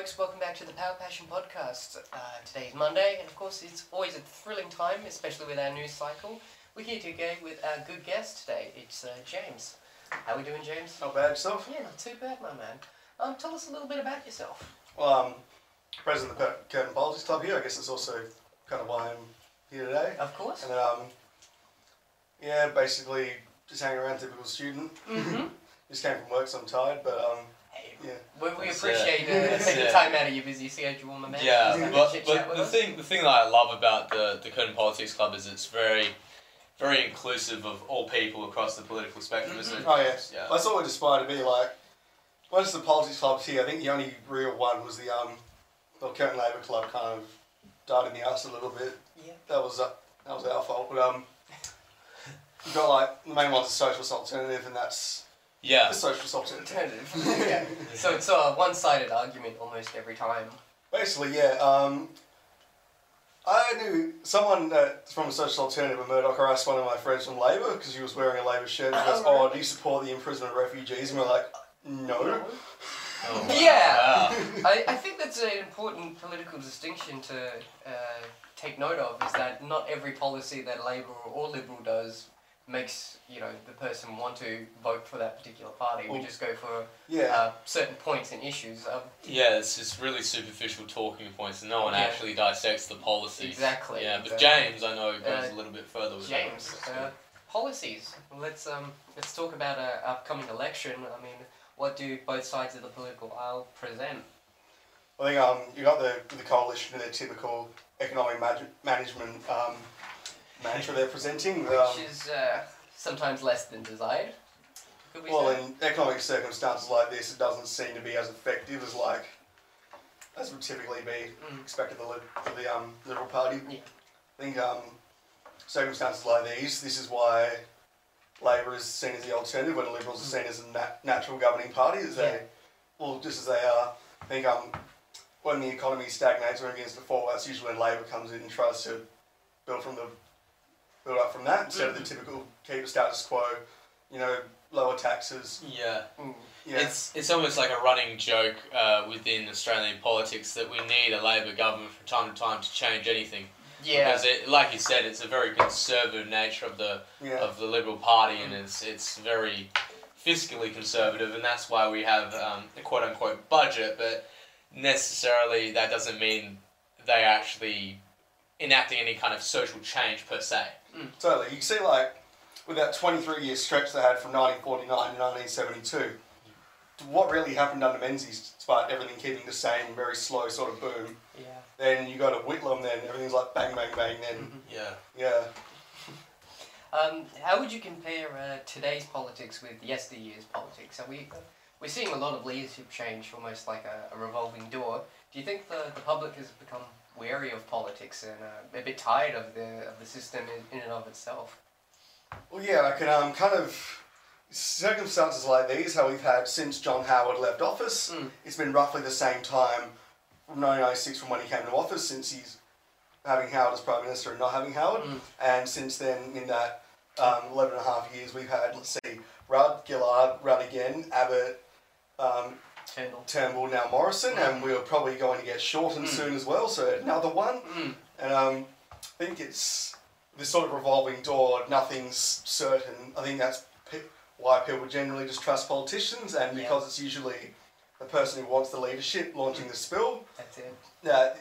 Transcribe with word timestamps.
folks. 0.00 0.16
Welcome 0.16 0.40
back 0.40 0.54
to 0.54 0.64
the 0.66 0.72
Power 0.72 0.96
Passion 0.98 1.26
Podcast. 1.30 1.98
Uh, 2.10 2.16
today 2.46 2.68
is 2.68 2.74
Monday, 2.74 3.16
and 3.20 3.28
of 3.28 3.36
course, 3.36 3.62
it's 3.62 3.84
always 3.92 4.16
a 4.16 4.20
thrilling 4.20 4.70
time, 4.70 5.00
especially 5.06 5.44
with 5.44 5.58
our 5.58 5.74
news 5.74 5.90
cycle. 5.90 6.40
We're 6.74 6.84
here 6.84 6.98
today 6.98 7.36
with 7.42 7.62
our 7.62 7.84
good 7.86 8.02
guest 8.02 8.40
today. 8.40 8.72
It's 8.74 9.04
uh, 9.04 9.10
James. 9.26 9.76
How 10.08 10.36
are 10.36 10.38
we 10.38 10.42
doing, 10.42 10.62
James? 10.64 10.96
Not 11.02 11.14
bad 11.14 11.28
yourself? 11.28 11.68
Yeah, 11.70 11.82
not 11.82 11.98
too 11.98 12.12
bad, 12.18 12.40
my 12.40 12.48
man. 12.54 12.78
Um, 13.18 13.34
tell 13.38 13.54
us 13.54 13.68
a 13.68 13.72
little 13.72 13.86
bit 13.86 13.98
about 13.98 14.24
yourself. 14.24 14.74
Well, 14.98 15.12
um, 15.12 15.34
president 16.02 16.32
of 16.32 16.38
the 16.38 16.54
Curtin 16.70 16.94
Politics 16.94 17.24
Club 17.24 17.44
here. 17.44 17.58
I 17.58 17.60
guess 17.60 17.76
that's 17.76 17.90
also 17.90 18.22
kind 18.70 18.80
of 18.80 18.88
why 18.88 19.10
I'm 19.10 19.24
here 19.70 19.84
today. 19.84 20.14
Of 20.18 20.34
course. 20.34 20.64
And 20.64 20.72
um, 20.72 21.00
yeah, 22.42 22.70
basically 22.70 23.32
just 23.68 23.82
hanging 23.82 23.98
around, 23.98 24.18
typical 24.18 24.44
student. 24.44 24.94
Mm-hmm. 25.06 25.48
Just 25.90 26.04
came 26.04 26.16
from 26.22 26.30
work, 26.30 26.46
so 26.46 26.60
I'm 26.60 26.66
tired, 26.66 27.00
but 27.02 27.18
um, 27.18 27.38
yeah. 28.04 28.10
we, 28.40 28.48
we 28.58 28.66
That's 28.66 28.78
appreciate 28.78 29.28
it. 29.28 29.30
uh, 29.30 29.50
That's 29.50 29.64
taking 29.66 29.82
it. 29.86 29.92
time 29.92 30.14
out 30.14 30.26
of 30.26 30.32
your 30.34 30.44
busy 30.44 30.68
schedule, 30.68 31.14
my 31.14 31.28
man. 31.28 31.40
Yeah, 31.42 31.76
to 31.76 31.90
but, 31.92 32.12
chit 32.12 32.26
chat 32.26 32.46
but 32.48 32.56
the 32.56 32.62
us. 32.62 32.70
thing 32.70 32.96
the 32.96 33.02
thing 33.02 33.22
that 33.22 33.28
I 33.28 33.48
love 33.48 33.76
about 33.76 34.10
the 34.10 34.40
the 34.42 34.50
Curtin 34.50 34.74
Politics 34.74 35.12
Club 35.14 35.34
is 35.34 35.46
it's 35.46 35.66
very 35.66 36.08
very 36.78 37.04
inclusive 37.06 37.66
of 37.66 37.82
all 37.88 38.08
people 38.08 38.44
across 38.48 38.76
the 38.76 38.82
political 38.82 39.20
spectrum, 39.20 39.58
isn't 39.58 39.78
it? 39.78 39.84
oh 39.86 39.96
yes, 39.96 40.32
Yeah. 40.34 40.46
that's 40.50 40.66
always 40.66 40.86
aspired 40.86 41.28
to 41.28 41.34
be 41.34 41.42
like. 41.42 41.70
Most 42.52 42.74
of 42.74 42.80
the 42.80 42.86
politics 42.88 43.20
clubs 43.20 43.46
here, 43.46 43.62
I 43.62 43.64
think 43.64 43.80
the 43.80 43.90
only 43.90 44.12
real 44.28 44.58
one 44.58 44.84
was 44.84 44.98
the 44.98 45.08
um, 45.08 45.28
the 46.00 46.08
Curtin 46.08 46.36
Labour 46.36 46.58
Club. 46.62 46.90
Kind 46.90 47.20
of 47.20 47.24
died 47.86 48.08
in 48.08 48.14
the 48.20 48.28
ass 48.28 48.44
a 48.44 48.50
little 48.52 48.70
bit. 48.70 48.98
Yeah. 49.24 49.34
That 49.46 49.62
was 49.62 49.78
uh, 49.78 49.90
that 50.26 50.34
was 50.34 50.44
our 50.46 50.60
fault. 50.64 50.88
But 50.90 50.98
um, 50.98 51.22
you 52.66 52.74
got 52.74 52.88
like 52.88 53.24
the 53.24 53.34
main 53.34 53.52
one's 53.52 53.68
the 53.68 53.72
socialist 53.72 54.10
alternative, 54.10 54.66
and 54.66 54.74
that's 54.74 55.26
Yeah. 55.62 55.88
the 55.88 55.94
social 55.94 56.40
alternative. 56.40 57.12
Alternative. 57.14 57.46
yeah. 57.48 57.64
So 57.94 58.14
it's 58.14 58.28
a 58.28 58.52
one-sided 58.54 59.10
argument 59.10 59.56
almost 59.60 59.94
every 59.94 60.14
time. 60.14 60.46
Basically, 60.92 61.36
yeah. 61.36 61.58
Um, 61.60 62.08
I 63.46 63.72
knew 63.82 64.14
someone 64.22 64.68
that's 64.68 65.12
from 65.12 65.28
a 65.28 65.32
social 65.32 65.64
alternative 65.64 65.98
in 66.00 66.08
Murdoch 66.08 66.38
asked 66.40 66.66
one 66.66 66.78
of 66.78 66.84
my 66.84 66.96
friends 66.96 67.26
from 67.26 67.38
Labor 67.38 67.72
because 67.72 67.94
he 67.94 68.02
was 68.02 68.14
wearing 68.14 68.42
a 68.42 68.46
Labor 68.46 68.66
shirt. 68.66 68.94
He 68.94 69.00
goes, 69.00 69.22
Oh, 69.24 69.48
"Oh, 69.48 69.52
do 69.52 69.58
you 69.58 69.64
support 69.64 70.04
the 70.04 70.12
imprisonment 70.12 70.56
of 70.56 70.62
refugees?" 70.62 71.10
And 71.10 71.20
we're 71.20 71.26
like, 71.26 71.46
"No." 71.84 72.44
Oh, 73.28 73.46
Yeah. 73.60 74.28
I, 74.64 74.84
I 74.88 74.94
think 74.94 75.18
that's 75.18 75.42
an 75.42 75.58
important 75.58 76.20
political 76.20 76.58
distinction 76.58 77.20
to 77.22 77.48
uh, 77.86 77.90
take 78.56 78.78
note 78.78 78.98
of 78.98 79.22
is 79.26 79.32
that 79.32 79.66
not 79.66 79.88
every 79.90 80.12
policy 80.12 80.62
that 80.62 80.84
Labour 80.84 81.12
or 81.32 81.48
Liberal 81.48 81.78
does 81.84 82.26
makes 82.70 83.18
you 83.28 83.40
know 83.40 83.50
the 83.66 83.72
person 83.72 84.16
want 84.16 84.36
to 84.36 84.66
vote 84.82 85.06
for 85.06 85.18
that 85.18 85.38
particular 85.38 85.70
party. 85.72 86.08
We 86.08 86.20
just 86.20 86.40
go 86.40 86.54
for 86.54 86.86
Yeah. 87.08 87.34
uh, 87.34 87.52
certain 87.64 87.96
points 87.96 88.32
and 88.32 88.42
issues. 88.42 88.86
Um, 88.86 89.02
Yeah, 89.22 89.58
it's 89.58 89.76
just 89.76 90.00
really 90.00 90.22
superficial 90.22 90.86
talking 90.86 91.30
points, 91.32 91.60
and 91.62 91.70
no 91.70 91.84
one 91.84 91.94
Yeah. 91.94 92.00
actually 92.00 92.34
dissects 92.34 92.86
the 92.86 92.94
policies. 92.94 93.50
Exactly, 93.50 94.02
Yeah, 94.02 94.18
but 94.18 94.32
exactly. 94.32 94.46
James, 94.70 94.82
I 94.82 94.94
know, 94.94 95.18
goes 95.20 95.50
Uh, 95.50 95.52
a 95.52 95.54
little 95.54 95.72
bit 95.72 95.86
further 95.86 96.16
with 96.16 96.26
James, 96.28 96.70
that. 96.84 96.96
uh, 96.96 97.10
policies. 97.48 98.14
Let's 98.30 98.66
um 98.66 98.92
let's 99.16 99.34
talk 99.34 99.52
about 99.52 99.78
a 99.78 100.08
upcoming 100.08 100.48
election. 100.48 100.94
I 101.16 101.20
mean, 101.20 101.36
what 101.76 101.96
do 101.96 102.18
both 102.26 102.44
sides 102.44 102.74
of 102.74 102.82
the 102.82 102.88
political 102.88 103.32
aisle 103.36 103.66
present? 103.74 104.24
I 105.18 105.24
think 105.24 105.38
um, 105.38 105.58
you 105.76 105.84
got 105.84 105.98
the 105.98 106.22
the 106.36 106.42
coalition 106.42 106.94
and 106.94 107.02
their 107.02 107.10
typical 107.10 107.68
economic 108.00 108.40
mag- 108.40 108.70
management 108.82 109.48
um, 109.50 109.76
mantra 110.64 110.94
they're 110.94 111.06
presenting. 111.06 111.64
Which 111.64 111.72
Um, 111.72 111.98
is 112.10 112.28
uh, 112.28 112.62
sometimes 112.96 113.42
less 113.42 113.66
than 113.66 113.82
desired. 113.82 114.32
We 115.14 115.22
well, 115.30 115.52
say? 115.54 115.64
in 115.64 115.74
economic 115.82 116.20
circumstances 116.20 116.88
like 116.88 117.10
this, 117.10 117.32
it 117.32 117.38
doesn't 117.38 117.66
seem 117.66 117.94
to 117.94 118.00
be 118.00 118.16
as 118.16 118.28
effective 118.28 118.82
as 118.82 118.94
like 118.94 119.24
as 120.36 120.52
would 120.52 120.62
typically 120.62 121.00
be 121.02 121.32
Mm. 121.52 121.60
expected 121.60 121.98
of 121.98 122.20
the, 122.44 122.62
the 122.62 122.74
um, 122.74 122.94
Liberal 123.04 123.26
Party. 123.26 123.60
Yeah. 123.68 123.78
I 124.38 124.42
think 124.42 124.56
um, 124.58 124.78
circumstances 125.66 126.24
like 126.24 126.44
these, 126.58 126.80
this 126.80 126.98
is 127.00 127.10
why 127.10 127.50
Labor 128.40 128.74
is 128.76 128.84
seen 128.84 129.10
as 129.16 129.24
the 129.24 129.36
alternative 129.36 129.76
when 129.76 129.84
the 129.86 129.90
Liberals 129.90 130.22
are 130.22 130.24
seen 130.38 130.46
as 130.48 130.60
a 130.60 130.68
nat- 130.68 131.00
natural 131.04 131.36
governing 131.36 131.72
party. 131.72 131.98
As 131.98 132.16
they, 132.16 132.22
Yeah. 132.22 132.38
well, 132.98 133.18
just 133.18 133.40
as 133.40 133.46
they 133.46 133.60
are. 133.66 133.92
I 134.22 134.24
think 134.26 134.46
um, 134.46 134.70
when 135.42 135.60
the 135.60 135.68
economy 135.68 136.06
stagnates 136.08 136.62
or 136.62 136.70
begins 136.70 136.94
to 136.94 137.00
fall, 137.02 137.28
that's 137.30 137.46
usually 137.48 137.72
when 137.72 137.80
Labor 137.80 138.04
comes 138.04 138.30
in 138.32 138.40
and 138.40 138.50
tries 138.50 138.82
to 138.84 139.00
build 139.66 139.82
from 139.82 139.96
the 139.96 140.06
build 141.04 141.18
up 141.18 141.32
from 141.32 141.44
that 141.44 141.66
instead 141.66 141.88
of 141.88 141.98
the 141.98 142.04
typical 142.04 142.46
keep 142.66 142.86
status 142.86 143.24
quo. 143.26 143.42
You 144.12 144.18
know, 144.18 144.38
lower 144.72 144.96
taxes. 144.96 145.62
Yeah. 145.66 146.02
Mm. 146.18 146.34
Yeah. 146.66 146.78
It's 146.80 147.12
it's 147.14 147.30
almost 147.30 147.56
like 147.56 147.70
a 147.70 147.82
running 147.82 148.18
joke 148.18 148.56
uh, 148.74 149.06
within 149.08 149.48
Australian 149.48 149.96
politics 150.02 150.54
that 150.54 150.70
we 150.70 150.78
need 150.78 151.14
a 151.14 151.24
Labor 151.24 151.54
government 151.54 151.90
from 151.90 152.06
time 152.06 152.34
to 152.34 152.40
time 152.40 152.60
to 152.60 152.72
change 152.72 153.08
anything. 153.08 153.46
Yeah. 153.82 154.10
Because 154.10 154.24
it, 154.26 154.48
like 154.48 154.72
you 154.72 154.78
said, 154.78 155.04
it's 155.04 155.24
a 155.24 155.28
very 155.28 155.54
conservative 155.54 156.28
nature 156.28 156.66
of 156.66 156.76
the 156.76 157.02
yeah. 157.22 157.38
of 157.38 157.58
the 157.58 157.66
Liberal 157.66 157.96
Party, 157.96 158.42
and 158.42 158.52
it's 158.52 158.82
it's 158.82 159.18
very 159.18 159.70
fiscally 160.24 160.72
conservative, 160.72 161.34
and 161.34 161.42
that's 161.42 161.70
why 161.70 161.88
we 161.88 162.02
have 162.02 162.34
um, 162.34 162.64
a 162.76 162.82
quote 162.82 163.04
unquote 163.04 163.48
budget. 163.48 163.96
But 163.96 164.28
necessarily, 164.74 165.72
that 165.72 165.90
doesn't 165.90 166.20
mean 166.20 166.58
they 167.06 167.24
are 167.24 167.32
actually 167.32 168.00
enacting 168.60 168.98
any 168.98 169.14
kind 169.14 169.32
of 169.32 169.42
social 169.42 169.80
change 169.80 170.26
per 170.28 170.40
se. 170.40 170.66
Totally. 171.18 171.46
You 171.46 171.52
can 171.52 171.60
see, 171.62 171.80
like, 171.80 172.16
with 172.66 172.76
that 172.76 172.94
23 172.94 173.44
year 173.44 173.56
stretch 173.56 173.92
they 173.92 174.00
had 174.00 174.18
from 174.18 174.32
1949 174.32 174.88
to 174.88 175.20
1972, 175.20 176.16
what 177.08 177.30
really 177.30 177.54
happened 177.54 177.82
under 177.82 177.98
Menzies, 177.98 178.52
despite 178.56 178.90
everything 178.90 179.16
keeping 179.16 179.46
the 179.46 179.52
same, 179.52 179.94
very 179.96 180.14
slow 180.14 180.48
sort 180.48 180.72
of 180.72 180.80
boom. 180.80 181.16
Yeah. 181.38 181.44
Then 181.78 182.08
you 182.08 182.16
go 182.18 182.30
to 182.30 182.46
Whitlam, 182.46 182.82
then 182.82 182.98
everything's 183.08 183.32
like 183.32 183.54
bang, 183.54 183.74
bang, 183.74 183.88
bang. 183.96 184.16
Then, 184.20 184.52
Yeah. 184.72 184.90
yeah. 185.18 185.44
Um, 186.92 187.22
how 187.40 187.60
would 187.60 187.72
you 187.72 187.78
compare 187.78 188.36
uh, 188.36 188.58
today's 188.66 189.04
politics 189.04 189.62
with 189.62 189.80
yesteryear's 189.80 190.42
politics? 190.42 190.98
Are 190.98 191.06
we 191.08 191.28
we're 191.80 191.88
seeing 191.88 192.08
a 192.08 192.16
lot 192.16 192.34
of 192.34 192.44
leadership 192.44 192.90
change, 192.90 193.32
almost 193.34 193.66
like 193.66 193.84
a, 193.84 194.14
a 194.14 194.18
revolving 194.18 194.64
door. 194.70 195.02
Do 195.32 195.38
you 195.38 195.44
think 195.44 195.68
the, 195.68 195.92
the 195.94 196.00
public 196.02 196.34
has 196.34 196.48
become 196.48 196.82
wary 197.18 197.50
of 197.50 197.66
politics 197.68 198.22
and 198.22 198.36
uh, 198.42 198.78
a 198.78 198.82
bit 198.82 198.98
tired 198.98 199.34
of 199.34 199.54
the 199.54 199.86
of 199.88 199.98
the 200.00 200.06
system 200.06 200.42
in, 200.72 200.78
in 200.78 200.82
and 200.84 200.92
of 200.92 201.06
itself? 201.06 201.58
Well, 202.50 202.62
yeah, 202.62 202.82
I 202.94 202.98
can 202.98 203.08
um, 203.08 203.32
kind 203.32 203.54
of. 203.54 203.96
Circumstances 204.52 205.46
like 205.46 205.68
these, 205.68 205.94
how 205.94 206.08
we've 206.08 206.20
had 206.22 206.48
since 206.48 206.80
John 206.80 207.04
Howard 207.04 207.38
left 207.38 207.62
office, 207.62 208.10
Mm. 208.12 208.30
it's 208.44 208.56
been 208.56 208.72
roughly 208.72 209.00
the 209.00 209.08
same 209.10 209.42
time 209.42 209.82
from 210.48 210.60
1996 210.60 211.18
from 211.20 211.28
when 211.28 211.40
he 211.40 211.48
came 211.48 211.62
to 211.62 211.70
office, 211.70 212.08
since 212.08 212.32
he's 212.32 212.56
having 213.24 213.48
Howard 213.50 213.74
as 213.74 213.80
Prime 213.80 214.02
Minister 214.02 214.30
and 214.30 214.40
not 214.40 214.50
having 214.50 214.72
Howard. 214.72 215.02
Mm. 215.02 215.20
And 215.40 215.68
since 215.68 215.98
then, 215.98 216.32
in 216.34 216.48
that 216.48 216.82
um, 217.22 217.42
11 217.52 217.74
and 217.78 217.80
a 217.80 217.84
half 217.88 218.12
years, 218.12 218.34
we've 218.34 218.48
had, 218.48 218.74
let's 218.74 218.98
see, 219.04 219.20
Rudd, 219.48 219.82
Gillard, 219.86 220.40
Rudd 220.42 220.68
again, 220.68 221.04
Abbott, 221.12 221.62
um, 222.18 222.54
Turnbull. 222.94 223.24
Turnbull, 223.26 223.68
now 223.68 223.88
Morrison, 223.90 224.36
and 224.38 224.62
we're 224.62 224.78
probably 224.80 225.14
going 225.14 225.38
to 225.40 225.44
get 225.46 225.60
Shorten 225.60 226.04
Mm. 226.04 226.08
soon 226.08 226.34
as 226.34 226.44
well, 226.44 226.68
so 226.68 226.98
another 227.02 227.28
one. 227.28 227.60
Mm. 227.62 227.94
And 228.18 228.32
um, 228.32 228.64
I 228.92 228.96
think 229.18 229.40
it's 229.40 229.96
this 230.36 230.48
sort 230.48 230.66
of 230.66 230.72
revolving 230.72 231.22
door, 231.22 231.62
nothing's 231.68 232.42
certain. 232.44 233.12
I 233.16 233.22
think 233.22 233.38
that's 233.38 233.64
pe- 233.90 234.00
why 234.38 234.60
people 234.60 234.86
generally 234.86 235.26
just 235.26 235.42
trust 235.42 235.68
politicians, 235.68 236.34
and 236.34 236.56
Yeah. 236.56 236.64
because 236.64 236.86
it's 236.86 236.98
usually 236.98 237.54
the 237.98 238.06
person 238.06 238.44
who 238.44 238.50
wants 238.50 238.70
the 238.70 238.80
leadership 238.80 239.32
launching 239.36 239.68
the 239.68 239.76
spill, 239.76 240.24
That's 240.36 240.58
it. 240.58 240.74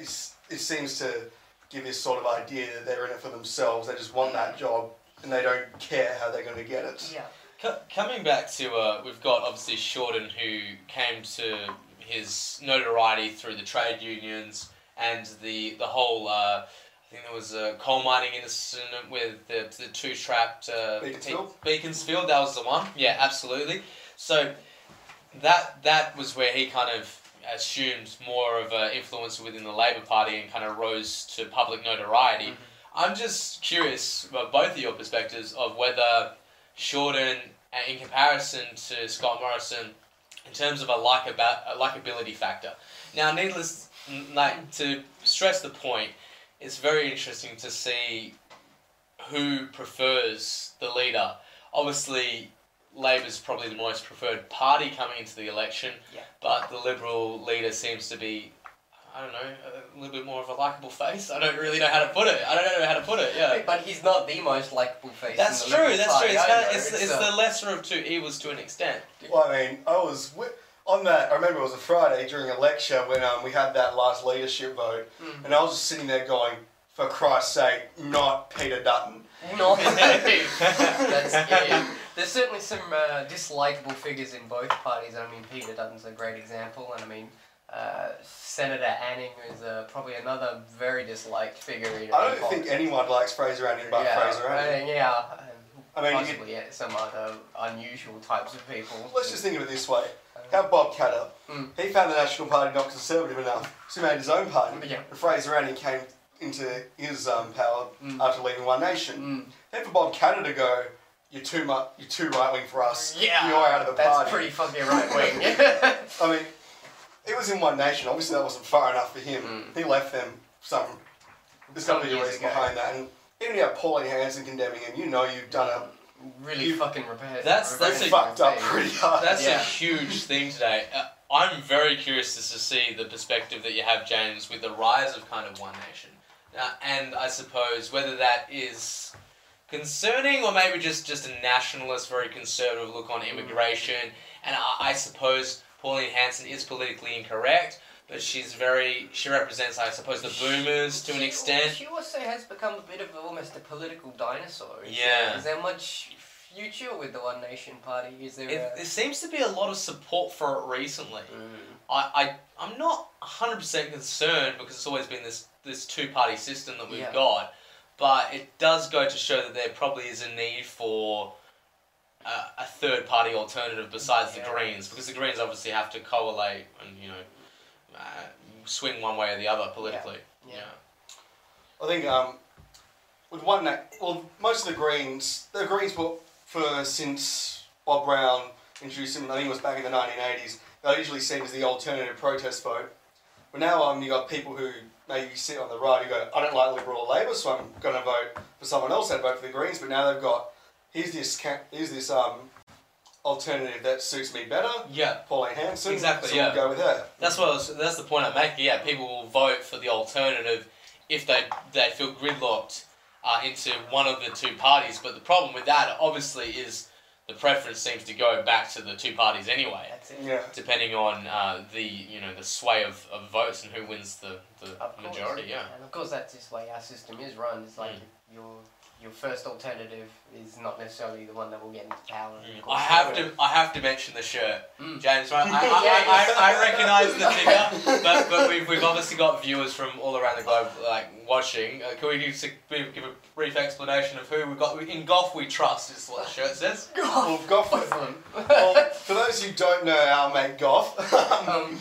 is, 0.01 0.33
it 0.49 0.59
seems 0.59 0.99
to 0.99 1.29
give 1.69 1.83
this 1.83 1.99
sort 2.01 2.19
of 2.19 2.25
idea 2.25 2.67
that 2.73 2.85
they're 2.85 3.05
in 3.05 3.11
it 3.11 3.19
for 3.21 3.29
themselves. 3.29 3.87
They 3.87 3.95
just 3.95 4.13
want 4.13 4.33
that 4.33 4.57
job, 4.57 4.91
and 5.23 5.31
they 5.31 5.41
don't 5.41 5.79
care 5.79 6.17
how 6.19 6.31
they're 6.31 6.43
going 6.43 6.57
to 6.57 6.63
get 6.63 6.83
it. 6.85 7.11
Yeah. 7.13 7.25
Co- 7.61 7.77
coming 7.93 8.23
back 8.23 8.49
to, 8.53 8.73
uh, 8.73 9.01
we've 9.03 9.21
got 9.21 9.43
obviously 9.43 9.75
Shorten 9.75 10.29
who 10.29 10.59
came 10.87 11.23
to 11.23 11.57
his 11.99 12.59
notoriety 12.63 13.29
through 13.29 13.55
the 13.55 13.63
trade 13.63 14.01
unions 14.01 14.69
and 14.97 15.27
the 15.41 15.75
the 15.75 15.85
whole. 15.85 16.27
Uh, 16.27 16.63
I 16.65 17.11
think 17.11 17.23
there 17.25 17.33
was 17.33 17.53
a 17.53 17.75
coal 17.79 18.03
mining 18.03 18.33
incident 18.41 19.09
with 19.09 19.47
the, 19.47 19.67
the 19.77 19.89
two 19.91 20.13
trapped 20.13 20.69
uh, 20.69 20.99
Beaconsfield? 21.01 21.55
Be- 21.63 21.77
Beaconsfield. 21.77 22.29
That 22.29 22.39
was 22.39 22.55
the 22.55 22.61
one. 22.61 22.85
Yeah, 22.95 23.17
absolutely. 23.19 23.81
So 24.15 24.53
that 25.41 25.81
that 25.83 26.15
was 26.17 26.35
where 26.35 26.53
he 26.53 26.67
kind 26.67 26.89
of 26.97 27.21
assumed 27.53 28.15
more 28.25 28.59
of 28.59 28.71
an 28.71 28.91
influence 28.93 29.41
within 29.41 29.63
the 29.63 29.71
Labor 29.71 30.01
Party 30.01 30.37
and 30.37 30.51
kind 30.51 30.63
of 30.63 30.77
rose 30.77 31.25
to 31.35 31.45
public 31.45 31.83
notoriety. 31.83 32.53
I'm 32.95 33.15
just 33.15 33.61
curious 33.61 34.25
about 34.29 34.51
both 34.51 34.71
of 34.71 34.77
your 34.77 34.93
perspectives 34.93 35.53
of 35.53 35.77
whether 35.77 36.31
Shorten, 36.79 37.37
uh, 37.73 37.91
in 37.91 37.99
comparison 37.99 38.63
to 38.73 39.09
Scott 39.09 39.41
Morrison, 39.41 39.87
in 40.47 40.53
terms 40.53 40.81
of 40.81 40.87
a 40.87 40.95
like 40.95 41.29
about 41.29 41.57
a 41.67 41.77
likability 41.77 42.33
factor. 42.33 42.71
Now, 43.13 43.33
needless 43.33 43.89
like 44.33 44.71
to 44.71 45.03
stress 45.25 45.61
the 45.61 45.69
point, 45.69 46.11
it's 46.61 46.77
very 46.77 47.11
interesting 47.11 47.57
to 47.57 47.69
see 47.69 48.33
who 49.29 49.67
prefers 49.67 50.71
the 50.79 50.89
leader. 50.89 51.35
Obviously, 51.73 52.49
Labor's 52.95 53.39
probably 53.39 53.67
the 53.67 53.75
most 53.75 54.05
preferred 54.05 54.49
party 54.49 54.89
coming 54.89 55.17
into 55.19 55.35
the 55.35 55.47
election. 55.47 55.93
Yeah. 56.15 56.21
But 56.41 56.69
the 56.69 56.77
Liberal 56.77 57.43
leader 57.43 57.73
seems 57.73 58.07
to 58.07 58.17
be, 58.17 58.53
I 59.15 59.21
don't 59.21 59.33
know, 59.33 59.39
a 59.95 59.99
little 59.99 60.15
bit 60.15 60.25
more 60.25 60.41
of 60.41 60.49
a 60.49 60.53
likable 60.53 60.89
face. 60.89 61.29
I 61.31 61.39
don't 61.39 61.57
really 61.57 61.79
know 61.79 61.87
how 61.87 61.99
to 62.03 62.09
put 62.09 62.27
it. 62.27 62.41
I 62.47 62.55
don't 62.55 62.79
know 62.79 62.85
how 62.85 62.93
to 62.95 63.01
put 63.01 63.19
it. 63.19 63.33
Yeah. 63.35 63.61
But 63.65 63.81
he's 63.81 64.03
not 64.03 64.27
the 64.27 64.39
most 64.41 64.71
likable 64.73 65.09
face. 65.09 65.37
That's 65.37 65.65
in 65.65 65.71
the 65.71 65.77
true. 65.77 65.97
That's 65.97 66.11
Party 66.13 66.27
true. 66.27 66.35
It's, 66.35 66.45
kind 66.45 66.65
of, 66.65 66.75
it's, 66.75 67.03
it's 67.03 67.11
uh, 67.11 67.31
the 67.31 67.35
lesser 67.37 67.69
of 67.69 67.81
two 67.83 67.99
evils 67.99 68.39
to 68.39 68.49
an 68.51 68.59
extent. 68.59 69.01
Well, 69.31 69.45
I 69.45 69.67
mean, 69.67 69.77
I 69.87 69.97
was 69.97 70.29
wi- 70.29 70.53
on 70.85 71.03
that. 71.05 71.31
I 71.31 71.35
remember 71.35 71.59
it 71.59 71.63
was 71.63 71.73
a 71.73 71.77
Friday 71.77 72.27
during 72.29 72.49
a 72.49 72.59
lecture 72.59 73.01
when 73.07 73.23
um, 73.23 73.43
we 73.43 73.51
had 73.51 73.73
that 73.73 73.95
last 73.95 74.25
leadership 74.25 74.75
vote, 74.75 75.07
Mm. 75.21 75.45
and 75.45 75.53
I 75.53 75.61
was 75.61 75.71
just 75.71 75.85
sitting 75.85 76.07
there 76.07 76.25
going, 76.25 76.55
"For 76.93 77.07
Christ's 77.07 77.53
sake, 77.53 77.83
not 77.99 78.49
Peter 78.51 78.81
Dutton." 78.83 79.23
No, 79.57 79.75
that's 79.75 81.33
yeah. 81.33 81.87
There's 82.15 82.29
certainly 82.29 82.59
some 82.59 82.79
uh, 82.91 83.23
dislikable 83.29 83.93
figures 83.93 84.33
in 84.33 84.41
both 84.49 84.69
parties. 84.69 85.15
I 85.15 85.29
mean, 85.31 85.43
Peter 85.51 85.73
Dutton's 85.73 86.03
a 86.05 86.11
great 86.11 86.37
example, 86.37 86.91
and 86.93 87.03
I 87.03 87.07
mean, 87.07 87.29
uh, 87.73 88.09
Senator 88.23 88.83
Anning 88.83 89.31
is 89.53 89.61
uh, 89.61 89.85
probably 89.91 90.15
another 90.15 90.61
very 90.77 91.05
disliked 91.05 91.57
figure 91.57 91.89
in. 91.89 92.11
I 92.13 92.27
don't 92.29 92.39
politics. 92.39 92.49
think 92.49 92.67
anyone 92.67 93.07
likes 93.09 93.33
Fraser 93.33 93.67
Anning 93.67 93.85
but 93.91 94.03
yeah, 94.03 94.19
Fraser 94.19 94.47
Anning. 94.47 94.89
uh, 94.89 94.93
yeah. 94.93 95.23
I 95.95 96.01
mean, 96.01 96.11
you 96.11 96.17
could- 96.19 96.25
possibly 96.27 96.51
yeah, 96.53 96.63
some 96.71 96.95
other 96.95 97.33
unusual 97.59 98.19
types 98.19 98.53
of 98.53 98.67
people. 98.69 99.11
Let's 99.15 99.31
just 99.31 99.43
think 99.43 99.55
of 99.57 99.63
it 99.63 99.69
this 99.69 99.87
way: 99.89 100.03
How 100.51 100.67
Bob 100.67 100.93
Katter, 100.93 101.27
Mm. 101.49 101.69
he 101.77 101.89
found 101.89 102.11
the 102.11 102.15
National 102.15 102.47
Party 102.47 102.73
not 102.75 102.89
conservative 102.89 103.37
enough, 103.39 103.73
so 103.89 104.01
he 104.01 104.07
made 104.07 104.17
his 104.17 104.29
own 104.29 104.49
party. 104.49 104.87
Yeah. 104.87 105.01
And 105.09 105.17
Fraser 105.17 105.55
Anning 105.55 105.75
came 105.75 105.99
into 106.41 106.83
his 106.97 107.27
um, 107.27 107.51
power 107.53 107.87
Mm. 108.03 108.19
after 108.25 108.41
leaving 108.41 108.65
One 108.65 108.79
Nation. 108.81 109.45
Mm. 109.47 109.51
Then 109.71 109.83
for 109.85 109.91
Bob 109.91 110.13
Katter 110.13 110.43
to 110.43 110.53
go, 110.53 110.85
"You're 111.31 111.43
too 111.43 111.65
much. 111.65 111.89
You're 111.97 112.07
too 112.07 112.29
right 112.29 112.53
wing 112.53 112.63
for 112.67 112.83
us. 112.83 113.15
Yeah, 113.19 113.47
you're 113.49 113.57
out 113.57 113.81
of 113.81 113.87
the 113.87 113.93
that's 113.93 114.15
party." 114.15 114.31
pretty 114.31 114.49
fucking 114.51 114.85
right 114.87 115.09
wing. 115.15 115.55
I 116.21 116.31
mean, 116.31 116.45
it 117.29 117.37
was 117.37 117.49
in 117.51 117.59
One 117.59 117.77
Nation. 117.77 118.07
Obviously, 118.09 118.35
that 118.35 118.43
wasn't 118.43 118.65
far 118.65 118.91
enough 118.91 119.13
for 119.13 119.19
him. 119.19 119.43
Mm. 119.43 119.77
He 119.77 119.83
left 119.83 120.11
them 120.11 120.33
some. 120.61 120.85
There's 121.73 121.85
got 121.85 122.01
to 122.01 122.07
be 122.07 122.17
a 122.17 122.21
reason 122.23 122.41
behind 122.41 122.75
that. 122.77 122.95
And 122.95 123.07
even 123.41 123.55
you 123.55 123.61
have 123.61 123.75
Pauline 123.75 124.07
Hanson 124.07 124.43
condemning 124.45 124.79
him, 124.81 124.99
you 124.99 125.05
know 125.05 125.23
you've 125.23 125.49
done 125.49 125.69
a 125.69 125.87
really 126.43 126.65
You- 126.65 126.75
fucking 126.77 127.07
repair. 127.07 127.41
That's- 127.43 127.77
that's 127.77 128.01
a- 128.01 128.09
fucked 128.09 128.41
up 128.41 128.57
pretty 128.57 128.89
hard. 128.89 129.23
That's 129.23 129.45
a 129.45 129.57
huge 129.57 130.23
thing 130.23 130.51
today. 130.51 130.85
Uh, 130.93 131.05
I'm 131.31 131.61
very 131.61 131.95
curious 131.95 132.35
to 132.35 132.41
see 132.59 132.93
the 132.97 133.05
perspective 133.05 133.61
that 133.63 133.73
you 133.73 133.83
have, 133.83 134.07
James, 134.07 134.49
with 134.49 134.61
the 134.61 134.71
rise 134.71 135.15
of 135.15 135.29
kind 135.29 135.45
of 135.47 135.59
One 135.59 135.73
Nation. 135.87 136.09
Uh, 136.59 136.71
and 136.83 137.13
I 137.13 137.27
suppose 137.27 137.91
whether 137.93 138.15
that 138.15 138.47
is 138.51 139.13
concerning 139.69 140.43
or 140.43 140.51
maybe 140.51 140.79
just, 140.79 141.05
just 141.05 141.27
a 141.29 141.41
nationalist, 141.41 142.09
very 142.09 142.29
conservative 142.29 142.89
look 142.93 143.09
on 143.11 143.21
immigration. 143.21 144.09
And 144.43 144.55
I, 144.55 144.89
I 144.89 144.93
suppose 144.93 145.61
Pauline 145.81 146.09
Hanson 146.09 146.47
is 146.47 146.63
politically 146.63 147.15
incorrect, 147.15 147.79
but 148.07 148.21
she's 148.21 148.53
very, 148.53 149.09
she 149.13 149.29
represents, 149.29 149.77
I 149.77 149.89
suppose, 149.91 150.21
the 150.21 150.33
boomers 150.43 151.03
to 151.03 151.13
an 151.13 151.21
extent. 151.21 151.73
She 151.75 151.85
also 151.85 152.19
has 152.19 152.43
become 152.45 152.75
a 152.75 152.81
bit 152.81 153.01
of 153.01 153.09
almost 153.15 153.55
a 153.55 153.59
political 153.59 154.11
dinosaur. 154.11 154.83
Is 154.85 154.97
Yeah. 154.97 155.29
There, 155.29 155.37
is 155.37 155.43
there 155.43 155.61
much 155.61 156.15
future 156.53 156.97
with 156.97 157.13
the 157.13 157.19
One 157.19 157.41
Nation 157.41 157.75
Party? 157.83 158.15
Is 158.21 158.35
there? 158.35 158.49
It, 158.49 158.71
a... 158.73 158.75
there 158.75 158.85
seems 158.85 159.21
to 159.21 159.27
be 159.29 159.37
a 159.37 159.47
lot 159.47 159.69
of 159.69 159.77
support 159.77 160.33
for 160.33 160.59
it 160.59 160.77
recently. 160.79 161.21
Mm. 161.21 161.49
I, 161.89 162.11
I 162.15 162.35
I'm 162.59 162.77
not 162.77 163.09
hundred 163.21 163.57
percent 163.57 163.91
concerned 163.91 164.55
because 164.57 164.75
it's 164.75 164.87
always 164.87 165.07
been 165.07 165.23
this 165.23 165.47
this 165.63 165.85
two 165.85 166.07
party 166.09 166.35
system 166.37 166.75
that 166.79 166.89
we've 166.89 166.99
Yeah. 166.99 167.13
got, 167.13 167.53
but 167.97 168.33
it 168.33 168.57
does 168.57 168.89
go 168.89 169.07
to 169.07 169.17
show 169.17 169.41
that 169.41 169.53
there 169.53 169.69
probably 169.69 170.05
is 170.05 170.23
a 170.23 170.29
need 170.35 170.65
for 170.65 171.33
a, 172.25 172.61
a 172.61 172.65
third 172.65 173.05
party 173.07 173.33
alternative 173.33 173.89
besides 173.91 174.35
Yeah. 174.35 174.43
the 174.45 174.51
Greens 174.51 174.87
because 174.87 175.07
the 175.07 175.13
Greens 175.13 175.39
obviously 175.39 175.71
have 175.71 175.89
to 175.91 175.99
collate 175.99 176.65
and 176.85 176.97
you 177.01 177.07
know 177.09 177.15
uh, 177.95 178.01
swing 178.65 179.01
one 179.01 179.17
way 179.17 179.33
or 179.33 179.37
the 179.37 179.47
other 179.47 179.71
politically. 179.73 180.17
Yeah. 180.47 180.59
I 181.81 181.87
think 181.87 182.05
um, 182.05 182.35
with 183.31 183.43
one 183.43 183.63
na- 183.63 183.77
well, 184.01 184.25
most 184.41 184.67
of 184.67 184.73
the 184.73 184.79
Greens, 184.79 185.47
the 185.53 185.65
Greens 185.65 185.95
were 185.97 186.13
for 186.45 186.83
since 186.83 187.63
Bob 187.85 188.05
Brown 188.05 188.49
introduced 188.81 189.15
them. 189.19 189.29
I 189.31 189.35
think 189.35 189.47
it 189.47 189.49
was 189.49 189.61
back 189.61 189.77
in 189.77 189.83
the 189.83 189.89
1980s. 189.89 190.57
They're 190.83 190.97
usually 190.97 191.19
seen 191.19 191.41
as 191.41 191.51
the 191.51 191.63
alternative 191.63 192.17
protest 192.17 192.63
vote. 192.63 192.91
But 193.51 193.61
now 193.61 193.83
um, 193.83 194.01
you 194.03 194.09
got 194.09 194.29
people 194.29 194.55
who 194.55 194.71
maybe 195.07 195.35
sit 195.35 195.57
on 195.57 195.69
the 195.69 195.79
right 195.79 196.03
who 196.03 196.09
go, 196.09 196.29
I 196.35 196.41
don't 196.43 196.53
like 196.55 196.75
Liberal 196.75 197.01
or 197.01 197.15
Labor, 197.15 197.33
so 197.33 197.57
I'm 197.57 197.65
going 197.81 197.95
to 197.95 198.01
vote 198.03 198.37
for 198.59 198.65
someone 198.65 198.91
else. 198.91 199.09
I'd 199.11 199.21
vote 199.21 199.39
for 199.39 199.47
the 199.47 199.51
Greens. 199.53 199.79
But 199.79 199.89
now 199.89 200.11
they've 200.11 200.21
got 200.21 200.49
here's 200.93 201.11
this 201.11 201.37
ca- 201.39 201.61
here's 201.71 201.91
this 201.91 202.09
um, 202.09 202.49
alternative 203.25 203.83
that 203.83 204.01
suits 204.01 204.33
me 204.33 204.45
better. 204.45 204.69
Yeah, 204.91 205.19
Pauline 205.27 205.55
Hanson. 205.55 205.93
Exactly, 205.93 206.29
So 206.29 206.35
yeah. 206.35 206.53
we'll 206.53 206.63
go 206.63 206.69
with 206.69 206.79
her. 206.79 207.05
that's 207.19 207.37
what 207.37 207.49
was, 207.53 207.75
that's 207.77 207.97
the 207.97 208.03
point 208.03 208.25
I'm 208.25 208.33
making. 208.35 208.65
Yeah, 208.65 208.79
people 208.79 209.07
will 209.07 209.27
vote 209.27 209.63
for 209.63 209.77
the 209.77 209.89
alternative 209.89 210.67
if 211.09 211.25
they 211.25 211.43
they 211.73 211.89
feel 211.91 212.13
gridlocked 212.13 212.85
uh, 213.23 213.41
into 213.45 213.71
one 213.89 214.07
of 214.07 214.23
the 214.23 214.31
two 214.31 214.55
parties. 214.57 214.99
But 215.01 215.15
the 215.15 215.21
problem 215.21 215.53
with 215.53 215.65
that, 215.65 215.97
obviously, 215.99 216.47
is 216.51 216.87
the 217.27 217.33
preference 217.35 217.77
seems 217.79 218.03
to 218.05 218.13
go 218.13 218.41
back 218.43 218.71
to 218.71 218.81
the 218.81 218.95
two 218.95 219.13
parties 219.13 219.47
anyway, 219.47 219.85
That's 219.91 220.11
it. 220.11 220.17
Yeah. 220.23 220.41
depending 220.53 220.95
on 220.95 221.27
uh, 221.27 221.63
the 221.73 221.83
you 221.83 222.21
know 222.21 222.33
the 222.33 222.43
sway 222.43 222.83
of, 222.85 223.05
of 223.13 223.29
votes 223.29 223.63
and 223.63 223.71
who 223.73 223.85
wins 223.85 224.15
the, 224.15 224.39
the 224.61 224.75
majority. 225.03 225.47
Yeah. 225.49 225.63
And 225.75 225.83
of 225.83 225.91
course, 225.91 226.09
that's 226.09 226.33
just 226.33 226.49
the 226.49 226.55
way 226.55 226.67
our 226.73 226.81
system 226.81 227.19
is 227.19 227.35
run. 227.35 227.63
It's 227.63 227.77
like 227.77 227.91
Mm. 227.91 228.33
your 228.35 228.55
your 229.01 229.11
first 229.11 229.45
alternative 229.47 230.09
is 230.43 230.59
not 230.59 230.77
necessarily 230.77 231.25
the 231.25 231.33
one 231.33 231.49
that 231.51 231.63
will 231.63 231.71
get 231.71 231.85
into 231.85 231.95
power. 232.09 232.37
and 232.43 232.61
I 232.69 232.79
have 232.79 233.15
to 233.15 233.31
I 233.39 233.47
have 233.47 233.71
to 233.73 233.81
mention 233.81 234.13
the 234.13 234.21
shirt, 234.21 234.61
Mm. 234.79 234.99
James. 235.01 235.31
Right? 235.31 235.47
I, 235.47 235.57
I, 235.57 235.83
Yeah. 235.83 236.03
I, 236.07 236.33
I, 236.37 236.53
I 236.55 236.61
recognise 236.69 237.13
the 237.13 237.31
figure, 237.31 238.01
but, 238.03 238.29
but 238.29 238.49
we've, 238.49 238.67
we've 238.67 238.83
obviously 238.83 239.15
got 239.17 239.41
viewers 239.43 239.73
from 239.73 239.97
all 240.01 240.17
around 240.17 240.37
the 240.37 240.43
globe 240.43 240.67
like 240.83 241.05
watching. 241.27 241.81
Uh, 241.81 241.95
can 241.99 242.09
we 242.09 242.17
give, 242.19 242.43
a- 242.69 242.91
give 242.93 243.03
a 243.05 243.11
brief 243.35 243.55
explanation 243.55 244.19
of 244.19 244.27
who 244.29 244.45
we've 244.47 244.59
got? 244.59 244.81
In 244.83 245.05
Gough, 245.05 245.33
we 245.33 245.45
trust 245.47 245.91
is 245.95 246.07
what 246.07 246.25
the 246.25 246.29
shirt 246.31 246.55
says. 246.55 246.89
Well, 246.97 247.39
Gough, 247.47 247.73
Excellent. 247.73 248.17
well, 248.49 248.89
for 248.91 249.13
those 249.13 249.41
who 249.41 249.53
don't 249.53 249.85
know 249.85 249.97
our 249.97 250.33
mate 250.33 250.57
Gough, 250.57 250.97
um, 251.47 251.77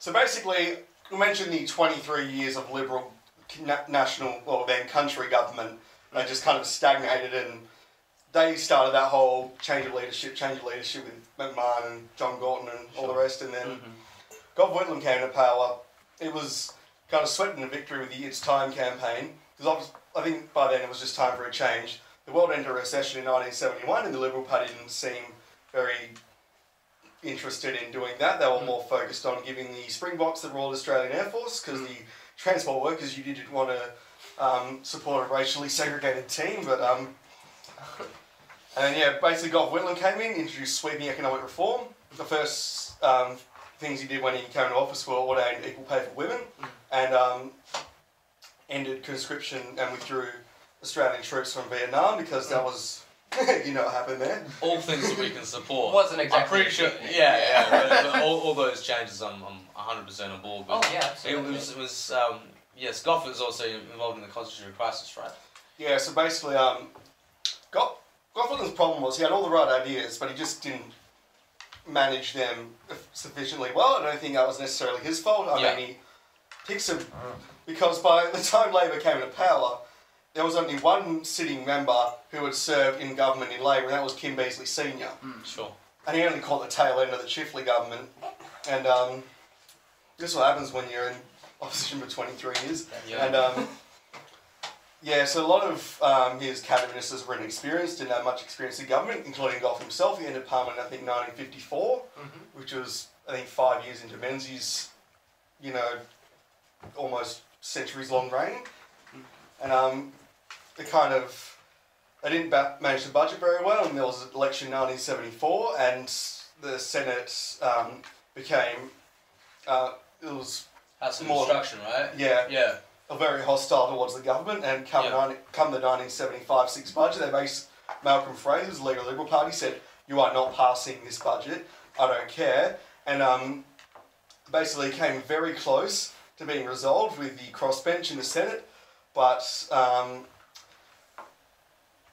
so 0.00 0.12
basically, 0.12 0.78
we 1.12 1.18
mentioned 1.18 1.52
the 1.52 1.64
23 1.66 2.28
years 2.30 2.56
of 2.56 2.70
Liberal 2.72 3.12
na- 3.64 3.78
national, 3.88 4.40
well 4.46 4.64
then 4.66 4.86
country 4.88 5.28
government, 5.28 5.78
they 6.12 6.24
just 6.24 6.44
kind 6.44 6.58
of 6.58 6.66
stagnated 6.66 7.34
and 7.34 7.60
they 8.32 8.54
started 8.56 8.92
that 8.92 9.08
whole 9.08 9.54
change 9.60 9.86
of 9.86 9.94
leadership, 9.94 10.34
change 10.36 10.58
of 10.58 10.64
leadership 10.64 11.04
with 11.04 11.36
McMahon 11.38 11.90
and 11.92 12.08
John 12.16 12.38
Gorton 12.38 12.68
and 12.68 12.88
all 12.96 13.08
the 13.08 13.14
rest, 13.14 13.42
and 13.42 13.52
then 13.52 13.66
mhm. 13.66 13.80
Gough 14.54 14.72
Whitlam 14.72 15.02
came 15.02 15.20
to 15.20 15.28
power. 15.28 15.78
It 16.20 16.32
was 16.32 16.72
kind 17.10 17.22
of 17.22 17.28
sweating 17.28 17.62
a 17.64 17.66
victory 17.66 18.00
with 18.00 18.10
the 18.10 18.24
It's 18.24 18.40
Time 18.40 18.72
campaign, 18.72 19.34
because 19.58 19.90
I 20.14 20.22
think 20.22 20.52
by 20.52 20.70
then 20.70 20.82
it 20.82 20.88
was 20.88 21.00
just 21.00 21.16
time 21.16 21.36
for 21.36 21.44
a 21.44 21.50
change. 21.50 22.00
The 22.26 22.32
world 22.32 22.50
entered 22.52 22.70
a 22.70 22.74
recession 22.74 23.18
in 23.20 23.24
1971, 23.26 24.04
and 24.04 24.14
the 24.14 24.18
Liberal 24.18 24.42
Party 24.42 24.72
didn't 24.72 24.90
seem 24.90 25.22
very 25.72 26.10
interested 27.22 27.80
in 27.82 27.90
doing 27.90 28.12
that. 28.18 28.38
They 28.38 28.46
were 28.46 28.58
Mm. 28.58 28.66
more 28.66 28.82
focused 28.84 29.26
on 29.26 29.42
giving 29.44 29.72
the 29.72 29.88
Springboks 29.88 30.40
the 30.40 30.48
Royal 30.50 30.70
Australian 30.70 31.12
Air 31.12 31.24
Force, 31.30 31.60
because 31.60 31.80
the 31.80 31.96
transport 32.36 32.82
workers, 32.82 33.18
you 33.18 33.24
didn't 33.24 33.50
want 33.50 33.70
to 33.70 33.92
um, 34.40 34.80
support 34.82 35.30
a 35.30 35.32
racially 35.32 35.68
segregated 35.68 36.28
team, 36.28 36.64
but 36.64 36.80
um, 36.80 37.14
and 38.76 38.84
then 38.84 38.98
yeah, 38.98 39.18
basically 39.20 39.50
Gough 39.50 39.72
Whitlam 39.72 39.96
came 39.96 40.20
in, 40.20 40.40
introduced 40.40 40.80
sweeping 40.80 41.08
economic 41.08 41.42
reform. 41.42 41.82
The 42.16 42.24
first 42.24 43.02
um, 43.04 43.36
things 43.78 44.00
he 44.00 44.08
did 44.08 44.22
when 44.22 44.34
he 44.34 44.42
came 44.44 44.68
to 44.68 44.74
office 44.74 45.06
were 45.06 45.14
ordained 45.14 45.64
equal 45.66 45.84
pay 45.84 46.00
for 46.00 46.14
women, 46.14 46.38
and 46.90 47.14
um, 47.14 47.50
ended 48.68 49.02
conscription 49.02 49.60
and 49.78 49.92
withdrew 49.92 50.28
Australian 50.82 51.22
troops 51.22 51.52
from 51.52 51.68
Vietnam 51.68 52.18
because 52.18 52.48
that 52.48 52.64
was, 52.64 53.04
you 53.66 53.74
know, 53.74 53.84
what 53.84 53.92
happened 53.94 54.20
there. 54.20 54.44
All 54.62 54.80
things 54.80 55.08
that 55.08 55.18
we 55.18 55.30
can 55.30 55.44
support. 55.44 55.92
Wasn't 55.92 56.20
exactly. 56.20 56.42
I'm 56.42 56.48
pretty 56.48 56.70
sure. 56.70 56.88
a 56.88 56.90
picnic. 56.90 57.10
Yeah, 57.14 57.38
yeah. 57.38 57.70
but, 57.70 58.12
but 58.12 58.22
all, 58.22 58.40
all 58.40 58.54
those 58.54 58.82
changes, 58.82 59.20
I'm, 59.20 59.34
I'm 59.34 59.60
100 59.74 60.06
percent 60.06 60.32
on 60.32 60.40
board 60.40 60.66
with. 60.66 60.76
Oh 60.76 60.90
yeah, 60.92 61.14
It 61.28 61.42
was, 61.42 61.72
it 61.72 61.78
was 61.78 62.12
um, 62.12 62.38
yes, 62.80 63.02
Gough 63.02 63.26
was 63.26 63.40
also 63.40 63.64
involved 63.92 64.16
in 64.16 64.22
the 64.22 64.28
constitutional 64.30 64.72
crisis, 64.74 65.16
right? 65.16 65.30
Yeah, 65.78 65.98
so 65.98 66.12
basically, 66.12 66.56
um, 66.56 66.88
Whitlam's 68.34 68.72
problem 68.72 69.02
was 69.02 69.16
he 69.16 69.22
had 69.22 69.32
all 69.32 69.42
the 69.44 69.50
right 69.50 69.80
ideas, 69.82 70.18
but 70.18 70.30
he 70.30 70.36
just 70.36 70.62
didn't 70.62 70.82
manage 71.88 72.32
them 72.32 72.70
sufficiently 73.12 73.70
well. 73.74 73.96
I 74.00 74.04
don't 74.10 74.18
think 74.18 74.34
that 74.34 74.46
was 74.46 74.58
necessarily 74.58 75.00
his 75.00 75.20
fault. 75.20 75.48
I 75.48 75.60
Yeah. 75.60 75.76
mean, 75.76 75.86
he 75.88 75.96
picks 76.66 76.86
them 76.86 77.04
because 77.66 77.98
by 78.00 78.26
the 78.30 78.42
time 78.42 78.72
Labor 78.72 78.98
came 79.00 79.20
to 79.20 79.26
power, 79.28 79.78
there 80.34 80.44
was 80.44 80.54
only 80.56 80.76
one 80.78 81.24
sitting 81.24 81.66
member 81.66 82.12
who 82.30 82.44
had 82.44 82.54
served 82.54 83.00
in 83.00 83.14
government 83.16 83.52
in 83.52 83.62
Labor, 83.62 83.86
and 83.86 83.94
that 83.94 84.04
was 84.04 84.14
Kim 84.14 84.36
Beazley 84.36 84.66
Senior. 84.66 85.10
Sure. 85.44 85.72
And 86.06 86.16
he 86.16 86.22
only 86.22 86.38
caught 86.40 86.62
the 86.62 86.68
tail 86.68 87.00
end 87.00 87.10
of 87.10 87.20
the 87.20 87.26
Chifley 87.28 87.64
government. 87.64 88.08
And 88.68 88.86
um, 88.86 89.24
this 90.18 90.30
is 90.30 90.36
what 90.36 90.46
happens 90.46 90.72
when 90.72 90.88
you're 90.90 91.08
in 91.08 91.16
opposition 91.62 92.00
for 92.00 92.08
23 92.08 92.54
years. 92.66 92.86
Yeah. 93.08 93.24
And 93.26 93.36
um, 93.36 93.68
Yeah, 95.02 95.24
so 95.24 95.44
a 95.44 95.48
lot 95.48 95.62
of 95.64 96.02
um, 96.02 96.40
his 96.40 96.60
cabinet 96.60 96.90
ministers 96.90 97.26
were 97.26 97.34
inexperienced, 97.36 97.98
didn't 97.98 98.12
have 98.12 98.24
much 98.24 98.42
experience 98.42 98.80
in 98.80 98.86
government, 98.86 99.22
including 99.24 99.58
Gough 99.60 99.80
himself. 99.80 100.18
He 100.20 100.26
entered 100.26 100.46
Parliament, 100.46 100.78
I 100.78 100.84
think, 100.90 101.02
1954, 101.06 102.02
Mhm. 102.20 102.28
which 102.58 102.72
was, 102.74 103.08
I 103.28 103.32
think, 103.32 103.46
five 103.46 103.82
years 103.84 104.02
into 104.02 104.16
Menzies, 104.18 104.90
you 105.62 105.72
know, 105.72 105.98
almost 106.96 107.40
centuries 107.62 108.10
long 108.10 108.30
reign. 108.30 108.58
And 109.62 109.72
um, 109.72 110.12
it 110.78 110.88
kind 110.90 111.12
of, 111.14 111.56
they 112.22 112.30
didn't 112.30 112.50
ba- 112.50 112.76
manage 112.80 113.04
the 113.04 113.10
budget 113.12 113.38
very 113.40 113.64
well, 113.64 113.86
and 113.86 113.96
there 113.96 114.04
was 114.06 114.22
an 114.22 114.28
election 114.34 114.68
in 114.68 114.72
1974, 114.74 115.78
and 115.78 116.08
the 116.60 116.78
Senate 116.78 117.56
um, 117.62 118.02
became, 118.34 118.90
uh, 119.66 119.92
it 120.22 120.30
was, 120.32 120.66
That's 121.00 121.20
More- 121.22 121.44
instruction, 121.44 121.78
right? 121.84 122.10
yeah, 122.16 122.46
Yeah. 122.48 122.76
are 123.08 123.16
very 123.18 123.42
hostile 123.42 123.88
towards 123.88 124.14
the 124.14 124.20
government, 124.20 124.64
and 124.64 124.88
come, 124.88 125.04
Yeah. 125.04 125.10
90, 125.10 125.36
come 125.52 125.72
the 125.72 125.80
1975-6 125.80 126.90
budget, 126.92 127.22
they 127.22 127.30
based 127.30 127.66
Malcolm 128.04 128.36
Fraser's 128.36 128.80
Legal 128.80 129.04
Liberal 129.04 129.26
Party 129.26 129.50
said, 129.52 129.80
"You 130.06 130.20
are 130.20 130.32
not 130.32 130.54
passing 130.54 131.04
this 131.04 131.18
budget. 131.18 131.66
I 131.98 132.06
don't 132.06 132.28
care." 132.28 132.78
And 133.06 133.22
um, 133.22 133.64
basically 134.50 134.90
came 134.90 135.22
very 135.22 135.54
close 135.54 136.12
to 136.36 136.44
being 136.44 136.66
resolved 136.66 137.18
with 137.18 137.38
the 137.38 137.50
crossbench 137.52 138.10
in 138.10 138.16
the 138.16 138.22
Senate, 138.24 138.68
but 139.14 139.42
um, 139.72 140.26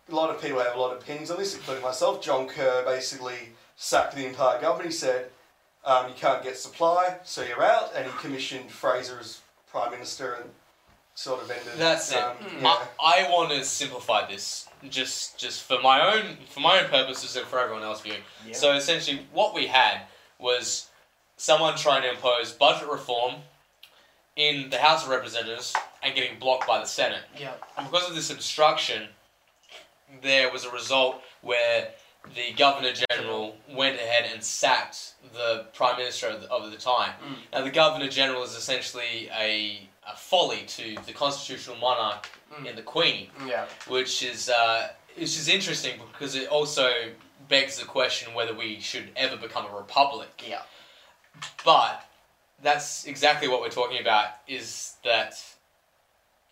a 0.09 0.15
lot 0.15 0.29
of 0.29 0.41
people 0.41 0.59
have 0.59 0.75
a 0.75 0.79
lot 0.79 0.93
of 0.95 1.01
opinions 1.01 1.29
on 1.29 1.37
this, 1.37 1.53
including 1.53 1.83
myself. 1.83 2.21
John 2.21 2.47
Kerr 2.47 2.83
basically 2.83 3.53
sacked 3.75 4.15
the 4.15 4.25
entire 4.25 4.59
government. 4.59 4.89
He 4.91 4.95
said, 4.95 5.29
um, 5.87 6.07
"You 6.09 6.13
can't 6.15 6.43
get 6.43 6.55
supply, 6.57 7.17
so 7.23 7.41
you're 7.43 7.63
out," 7.63 7.91
and 7.95 8.05
he 8.05 8.11
commissioned 8.19 8.69
Fraser 8.71 9.17
as 9.19 9.41
prime 9.71 9.89
minister 9.91 10.33
and 10.33 10.49
sort 11.15 11.41
of 11.41 11.49
ended. 11.49 11.73
That's 11.77 12.11
it. 12.11 12.17
um, 12.19 12.37
Mm. 12.37 12.61
Yeah. 12.61 12.77
I, 13.01 13.25
I 13.25 13.29
want 13.31 13.49
to 13.51 13.63
simplify 13.63 14.27
this 14.27 14.67
just 14.89 15.39
just 15.39 15.63
for 15.63 15.79
my 15.81 16.13
own 16.13 16.37
for 16.49 16.59
my 16.59 16.79
own 16.79 16.89
purposes 16.89 17.35
and 17.35 17.47
for 17.47 17.57
everyone 17.59 17.83
else 17.83 18.01
viewing. 18.01 18.21
Yeah. 18.45 18.53
So 18.53 18.73
essentially, 18.73 19.25
what 19.33 19.55
we 19.55 19.65
had 19.67 20.01
was 20.39 20.89
someone 21.37 21.75
trying 21.77 22.03
to 22.03 22.09
impose 22.11 22.51
budget 22.51 22.87
reform 22.89 23.35
in 24.35 24.69
the 24.69 24.77
House 24.77 25.03
of 25.03 25.09
Representatives 25.09 25.73
and 26.03 26.13
getting 26.13 26.37
blocked 26.39 26.67
by 26.67 26.79
the 26.79 26.85
Senate. 26.85 27.23
yeah. 27.39 27.53
And 27.75 27.89
because 27.89 28.07
of 28.07 28.13
this 28.15 28.29
obstruction, 28.29 29.07
there 30.21 30.51
was 30.51 30.63
a 30.65 30.69
result 30.71 31.21
where 31.41 31.89
the 32.35 32.53
Governor 32.57 32.91
General 33.11 33.55
went 33.69 33.95
ahead 33.97 34.29
and 34.33 34.43
sacked 34.43 35.13
the 35.33 35.65
Prime 35.73 35.97
Minister 35.97 36.27
of 36.27 36.41
the, 36.41 36.49
of 36.49 36.71
the 36.71 36.77
time. 36.77 37.11
Mm. 37.23 37.35
Now, 37.53 37.61
the 37.63 37.71
Governor 37.71 38.07
General 38.09 38.43
is 38.43 38.55
essentially 38.55 39.29
a, 39.37 39.87
a 40.07 40.15
folly 40.15 40.63
to 40.67 40.95
the 41.05 41.13
constitutional 41.13 41.77
monarch 41.77 42.29
Mm. 42.61 42.65
in 42.65 42.75
the 42.77 42.81
Queen, 42.81 43.27
Yeah. 43.45 43.65
which 43.89 44.23
is 44.23 44.47
uh, 44.49 44.87
which 45.15 45.37
is 45.37 45.49
interesting 45.49 45.99
because 46.13 46.33
it 46.33 46.47
also 46.47 46.89
begs 47.49 47.77
the 47.77 47.83
question 47.85 48.33
whether 48.33 48.53
we 48.53 48.79
should 48.79 49.09
ever 49.17 49.35
become 49.35 49.65
a 49.65 49.75
republic. 49.75 50.29
Yeah. 50.47 50.61
But 51.65 52.05
that's 52.63 53.05
exactly 53.05 53.49
what 53.49 53.59
we're 53.61 53.69
talking 53.69 53.99
about. 53.99 54.27
Is 54.47 54.93
that 55.03 55.43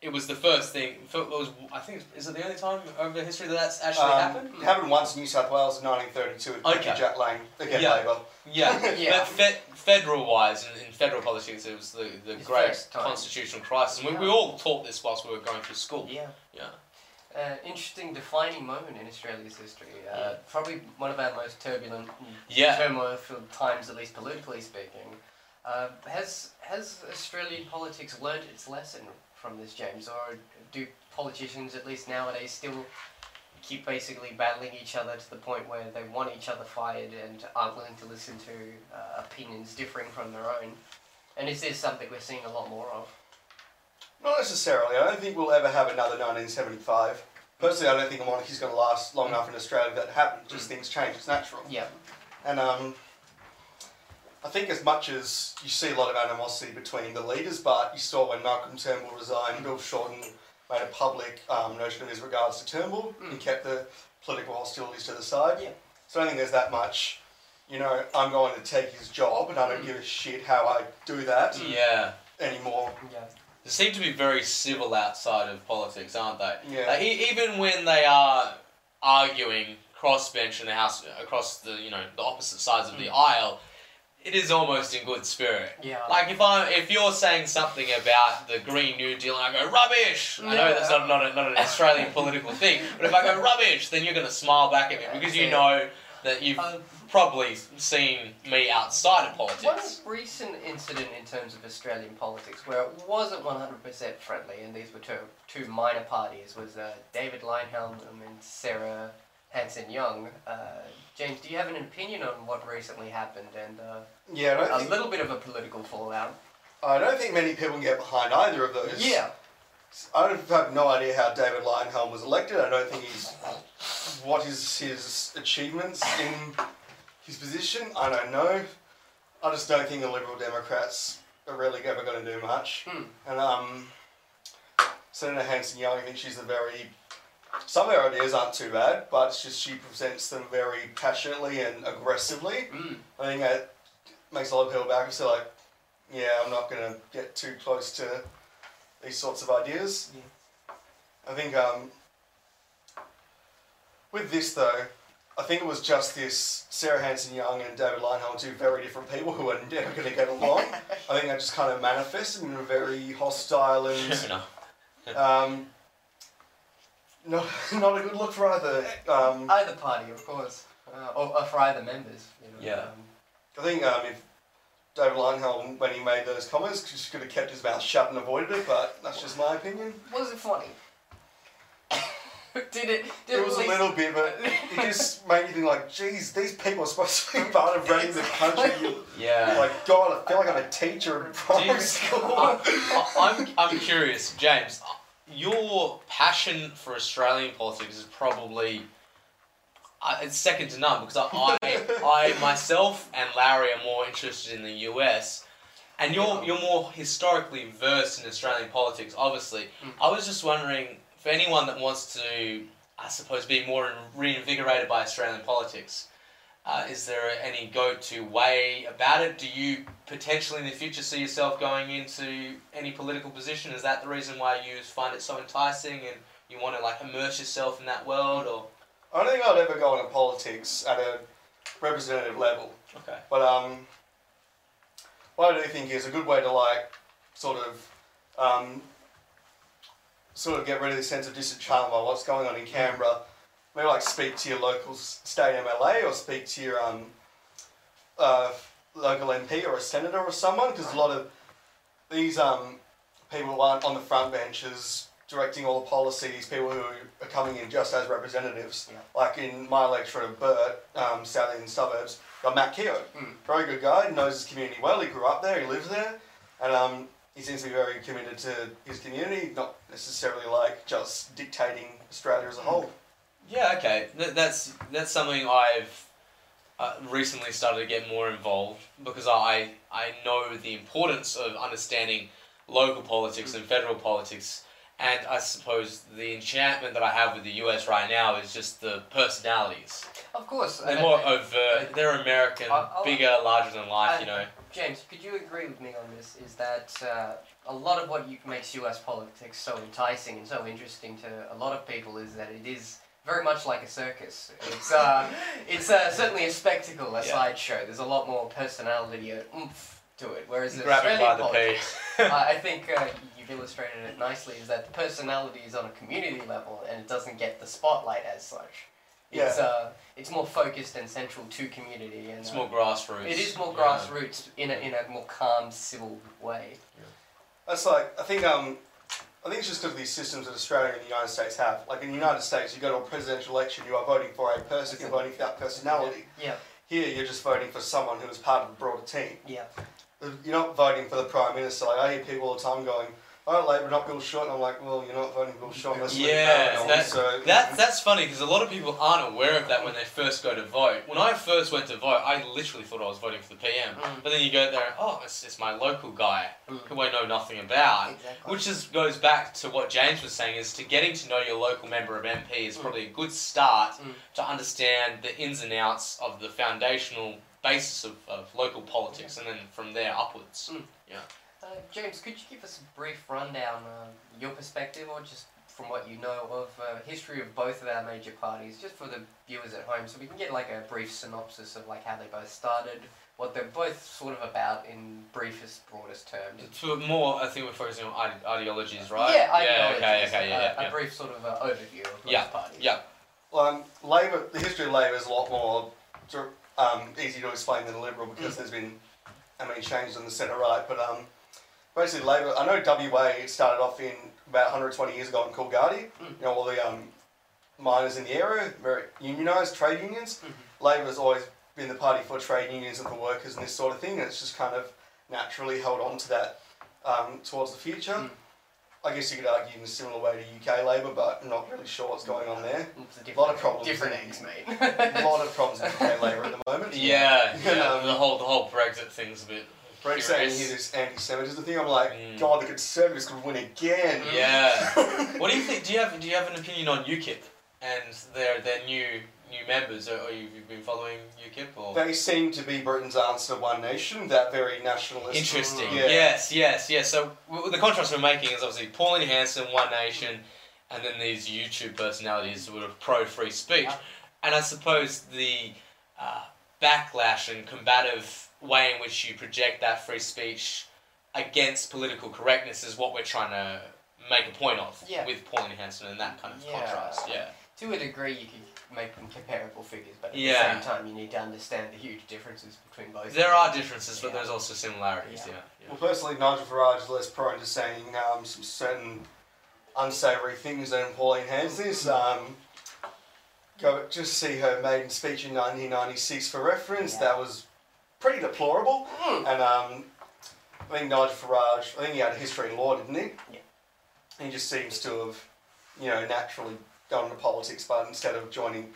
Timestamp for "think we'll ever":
45.20-45.70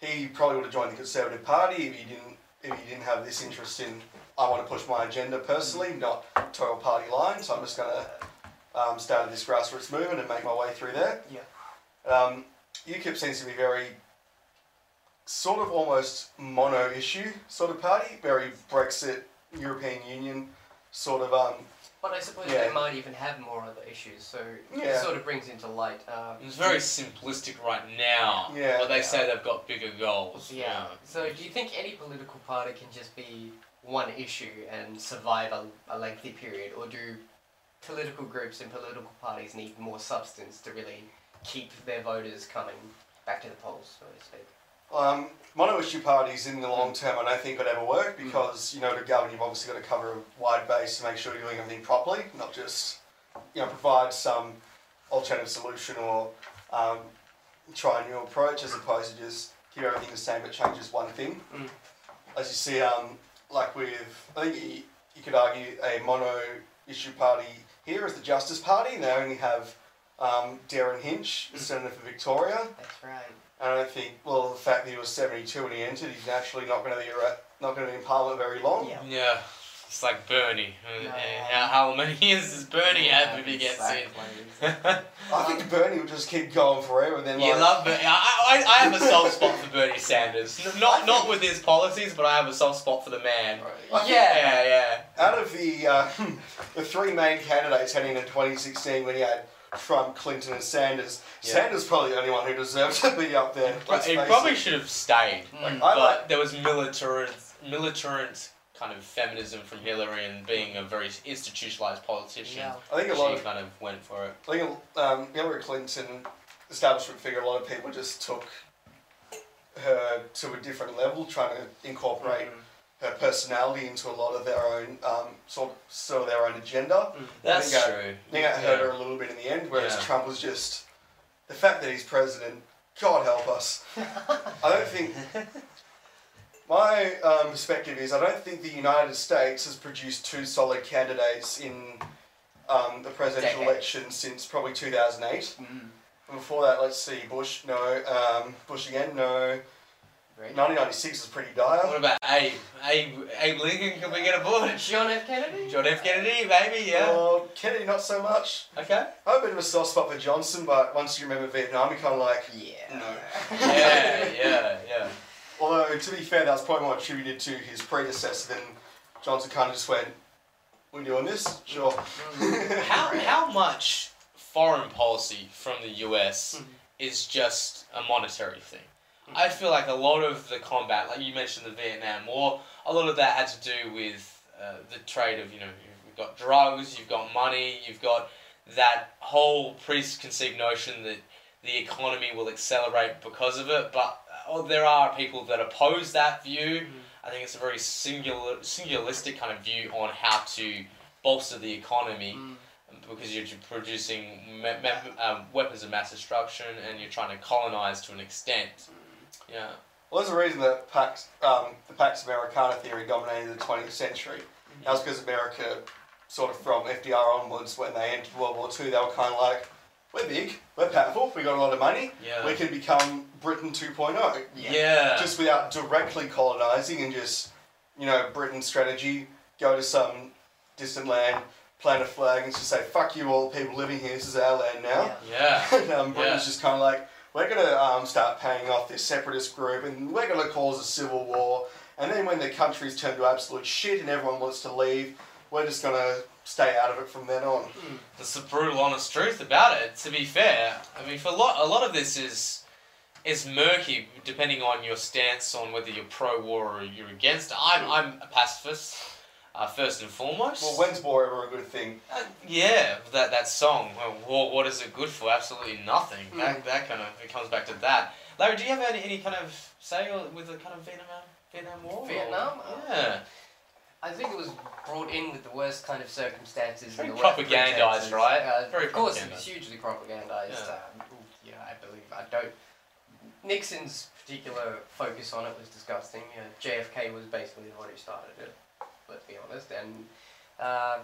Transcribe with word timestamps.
he 0.00 0.26
probably 0.26 0.56
would 0.56 0.64
have 0.66 0.74
joined 0.74 0.92
the 0.92 0.96
Conservative 0.96 1.42
Party 1.42 1.84
if 1.84 1.94
he 1.94 2.04
didn't 2.04 2.36
if 2.62 2.72
he 2.80 2.90
didn't 2.90 3.04
have 3.04 3.24
this 3.24 3.44
interest 3.44 3.80
in 3.80 4.00
I 4.36 4.50
want 4.50 4.66
to 4.66 4.70
push 4.70 4.86
my 4.88 5.04
agenda 5.04 5.38
personally, 5.38 5.94
not 5.94 6.26
total 6.52 6.76
party 6.76 7.10
line. 7.10 7.42
So 7.42 7.54
I'm 7.54 7.60
just 7.60 7.76
going 7.76 7.90
to 7.90 8.80
um, 8.80 8.98
start 8.98 9.30
this 9.30 9.44
grassroots 9.44 9.90
movement 9.90 10.18
and 10.20 10.28
make 10.28 10.44
my 10.44 10.54
way 10.54 10.72
through 10.74 10.92
there. 10.92 11.22
Yeah. 11.30 12.12
Um, 12.12 12.44
UKIP 12.86 13.16
seems 13.16 13.40
to 13.40 13.46
be 13.46 13.52
very 13.52 13.86
sort 15.26 15.58
of 15.60 15.70
almost 15.72 16.30
mono 16.38 16.90
issue 16.90 17.30
sort 17.48 17.70
of 17.70 17.80
party, 17.82 18.16
very 18.22 18.52
Brexit, 18.70 19.22
European 19.58 20.00
Union 20.08 20.48
sort 20.92 21.20
of 21.22 21.32
um, 21.34 21.54
But 22.00 22.12
I 22.12 22.20
suppose 22.20 22.46
Yeah. 22.50 22.68
they 22.68 22.72
might 22.72 22.94
even 22.94 23.12
have 23.14 23.40
more 23.40 23.62
other 23.62 23.82
issues, 23.90 24.22
so 24.24 24.38
Yeah. 24.74 24.84
it 24.84 25.02
sort 25.02 25.16
of 25.16 25.24
brings 25.24 25.48
into 25.48 25.66
light. 25.66 26.00
Um, 26.08 26.36
It's 26.40 26.54
very 26.56 26.78
simplistic 26.78 27.60
right 27.64 27.82
now. 27.98 28.52
Yeah. 28.54 28.78
But 28.78 28.88
they 28.88 29.02
say 29.02 29.26
they've 29.26 29.42
got 29.42 29.66
bigger 29.66 29.90
goals. 29.98 30.52
Yeah. 30.52 30.86
So 31.04 31.32
do 31.32 31.42
you 31.42 31.50
think 31.50 31.76
any 31.76 31.92
political 31.92 32.38
party 32.46 32.72
can 32.74 32.88
just 32.92 33.16
be 33.16 33.52
one 33.82 34.10
issue 34.10 34.66
and 34.70 35.00
survive 35.00 35.52
a, 35.52 35.66
a 35.88 35.98
lengthy 35.98 36.30
period, 36.30 36.72
or 36.74 36.86
do 36.86 37.16
political 37.80 38.24
groups 38.24 38.60
and 38.60 38.70
political 38.70 39.10
parties 39.20 39.54
need 39.54 39.76
more 39.78 39.98
substance 39.98 40.60
to 40.62 40.72
really 40.72 41.04
keep 41.44 41.70
their 41.86 42.02
voters 42.02 42.46
coming 42.46 42.76
back 43.24 43.42
to 43.42 43.48
the 43.48 43.56
polls, 43.56 43.96
so 43.98 44.06
to 44.06 44.24
speak? 44.24 44.46
Um, 44.94 45.26
mono 45.54 45.78
issue 45.80 46.00
parties 46.00 46.46
in 46.46 46.60
the 46.60 46.68
long 46.68 46.92
term, 46.92 47.18
I 47.18 47.24
don't 47.24 47.40
think 47.40 47.58
would 47.58 47.66
ever 47.66 47.84
work 47.84 48.18
because 48.18 48.74
you 48.74 48.80
know 48.80 48.96
to 48.96 49.04
govern 49.04 49.32
you've 49.32 49.40
obviously 49.40 49.72
got 49.72 49.82
to 49.82 49.88
cover 49.88 50.12
a 50.12 50.42
wide 50.42 50.68
base 50.68 50.98
to 50.98 51.04
make 51.04 51.16
sure 51.16 51.34
you're 51.34 51.42
doing 51.42 51.58
everything 51.58 51.82
properly, 51.82 52.24
not 52.38 52.52
just 52.52 52.98
you 53.54 53.62
know 53.62 53.68
provide 53.68 54.12
some 54.12 54.52
alternative 55.10 55.48
solution 55.48 55.96
or 55.96 56.30
um, 56.72 56.98
try 57.74 58.02
a 58.02 58.08
new 58.08 58.18
approach 58.18 58.64
as 58.64 58.74
opposed 58.74 59.16
to 59.16 59.22
just 59.22 59.52
keep 59.74 59.84
everything 59.84 60.10
the 60.10 60.16
same 60.16 60.42
but 60.42 60.52
change 60.52 60.76
just 60.76 60.92
one 60.92 61.08
thing. 61.12 61.40
Mm. 61.54 61.68
As 62.38 62.48
you 62.48 62.54
see, 62.54 62.80
um, 62.80 63.18
like 63.50 63.74
with 63.74 64.30
I 64.36 64.44
think 64.44 64.56
you, 64.56 64.82
you 65.14 65.22
could 65.22 65.34
argue 65.34 65.76
a 65.82 66.02
mono 66.04 66.40
issue 66.86 67.12
party 67.12 67.46
here 67.86 68.04
is 68.04 68.14
the 68.14 68.22
Justice 68.22 68.58
Party. 68.58 68.96
and 68.96 69.04
They 69.04 69.12
only 69.12 69.36
have 69.36 69.74
um, 70.18 70.58
Derryn 70.68 71.00
Hinch, 71.00 71.50
the 71.52 71.58
Senator 71.58 71.90
for 71.90 72.04
Victoria. 72.04 72.66
That's 72.76 73.04
right. 73.04 73.22
I 73.60 73.74
don't 73.74 73.88
think. 73.90 74.12
Well, 74.24 74.50
the 74.50 74.56
fact 74.56 74.84
that 74.84 74.90
he 74.90 74.98
was 74.98 75.08
seventy-two 75.08 75.62
when 75.64 75.72
he 75.72 75.82
entered, 75.82 76.10
he's 76.10 76.28
actually 76.28 76.66
not 76.66 76.84
going 76.84 76.96
to 76.98 77.02
be 77.04 77.10
ar- 77.10 77.36
not 77.60 77.74
going 77.74 77.86
to 77.86 77.92
be 77.92 77.98
in 77.98 78.04
Parliament 78.04 78.38
very 78.38 78.60
long. 78.60 78.88
Yeah. 78.88 79.00
Yeah. 79.08 79.38
It's 79.88 80.02
like 80.02 80.28
Bernie. 80.28 80.74
Uh, 80.84 81.04
No. 81.04 81.10
How, 81.10 81.66
how 81.68 81.94
many 81.94 82.14
years 82.20 82.52
does 82.52 82.64
Bernie 82.64 83.06
have 83.06 83.38
if 83.38 83.46
he 83.46 83.56
gets 83.56 83.80
in? 83.92 84.08
I 85.32 85.44
think 85.44 85.70
Bernie 85.70 86.00
will 86.00 86.08
just 86.08 86.28
keep 86.28 86.52
going 86.52 86.82
forever. 86.82 87.22
Then 87.22 87.40
You 87.40 87.52
like, 87.52 87.60
love 87.60 87.84
Bernie. 87.84 88.04
I, 88.04 88.10
I, 88.48 88.64
I 88.66 88.78
have 88.84 88.94
a 88.94 88.98
soft 88.98 89.34
spot 89.34 89.54
for 89.56 89.70
Bernie 89.70 89.96
Sanders. 89.98 90.60
Not 90.80 91.06
not 91.06 91.28
with 91.28 91.40
his 91.40 91.60
policies, 91.60 92.12
but 92.14 92.26
I 92.26 92.36
have 92.36 92.48
a 92.48 92.52
soft 92.52 92.80
spot 92.80 93.04
for 93.04 93.10
the 93.10 93.20
man. 93.20 93.60
I 93.94 93.98
think- 94.00 94.10
Yeah, 94.10 94.64
yeah. 94.64 95.00
out 95.18 95.38
of 95.38 95.52
the 95.56 95.86
uh, 95.86 96.08
the 96.74 96.82
three 96.84 97.12
main 97.12 97.38
candidates 97.38 97.92
heading 97.92 98.16
into 98.16 98.28
twenty 98.28 98.56
sixteen, 98.56 99.06
when 99.06 99.14
he 99.14 99.20
had 99.20 99.44
Trump, 99.78 100.16
Clinton, 100.16 100.52
and 100.54 100.62
Sanders, 100.62 101.22
Yeah. 101.42 101.52
Sanders 101.52 101.84
probably 101.84 102.10
the 102.10 102.18
only 102.18 102.30
one 102.30 102.46
who 102.46 102.54
deserved 102.54 102.96
to 103.02 103.10
be 103.16 103.34
up 103.36 103.54
there. 103.54 103.76
But 103.86 104.04
he 104.04 104.16
probably 104.16 104.52
it. 104.52 104.56
should 104.58 104.72
have 104.74 104.88
stayed. 104.90 105.44
Mm. 105.54 105.64
I 105.76 105.78
but 105.78 105.98
like- 105.98 106.28
there 106.28 106.38
was 106.38 106.52
militarant, 106.54 107.32
militarant 107.68 108.48
kind 108.74 108.92
of 108.96 109.02
feminism 109.02 109.60
from 109.62 109.78
Hillary 109.78 110.24
and 110.26 110.46
being 110.46 110.76
a 110.76 110.82
very 110.82 111.10
institutionalized 111.24 112.04
politician. 112.06 112.58
Yeah. 112.58 112.74
I 112.92 112.96
think 112.96 113.08
a 113.10 113.14
She 113.16 113.20
lot 113.22 113.32
of 113.34 113.42
kind 113.42 113.58
of 113.58 113.68
went 113.80 114.04
for 114.04 114.26
it. 114.26 114.34
I 114.48 114.58
think 114.58 114.78
um, 114.96 115.28
Hillary 115.32 115.62
Clinton, 115.62 116.26
establishment 116.70 117.18
figure, 117.20 117.40
a 117.40 117.46
lot 117.46 117.62
of 117.62 117.66
people 117.68 117.90
just 117.90 118.20
took 118.22 118.46
her 119.82 120.22
to 120.34 120.52
a 120.52 120.56
different 120.58 120.96
level, 120.96 121.24
trying 121.24 121.56
to 121.56 121.88
incorporate 121.88 122.48
Mm. 122.48 122.60
Her 123.00 123.10
personality 123.20 123.86
into 123.86 124.08
a 124.08 124.12
lot 124.16 124.34
of 124.34 124.44
their 124.46 124.58
own 124.58 124.98
um, 125.04 125.26
sort 125.46 125.70
of, 125.70 125.76
sort 125.88 126.22
of 126.22 126.28
their 126.28 126.46
own 126.46 126.54
agenda. 126.54 127.12
That's 127.42 127.70
think 127.70 127.84
I- 127.84 127.90
true. 127.90 128.10
I 128.10 128.30
think 128.30 128.44
that 128.44 128.58
hurt 128.58 128.80
her 128.80 128.90
a 128.90 128.96
little 128.98 129.16
bit 129.16 129.30
in 129.30 129.36
the 129.36 129.50
end, 129.50 129.70
whereas 129.70 129.94
Yeah. 129.94 130.00
Trump 130.02 130.26
was 130.26 130.40
just 130.40 130.84
the 131.48 131.54
fact 131.54 131.82
that 131.82 131.90
he's 131.90 132.04
president. 132.04 132.62
God 133.00 133.24
help 133.24 133.46
us. 133.48 133.84
I 133.96 134.70
don't 134.70 134.88
think. 134.88 135.14
My 136.68 137.14
um, 137.22 137.50
perspective 137.50 137.98
is 137.98 138.12
I 138.12 138.18
don't 138.18 138.38
think 138.38 138.62
the 138.62 138.70
United 138.70 139.14
States 139.14 139.66
has 139.66 139.76
produced 139.76 140.26
two 140.26 140.44
solid 140.44 140.82
candidates 140.82 141.60
in 141.60 141.74
um, 142.68 143.02
the 143.02 143.10
presidential 143.10 143.60
Decade. 143.60 143.68
election 143.68 144.10
since 144.10 144.46
probably 144.46 144.72
2008. 144.72 145.56
Mm. 145.60 145.80
Before 146.34 146.62
that, 146.62 146.82
let's 146.82 147.00
see, 147.00 147.20
Bush, 147.30 147.64
no. 147.68 148.02
Um, 148.44 148.54
Bush 148.66 148.88
again, 148.88 149.14
no. 149.14 149.60
Right. 150.38 150.54
1996 150.54 151.22
was 151.22 151.30
pretty 151.30 151.48
dire. 151.56 151.78
What 151.86 151.96
about 151.96 152.18
Abe? 152.28 152.52
Abe, 152.86 153.26
Abe 153.40 153.58
Lincoln? 153.58 154.00
Can 154.00 154.12
we 154.12 154.22
get 154.22 154.38
aboard? 154.38 154.76
John 154.76 155.10
F. 155.10 155.26
Kennedy? 155.26 155.70
John 155.70 155.86
F. 155.86 156.04
Kennedy, 156.04 156.46
maybe, 156.46 156.90
yeah. 156.90 157.06
Well, 157.08 157.48
Kennedy, 157.54 157.86
not 157.86 158.02
so 158.02 158.22
much. 158.22 158.66
Okay. 158.76 159.06
I 159.26 159.30
have 159.30 159.42
a 159.42 159.46
bit 159.46 159.52
of 159.52 159.58
a 159.58 159.62
soft 159.62 159.88
spot 159.90 160.12
for 160.12 160.18
Johnson, 160.18 160.66
but 160.66 160.94
once 160.94 161.18
you 161.18 161.26
remember 161.26 161.48
Vietnam, 161.50 161.88
you're 161.88 161.98
kind 162.00 162.12
of 162.12 162.20
like, 162.20 162.44
Yeah. 162.54 162.74
No. 162.98 163.16
Yeah, 163.60 164.28
yeah, 164.38 164.76
yeah. 164.86 165.08
Although, 165.58 165.96
to 165.96 166.10
be 166.10 166.18
fair, 166.18 166.44
that 166.44 166.50
was 166.52 166.62
probably 166.62 166.84
more 166.86 166.98
attributed 166.98 167.40
to 167.40 167.52
his 167.52 167.80
predecessor 167.80 168.52
than 168.52 168.62
Johnson 169.24 169.50
kind 169.50 169.70
of 169.70 169.74
just 169.74 169.88
went, 169.88 170.08
we're 170.92 171.02
doing 171.02 171.24
this? 171.24 171.62
Sure. 171.64 171.92
Mm. 171.92 172.78
How, 172.82 173.18
how 173.20 173.50
much 173.52 174.10
foreign 174.34 174.90
policy 174.90 175.48
from 175.52 175.74
the 175.82 175.88
US 176.06 176.60
Mhm. 176.60 176.64
is 176.98 177.26
just 177.26 177.86
a 177.94 178.02
monetary 178.02 178.60
thing? 178.60 178.80
I 179.34 179.48
feel 179.48 179.70
like 179.70 179.88
a 179.88 179.94
lot 179.94 180.22
of 180.22 180.48
the 180.48 180.58
combat, 180.58 181.08
like 181.08 181.20
you 181.20 181.34
mentioned 181.34 181.66
the 181.66 181.70
Vietnam 181.70 182.26
War, 182.26 182.60
a 182.84 182.92
lot 182.92 183.08
of 183.08 183.16
that 183.16 183.32
had 183.36 183.48
to 183.48 183.60
do 183.62 183.92
with 183.94 184.42
uh, 184.62 184.74
the 184.92 184.98
trade 185.00 185.40
of, 185.40 185.52
you 185.52 185.60
know, 185.60 185.66
you've 186.06 186.16
got 186.16 186.36
drugs, 186.36 186.98
you've 186.98 187.08
got 187.08 187.32
money, 187.34 187.80
you've 187.86 188.00
got 188.00 188.28
that 188.76 189.14
whole 189.18 189.74
preconceived 189.74 190.56
notion 190.58 191.02
that 191.04 191.16
the 191.62 191.76
economy 191.76 192.28
will 192.34 192.48
accelerate 192.48 193.20
because 193.22 193.58
of 193.58 193.68
it. 193.68 193.92
But 193.92 194.20
uh, 194.48 194.62
there 194.62 194.86
are 194.86 195.14
people 195.16 195.44
that 195.46 195.60
oppose 195.60 196.12
that 196.12 196.44
view. 196.44 196.82
Mhm. 196.86 196.88
I 197.24 197.30
think 197.30 197.42
it's 197.42 197.56
a 197.56 197.58
very 197.58 197.78
singular, 197.78 198.56
singulistic 198.58 199.38
kind 199.38 199.50
of 199.50 199.58
view 199.64 199.90
on 199.92 200.10
how 200.10 200.44
to 200.54 200.84
bolster 201.24 201.58
the 201.58 201.72
economy 201.72 202.34
Mm. 202.36 202.56
because 203.10 203.34
you're 203.34 203.44
producing 203.68 204.40
um, 205.20 205.46
weapons 205.52 205.82
of 205.82 205.90
mass 205.90 206.12
destruction 206.12 206.66
and 206.88 207.00
you're 207.00 207.10
trying 207.10 207.36
to 207.36 207.42
colonize 207.42 208.00
to 208.02 208.12
an 208.12 208.20
extent. 208.20 208.88
Yeah. 209.52 209.70
Well, 210.10 210.22
there's 210.22 210.32
a 210.32 210.38
reason 210.38 210.60
that 210.60 210.90
Pax, 210.92 211.28
um, 211.42 211.66
the 211.88 211.94
Pax 211.94 212.24
Americana 212.24 212.74
theory 212.76 213.06
dominated 213.06 213.50
the 213.52 213.58
20th 213.62 213.90
century. 213.90 214.40
That 214.84 214.92
was 214.92 215.02
because 215.02 215.22
America, 215.22 215.78
sort 216.28 216.50
of 216.50 216.58
from 216.58 216.84
FDR 216.84 217.40
onwards, 217.42 217.76
when 217.76 217.92
they 217.94 218.10
entered 218.16 218.34
World 218.38 218.56
War 218.56 218.68
II, 218.68 218.90
they 218.90 218.96
were 218.96 219.10
kind 219.12 219.34
of 219.34 219.40
like, 219.40 219.68
we're 220.12 220.28
big, 220.28 220.54
we're 220.76 220.88
powerful, 220.88 221.32
we 221.34 221.42
got 221.42 221.56
a 221.58 221.60
lot 221.60 221.72
of 221.72 221.78
money, 221.80 222.12
Yeah. 222.24 222.46
we 222.46 222.54
can 222.54 222.68
become 222.68 223.26
Britain 223.42 223.70
2.0. 223.70 224.42
yeah. 224.56 225.16
Just 225.18 225.38
without 225.38 225.70
directly 225.70 226.26
colonising 226.26 227.02
and 227.02 227.12
just, 227.12 227.50
you 227.98 228.06
know, 228.06 228.30
Britain's 228.32 228.66
strategy, 228.66 229.26
go 229.60 229.74
to 229.76 229.82
some 229.82 230.30
distant 230.76 231.06
land, 231.06 231.42
plant 231.80 232.02
a 232.02 232.06
flag 232.06 232.44
and 232.44 232.52
just 232.52 232.68
say, 232.68 232.82
fuck 232.84 233.16
you 233.16 233.28
all 233.28 233.50
the 233.50 233.58
people 233.58 233.76
living 233.76 233.98
here, 233.98 234.14
this 234.14 234.26
is 234.28 234.36
our 234.36 234.56
land 234.58 234.82
now. 234.82 235.16
Yeah. 235.28 235.64
yeah. 235.72 235.78
and 235.82 235.90
um, 235.92 236.12
Britain's 236.12 236.42
Yeah. 236.42 236.46
just 236.46 236.62
kind 236.62 236.74
of 236.74 236.80
like, 236.80 237.06
we're 237.36 237.50
going 237.50 237.64
to 237.66 237.84
um, 237.84 238.06
start 238.06 238.40
paying 238.40 238.70
off 238.70 238.88
this 238.88 239.04
separatist 239.04 239.54
group 239.54 239.84
and 239.84 240.10
we're 240.10 240.26
going 240.26 240.40
to 240.40 240.50
cause 240.54 240.80
a 240.80 240.82
civil 240.82 241.26
war. 241.26 241.66
And 241.98 242.10
then 242.10 242.24
when 242.24 242.38
the 242.38 242.48
country's 242.48 242.98
turned 242.98 243.18
to 243.18 243.26
absolute 243.26 243.66
shit 243.66 244.00
and 244.00 244.08
everyone 244.08 244.40
wants 244.40 244.62
to 244.62 244.72
leave, 244.72 245.18
we're 245.50 245.66
just 245.66 245.82
going 245.82 245.94
to 245.94 246.22
stay 246.44 246.78
out 246.82 246.90
of 246.90 246.98
it 246.98 247.10
from 247.10 247.26
then 247.26 247.44
on. 247.44 247.64
Mm. 247.64 247.98
That's 248.16 248.32
the 248.32 248.40
brutal, 248.40 248.78
honest 248.78 249.12
truth 249.12 249.42
about 249.42 249.78
it. 249.82 249.96
To 249.96 250.10
be 250.10 250.24
fair, 250.24 250.80
I 250.98 251.06
mean, 251.06 251.18
for 251.18 251.28
a 251.28 251.36
lot, 251.36 251.62
a 251.62 251.68
lot 251.68 251.86
of 251.86 251.92
this 251.92 252.16
is 252.16 252.62
is 253.26 253.44
murky 253.44 254.06
depending 254.24 254.62
on 254.62 254.84
your 254.84 254.94
stance 254.94 255.52
on 255.54 255.72
whether 255.72 255.90
you're 255.90 256.04
pro-war 256.04 256.78
or 256.78 256.84
you're 256.84 257.08
against. 257.08 257.50
it. 257.50 257.56
I'm 257.60 257.90
I'm 257.90 258.22
a 258.22 258.28
pacifist, 258.28 258.96
uh, 259.56 259.66
first 259.66 260.02
and 260.02 260.10
foremost. 260.10 260.62
Well, 260.62 260.74
when's 260.78 261.02
war 261.02 261.26
ever 261.26 261.46
a 261.46 261.50
good 261.50 261.66
thing? 261.66 262.00
Uh, 262.12 262.22
yeah, 262.46 262.98
that 263.12 263.30
that 263.30 263.48
song. 263.48 263.90
Well, 263.96 264.16
war, 264.28 264.52
what 264.52 264.66
is 264.66 264.82
it 264.82 264.92
good 264.92 265.08
for? 265.08 265.30
Absolutely 265.30 265.80
nothing. 265.84 266.26
Mm. 266.32 266.38
That, 266.38 266.64
that 266.64 266.88
kind 266.88 267.00
of 267.00 267.08
it 267.22 267.32
comes 267.32 267.48
back 267.48 267.66
to 267.66 267.74
that. 267.80 268.14
Larry, 268.38 268.56
do 268.56 268.64
you 268.64 268.68
have 268.68 268.84
any, 268.86 269.02
any 269.02 269.18
kind 269.18 269.34
of 269.36 269.72
say 269.80 270.10
with 270.34 270.46
the 270.48 270.54
kind 270.54 270.74
of 270.74 270.82
Vietnam 270.82 271.06
Vietnam 271.52 271.82
War? 271.84 272.00
or- 272.00 272.06
Vietnam? 272.06 272.58
Yeah. 272.88 273.20
I 274.02 274.12
think 274.12 274.30
it 274.30 274.36
was 274.36 274.50
brought 274.86 275.10
in 275.10 275.32
with 275.32 275.42
the 275.42 275.50
worst 275.50 275.86
kind 275.86 276.02
of 276.02 276.08
circumstances. 276.08 276.94
Very 276.94 277.08
and 277.08 277.18
the 277.18 277.22
worst 277.22 277.38
propagandized, 277.38 278.12
right? 278.12 278.42
Uh, 278.42 278.68
Very 278.70 278.86
of 278.86 278.92
course, 278.92 279.20
it 279.20 279.30
was 279.32 279.44
hugely 279.44 279.78
propagandized. 279.78 280.50
Yeah. 280.50 281.00
Um, 281.00 281.06
yeah, 281.44 281.54
I 281.60 281.74
believe. 281.84 282.04
I 282.12 282.24
don't. 282.30 282.52
Nixon's 283.42 284.08
particular 284.20 284.80
focus 284.90 285.32
on 285.32 285.46
it 285.46 285.56
was 285.58 285.68
disgusting. 285.68 286.22
You 286.34 286.42
know, 286.42 286.50
JFK 286.60 287.12
was 287.12 287.24
basically 287.24 287.70
the 287.70 287.78
one 287.78 287.88
who 287.88 287.96
started 287.96 288.30
it. 288.38 288.54
Let's 289.08 289.24
be 289.24 289.34
honest. 289.48 289.70
And 289.70 290.06
uh, 290.60 290.98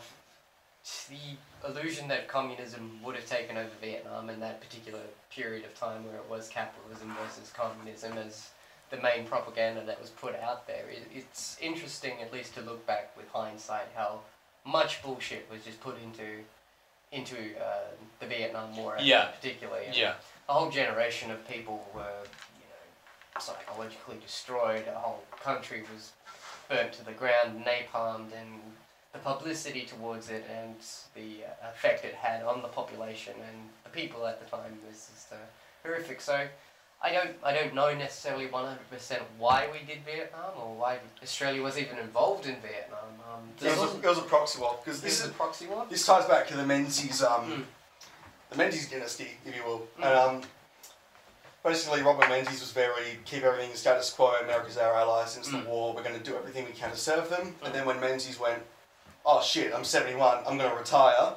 the 1.08 1.68
illusion 1.68 2.08
that 2.08 2.28
communism 2.28 3.00
would 3.02 3.16
have 3.16 3.26
taken 3.26 3.56
over 3.56 3.70
Vietnam 3.80 4.30
in 4.30 4.40
that 4.40 4.60
particular 4.60 5.00
period 5.30 5.64
of 5.64 5.78
time 5.78 6.04
where 6.04 6.16
it 6.16 6.28
was 6.28 6.48
capitalism 6.48 7.14
versus 7.22 7.52
communism 7.54 8.18
as 8.18 8.50
the 8.90 8.96
main 8.98 9.24
propaganda 9.26 9.82
that 9.86 10.00
was 10.00 10.10
put 10.10 10.34
out 10.40 10.66
there. 10.66 10.84
It, 10.90 11.08
it's 11.14 11.56
interesting, 11.60 12.20
at 12.20 12.32
least, 12.32 12.54
to 12.54 12.60
look 12.60 12.86
back 12.86 13.16
with 13.16 13.26
hindsight, 13.32 13.86
how 13.94 14.20
much 14.64 15.02
bullshit 15.02 15.48
was 15.50 15.62
just 15.64 15.80
put 15.80 15.96
into 16.02 16.42
into 17.10 17.36
uh, 17.60 17.90
the 18.20 18.26
Vietnam 18.26 18.74
War, 18.74 18.96
Yeah. 18.98 19.26
particularly. 19.26 19.84
And 19.86 19.94
Yeah. 19.94 20.14
a 20.48 20.52
whole 20.54 20.70
generation 20.70 21.30
of 21.30 21.46
people 21.46 21.86
were, 21.94 22.22
you 22.58 22.64
know, 22.64 23.38
psychologically 23.38 24.16
destroyed. 24.18 24.88
A 24.88 24.98
whole 24.98 25.22
country 25.38 25.84
was 25.92 26.12
burnt 26.68 26.92
to 26.94 27.04
the 27.04 27.12
ground, 27.12 27.64
napalmed, 27.64 28.32
and 28.40 28.60
the 29.12 29.18
publicity 29.18 29.82
towards 29.82 30.30
it 30.30 30.44
and 30.50 30.74
the 31.14 31.44
uh, 31.44 31.70
effect 31.70 32.04
it 32.04 32.14
had 32.14 32.42
on 32.42 32.62
the 32.62 32.68
population 32.68 33.34
and 33.36 33.68
the 33.84 33.90
people 33.90 34.26
at 34.26 34.42
the 34.42 34.46
time 34.56 34.78
was 34.88 35.08
just 35.12 35.32
uh, 35.32 35.36
horrific. 35.82 36.20
So. 36.20 36.46
I 37.04 37.12
don't, 37.12 37.34
I 37.42 37.52
don't 37.52 37.74
know 37.74 37.92
necessarily 37.92 38.46
100% 38.46 38.76
why 39.36 39.66
we 39.72 39.80
did 39.92 40.04
Vietnam 40.04 40.52
or 40.56 40.76
why 40.76 40.98
Australia 41.20 41.60
was 41.60 41.76
even 41.76 41.98
involved 41.98 42.46
in 42.46 42.54
Vietnam. 42.62 43.08
Um, 43.28 43.42
It 43.60 43.76
was, 43.76 43.94
a, 43.94 43.98
it 43.98 44.04
was 44.04 44.18
a 44.18 44.22
proxy 44.22 44.60
war 44.60 44.78
because 44.84 45.00
this 45.00 45.10
this 45.18 45.18
is 45.18 45.24
is 45.24 45.30
a 45.32 45.34
proxy 45.34 45.66
war? 45.66 45.84
this 45.90 46.06
ties 46.06 46.26
back 46.26 46.46
to 46.46 46.56
the 46.56 46.64
Menzies 46.64 47.20
um, 47.20 47.50
Mm. 47.50 47.64
the 48.50 48.56
Menzies 48.56 48.88
dynasty, 48.88 49.30
if 49.44 49.56
you 49.56 49.64
will. 49.64 49.88
Mm. 49.98 50.04
And 50.04 50.14
um, 50.14 50.42
basically, 51.64 52.02
Robert 52.02 52.28
Menzies 52.28 52.60
was 52.60 52.72
very 52.72 53.18
keep 53.24 53.42
everything 53.42 53.74
status 53.74 54.10
quo. 54.10 54.34
America's 54.42 54.76
our 54.76 54.94
ally 54.94 55.24
since 55.26 55.48
Mm. 55.48 55.62
the 55.64 55.68
war. 55.70 55.92
We're 55.94 56.02
going 56.02 56.18
to 56.18 56.24
do 56.30 56.36
everything 56.36 56.64
we 56.66 56.72
can 56.72 56.90
to 56.90 56.96
serve 56.96 57.28
them. 57.30 57.54
Mm. 57.60 57.66
And 57.66 57.74
then 57.74 57.86
when 57.86 58.00
Menzies 58.00 58.38
went, 58.38 58.62
oh 59.24 59.42
shit, 59.42 59.72
I'm 59.74 59.84
71, 59.84 60.38
I'm 60.46 60.58
going 60.58 60.70
to 60.70 60.76
retire, 60.76 61.34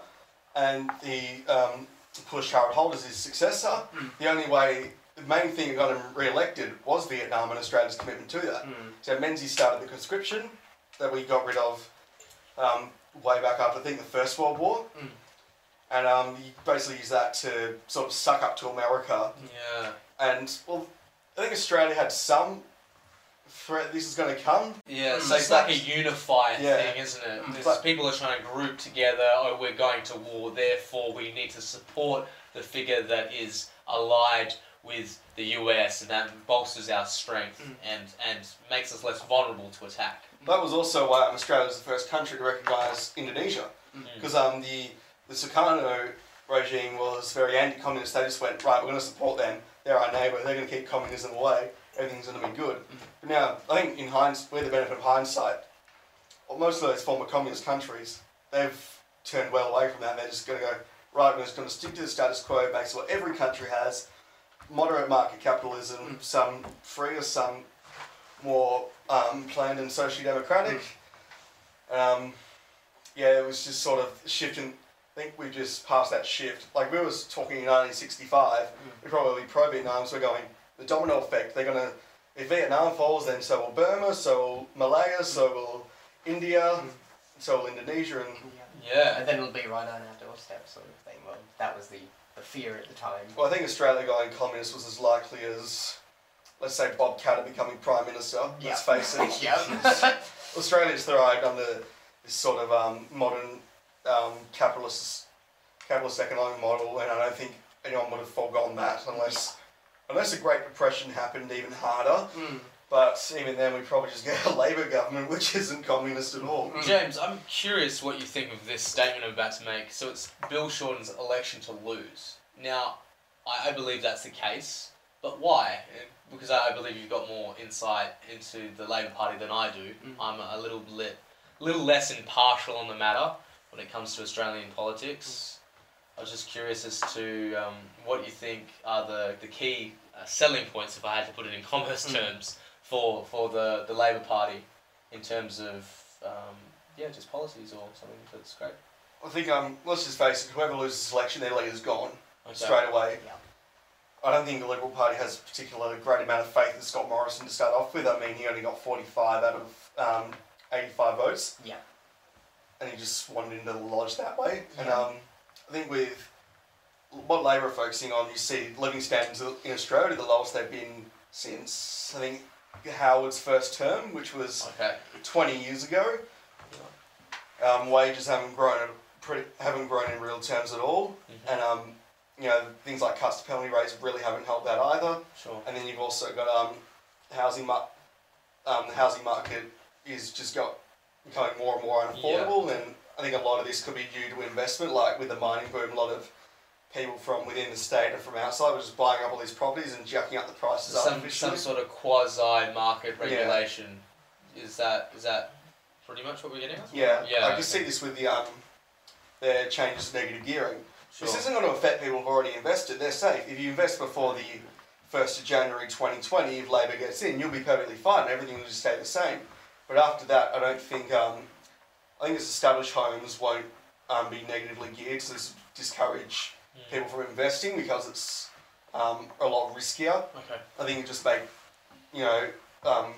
and 0.55 0.89
he 1.03 1.43
um, 1.47 1.87
pushed 2.29 2.51
Harold 2.51 2.73
Holt 2.73 2.95
as 2.95 3.05
his 3.05 3.15
successor. 3.15 3.83
Mm. 3.95 4.09
The 4.19 4.27
only 4.29 4.47
way, 4.47 4.91
the 5.15 5.21
main 5.23 5.49
thing 5.51 5.69
that 5.69 5.75
got 5.77 5.95
him 5.95 6.01
re-elected 6.15 6.73
was 6.85 7.07
Vietnam 7.07 7.49
and 7.51 7.59
Australia's 7.59 7.95
commitment 7.95 8.29
to 8.29 8.39
that. 8.39 8.63
Mm. 8.65 8.73
So 9.01 9.19
Menzies 9.19 9.51
started 9.51 9.81
the 9.83 9.87
conscription 9.87 10.49
that 10.99 11.11
we 11.11 11.23
got 11.23 11.45
rid 11.45 11.57
of 11.57 11.87
um, 12.57 12.89
way 13.23 13.41
back 13.41 13.59
after 13.59 13.79
I 13.79 13.83
think 13.83 13.97
the 13.97 14.03
First 14.05 14.39
World 14.39 14.57
War, 14.57 14.85
Mm. 14.99 15.07
and 15.91 16.07
um, 16.07 16.35
you 16.43 16.51
basically 16.65 16.97
use 16.97 17.09
that 17.09 17.33
to 17.35 17.75
sort 17.87 18.07
of 18.07 18.11
suck 18.13 18.41
up 18.41 18.55
to 18.57 18.69
America. 18.69 19.31
Yeah. 19.53 19.91
And 20.19 20.51
well, 20.67 20.87
I 21.37 21.41
think 21.41 21.53
Australia 21.53 21.93
had 21.95 22.11
some 22.11 22.63
threat 23.47 23.91
this 23.93 24.07
is 24.07 24.15
going 24.15 24.35
to 24.35 24.41
come. 24.41 24.73
Yeah, 24.87 25.17
Mm. 25.17 25.21
so 25.21 25.35
it's 25.35 25.49
like 25.51 25.67
a 25.69 25.73
It's- 25.73 25.87
unifying 25.87 26.63
Yeah. 26.63 26.77
thing, 26.77 26.97
isn't 27.01 27.23
it? 27.23 27.43
Mm. 27.43 27.53
There's 27.53 27.65
But- 27.65 27.83
people 27.83 28.07
are 28.07 28.13
trying 28.13 28.37
to 28.37 28.43
group 28.43 28.77
together, 28.79 29.29
oh, 29.35 29.55
we're 29.59 29.73
going 29.73 30.03
to 30.03 30.17
war, 30.17 30.51
therefore 30.51 31.13
we 31.13 31.31
need 31.31 31.51
to 31.51 31.61
support 31.61 32.27
the 32.53 32.63
figure 32.63 33.01
that 33.03 33.33
is 33.33 33.67
allied 33.87 34.55
with 34.83 35.19
the 35.35 35.43
US, 35.57 36.01
and 36.01 36.09
that 36.09 36.45
bolsters 36.47 36.89
our 36.89 37.05
strength 37.05 37.59
Mm. 37.61 37.75
and, 37.83 38.13
and 38.25 38.47
makes 38.69 38.91
us 38.93 39.03
less 39.03 39.19
vulnerable 39.21 39.69
to 39.71 39.85
attack. 39.85 40.23
That 40.45 40.61
was 40.61 40.73
also 40.73 41.09
why 41.09 41.25
um, 41.27 41.35
Australia 41.35 41.67
was 41.67 41.77
the 41.77 41.83
first 41.83 42.09
country 42.09 42.37
to 42.37 42.43
recognise 42.43 43.11
Indonesia, 43.15 43.69
Mm. 43.95 44.07
because 44.15 44.35
um, 44.35 44.61
the 44.61 44.91
the 45.27 45.33
Sukarno 45.33 46.13
regime 46.47 46.99
was 46.99 47.33
very 47.33 47.57
anti-communist. 47.57 48.13
They 48.13 48.23
just 48.25 48.39
went 48.41 48.63
right, 48.63 48.79
we're 48.83 48.89
going 48.91 48.99
to 48.99 49.05
support 49.05 49.39
them. 49.39 49.63
They're 49.85 49.99
our 49.99 50.11
neighbour. 50.11 50.37
They're 50.43 50.55
going 50.55 50.67
to 50.67 50.75
keep 50.75 50.87
communism 50.87 51.31
away. 51.35 51.69
Everything's 51.97 52.27
going 52.27 52.41
to 52.41 52.47
be 52.47 52.57
good. 52.57 52.77
But 53.21 53.29
now, 53.29 53.57
I 53.69 53.81
think 53.81 53.99
in 53.99 54.07
hindsight, 54.07 54.51
with 54.51 54.65
the 54.65 54.71
benefit 54.71 54.97
of 54.97 55.03
hindsight, 55.03 55.57
most 56.59 56.81
of 56.81 56.89
those 56.89 57.03
former 57.03 57.25
communist 57.25 57.63
countries, 57.63 58.21
they've 58.51 58.99
turned 59.23 59.53
well 59.53 59.73
away 59.73 59.89
from 59.89 60.01
that. 60.01 60.17
They're 60.17 60.27
just 60.27 60.47
going 60.47 60.59
to 60.59 60.65
go 60.65 60.73
right. 61.13 61.37
We're 61.37 61.43
just 61.43 61.55
going 61.55 61.67
to 61.67 61.73
stick 61.73 61.93
to 61.95 62.01
the 62.01 62.07
status 62.07 62.41
quo, 62.41 62.71
makes 62.73 62.95
what 62.95 63.09
every 63.09 63.35
country 63.35 63.67
has. 63.69 64.09
Moderate 64.73 65.07
market 65.07 65.39
capitalism, 65.39 66.17
some 66.19 66.65
freer, 66.81 67.21
some 67.21 67.57
more 68.43 68.87
um, 69.09 69.43
planned 69.43 69.79
and 69.79 69.91
socially 69.91 70.25
democratic. 70.25 70.81
Um, 71.91 72.33
yeah, 73.15 73.39
it 73.39 73.45
was 73.45 73.63
just 73.63 73.81
sort 73.81 73.99
of 73.99 74.19
shifting. 74.25 74.73
I 75.15 75.21
think 75.21 75.37
we 75.39 75.49
just 75.49 75.87
passed 75.87 76.11
that 76.11 76.25
shift. 76.25 76.67
Like 76.75 76.91
we 76.91 76.99
was 76.99 77.23
talking 77.23 77.57
in 77.59 77.65
1965, 77.65 78.67
we're 79.03 79.09
probably 79.09 79.43
pro 79.43 79.71
Vietnam, 79.71 80.05
so 80.05 80.17
we're 80.17 80.21
going 80.21 80.43
the 80.77 80.83
domino 80.83 81.19
effect. 81.19 81.55
They're 81.55 81.65
gonna 81.65 81.91
if 82.35 82.49
Vietnam 82.49 82.93
falls, 82.95 83.25
then 83.25 83.41
so 83.41 83.61
will 83.61 83.71
Burma, 83.71 84.13
so 84.13 84.39
will 84.41 84.67
Malaya, 84.75 85.23
so 85.23 85.53
will 85.53 85.87
India, 86.25 86.61
Mm. 86.81 86.89
so 87.39 87.59
will 87.59 87.67
Indonesia, 87.67 88.19
and 88.25 88.51
Yeah. 88.85 89.17
And 89.17 89.27
then 89.27 89.35
it'll 89.37 89.51
be 89.51 89.65
right 89.67 89.87
on 89.87 90.01
our 90.01 90.15
doorstep, 90.19 90.67
sort 90.67 90.85
of 90.85 90.95
thing. 91.09 91.19
Well, 91.25 91.37
that 91.59 91.77
was 91.77 91.87
the, 91.87 91.99
the 92.35 92.41
fear 92.41 92.75
at 92.75 92.87
the 92.89 92.93
time. 92.93 93.25
well, 93.37 93.47
I 93.47 93.49
think 93.49 93.63
Australia 93.63 94.05
going 94.05 94.29
communist 94.31 94.73
was 94.75 94.85
as 94.85 94.99
likely 94.99 95.39
as, 95.39 95.97
let's 96.59 96.75
say, 96.75 96.91
Bob 96.97 97.19
Katter 97.21 97.43
becoming 97.47 97.77
prime 97.77 98.05
minister. 98.05 98.39
Let's 98.61 98.81
face 98.83 99.15
it. 99.17 99.41
yeah. 99.41 100.17
Australia's 100.57 101.05
thrived 101.05 101.45
under 101.45 101.65
this 102.23 102.33
sort 102.33 102.59
of 102.61 102.71
um, 102.71 103.05
modern 103.11 103.59
um, 104.07 104.33
capitalist 104.51 105.25
capitalist 105.87 106.19
economic 106.19 106.59
model, 106.61 106.99
and 106.99 107.11
I 107.11 107.19
don't 107.19 107.35
think 107.35 107.53
anyone 107.83 108.09
would 108.11 108.19
have 108.19 108.29
forgone 108.29 108.75
that 108.75 109.03
unless 109.07 109.57
unless 110.09 110.33
the 110.33 110.41
Great 110.41 110.63
Depression 110.63 111.11
happened 111.11 111.51
even 111.51 111.71
harder. 111.71 112.27
mm. 112.37 112.59
But 112.87 113.19
even 113.37 113.57
then, 113.57 113.73
we 113.73 113.79
probably 113.81 114.11
just 114.11 114.25
get 114.25 114.45
a 114.45 114.53
Labor 114.53 114.87
government, 114.87 115.29
which 115.31 115.55
isn't 115.55 115.83
communist 115.83 116.35
at 116.35 116.43
all. 116.43 116.69
Mm. 116.71 116.85
James, 116.85 117.17
I'm 117.17 117.39
curious 117.49 118.03
what 118.03 118.19
you 118.19 118.25
think 118.25 118.53
of 118.53 118.65
this 118.67 118.83
statement 118.83 119.25
I'm 119.25 119.33
about 119.33 119.53
to 119.53 119.65
make. 119.65 119.91
So 119.91 120.09
it's 120.09 120.31
Bill 120.49 120.69
Shorten's 120.69 121.13
election 121.19 121.61
to 121.61 121.71
lose. 121.71 122.35
Now, 122.61 122.99
I, 123.47 123.69
I 123.69 123.71
believe 123.71 124.03
that's 124.03 124.23
the 124.23 124.29
case, 124.29 124.91
but 125.23 125.39
why? 125.39 125.79
Because 126.31 126.51
I, 126.51 126.69
I 126.69 126.75
believe 126.75 126.95
you've 126.95 127.09
got 127.09 127.27
more 127.27 127.55
insight 127.61 128.09
into 128.31 128.69
the 128.77 128.87
Labor 128.87 129.09
Party 129.09 129.39
than 129.39 129.49
I 129.49 129.71
do. 129.71 129.93
Mm. 130.07 130.13
I'm 130.19 130.39
a 130.39 130.61
little 130.61 130.79
bit, 130.95 131.17
little 131.59 131.83
less 131.83 132.15
impartial 132.15 132.77
on 132.77 132.87
the 132.87 132.95
matter 132.95 133.31
when 133.75 133.85
it 133.85 133.91
comes 133.91 134.15
to 134.15 134.21
Australian 134.21 134.69
politics. 134.75 135.59
I 136.17 136.21
was 136.21 136.31
just 136.31 136.47
curious 136.47 136.85
as 136.85 137.01
to 137.13 137.55
um, 137.55 137.73
what 138.05 138.25
you 138.25 138.31
think 138.31 138.63
are 138.85 139.05
the, 139.05 139.35
the 139.41 139.47
key 139.47 139.93
uh, 140.17 140.23
selling 140.23 140.65
points, 140.67 140.97
if 140.97 141.03
I 141.03 141.15
had 141.17 141.27
to 141.27 141.33
put 141.33 141.45
it 141.45 141.53
in 141.53 141.61
commerce 141.73 142.05
Mm. 142.07 142.15
terms, 142.19 142.57
for, 142.83 143.25
for 143.25 143.49
the, 143.49 143.83
the 143.87 143.93
Labor 143.93 144.19
Party 144.19 144.63
in 145.11 145.19
terms 145.21 145.59
of 145.59 145.91
um, 146.23 146.55
yeah, 146.97 147.07
just 147.09 147.31
policies 147.31 147.73
or 147.73 147.83
something 147.99 148.17
that's 148.31 148.53
great. 148.55 148.71
I 149.25 149.29
think 149.29 149.49
um, 149.49 149.75
let's 149.85 150.05
just 150.05 150.17
face 150.19 150.45
it: 150.45 150.51
whoever 150.51 150.75
loses 150.75 151.09
the 151.09 151.15
election, 151.17 151.41
their 151.41 151.55
leader's 151.55 151.81
gone 151.81 152.11
Okay. 152.45 152.53
straight 152.55 152.89
away. 152.89 153.17
Yeah. 153.25 153.31
I 154.23 154.31
don't 154.31 154.45
think 154.45 154.59
the 154.61 154.67
Liberal 154.67 154.89
Party 154.89 155.15
has 155.17 155.39
a 155.39 155.49
particular 155.49 155.97
great 156.03 156.21
amount 156.23 156.41
of 156.41 156.47
faith 156.47 156.75
in 156.75 156.81
Scott 156.81 157.09
Morrison 157.09 157.47
to 157.47 157.51
start 157.51 157.73
off 157.73 157.93
with. 157.93 158.07
I 158.07 158.19
mean, 158.19 158.35
he 158.35 158.47
only 158.47 158.61
got 158.61 158.79
45 158.83 159.43
out 159.43 159.53
of 159.55 160.23
um, 160.25 160.31
85 160.71 161.17
votes. 161.17 161.57
Yeah. 161.65 161.75
And 162.81 162.89
he 162.89 162.97
just 162.97 163.29
wanted 163.29 163.59
into 163.59 163.71
the 163.73 163.79
lodge 163.79 164.17
that 164.17 164.37
way. 164.37 164.63
And 164.77 164.89
um, 164.89 165.13
I 165.69 165.71
think 165.71 165.89
with 165.89 166.29
what 167.27 167.43
Labor 167.43 167.67
are 167.67 167.71
focusing 167.71 168.11
on, 168.11 168.29
you 168.29 168.37
see 168.37 168.69
living 168.77 168.99
standards 169.01 169.41
in 169.63 169.71
Australia 169.71 170.13
are 170.13 170.15
the 170.15 170.23
lowest 170.23 170.53
they've 170.53 170.69
been 170.69 171.05
since, 171.31 172.13
I 172.15 172.19
think, 172.19 172.41
Howard's 172.97 173.39
first 173.39 173.73
term, 173.75 174.13
which 174.13 174.33
was 174.35 174.67
Okay. 174.79 174.95
20 175.23 175.57
years 175.63 175.83
ago. 175.85 176.19
Um, 177.63 177.89
wages 177.89 178.27
haven't 178.27 178.55
grown 178.55 178.89
pretty, 179.21 179.47
haven't 179.59 179.87
grown 179.87 180.11
in 180.11 180.19
real 180.19 180.39
terms 180.39 180.73
at 180.73 180.79
all, 180.79 181.17
Mhm. 181.31 181.51
and 181.53 181.61
um, 181.61 181.95
you 182.37 182.47
know 182.49 182.67
things 182.83 183.01
like 183.01 183.17
cuts 183.17 183.41
to 183.41 183.47
penalty 183.47 183.69
rates 183.69 183.95
really 184.01 184.21
haven't 184.21 184.45
helped 184.45 184.65
that 184.65 184.77
either. 184.77 185.19
Sure. 185.41 185.61
And 185.65 185.75
then 185.75 185.87
you've 185.87 185.99
also 185.99 186.31
got 186.33 186.47
um, 186.49 186.75
housing 187.31 187.65
mar- 187.65 187.87
um, 188.67 188.87
the 188.89 188.93
housing 188.93 189.23
market 189.23 189.63
is 190.05 190.31
just 190.31 190.53
got 190.53 190.77
becoming 191.25 191.57
more 191.57 191.75
and 191.75 191.83
more 191.85 192.01
unaffordable, 192.03 192.71
and 192.71 192.93
I 193.17 193.21
think 193.21 193.35
a 193.35 193.39
lot 193.45 193.59
of 193.59 193.65
this 193.65 193.83
could 193.83 193.95
be 193.95 194.05
due 194.13 194.33
to 194.35 194.41
investment, 194.47 194.93
like 194.93 195.19
with 195.19 195.29
the 195.29 195.35
mining 195.35 195.71
boom, 195.71 195.91
a 195.91 195.95
lot 195.95 196.11
of 196.11 196.29
people 196.93 197.17
from 197.17 197.45
within 197.45 197.69
the 197.71 197.75
state 197.77 198.11
and 198.13 198.21
from 198.21 198.35
outside 198.35 198.71
were 198.71 198.77
just 198.79 198.95
buying 198.95 199.21
up 199.23 199.31
all 199.33 199.39
these 199.39 199.53
properties 199.53 199.95
and 199.95 200.05
jacking 200.05 200.37
up 200.37 200.47
the 200.47 200.53
prices 200.53 200.95
Some, 200.95 201.29
some 201.29 201.57
sort 201.57 201.77
of 201.77 201.89
quasi 201.89 202.41
market 202.73 203.15
Yeah. 203.19 203.25
regulation. 203.25 203.99
Is 204.55 204.77
that 204.77 205.11
is 205.15 205.23
that 205.23 205.55
pretty 206.05 206.23
much 206.23 206.41
what 206.43 206.53
we're 206.53 206.61
getting 206.61 206.77
at? 206.77 206.87
Yeah, 206.93 207.25
Yeah, 207.29 207.39
I 207.39 207.45
okay. 207.47 207.53
can 207.55 207.63
see 207.63 207.83
this 207.83 208.01
with 208.01 208.15
the 208.17 208.27
um, 208.27 208.45
their 209.41 209.67
changes 209.67 210.11
to 210.11 210.17
negative 210.19 210.45
gearing. 210.45 210.77
Sure. 211.13 211.27
This 211.27 211.37
isn't 211.39 211.53
going 211.53 211.65
to 211.65 211.71
affect 211.71 212.01
people 212.01 212.19
who've 212.19 212.27
already 212.27 212.55
invested. 212.55 212.99
They're 212.99 213.11
safe. 213.11 213.43
If 213.49 213.59
you 213.59 213.69
invest 213.71 213.99
before 213.99 214.33
the 214.33 214.43
first 215.09 215.39
of 215.39 215.45
January 215.45 215.87
2020, 215.87 216.57
if 216.57 216.69
Labor 216.69 216.95
gets 216.97 217.21
in, 217.23 217.39
you'll 217.39 217.49
be 217.49 217.59
perfectly 217.59 217.95
fine. 217.95 218.29
Everything 218.29 218.57
will 218.57 218.65
just 218.65 218.79
stay 218.79 218.97
the 218.97 219.05
same. 219.05 219.39
But 219.87 219.97
after 219.97 220.25
that, 220.27 220.53
I 220.55 220.59
don't 220.59 220.81
think. 220.81 221.11
Um, 221.13 221.39
I 222.21 222.25
think 222.27 222.37
its 222.37 222.45
established 222.49 222.93
homes 222.93 223.39
won't 223.41 223.65
um, 224.09 224.29
be 224.29 224.41
negatively 224.47 224.89
geared 224.95 225.19
to 225.21 225.33
dis- 225.33 225.53
discourage 225.75 226.53
Mm. 226.75 226.91
people 226.91 227.07
from 227.07 227.21
investing 227.29 227.77
because 227.77 228.09
it's 228.09 228.49
um, 228.93 229.27
a 229.39 229.45
lot 229.47 229.73
riskier. 229.73 230.13
Okay. 230.35 230.59
I 230.77 230.83
think 230.85 230.99
it 230.99 231.07
just 231.07 231.23
make, 231.23 231.39
you 232.13 232.19
know, 232.23 232.49
um, 232.83 233.13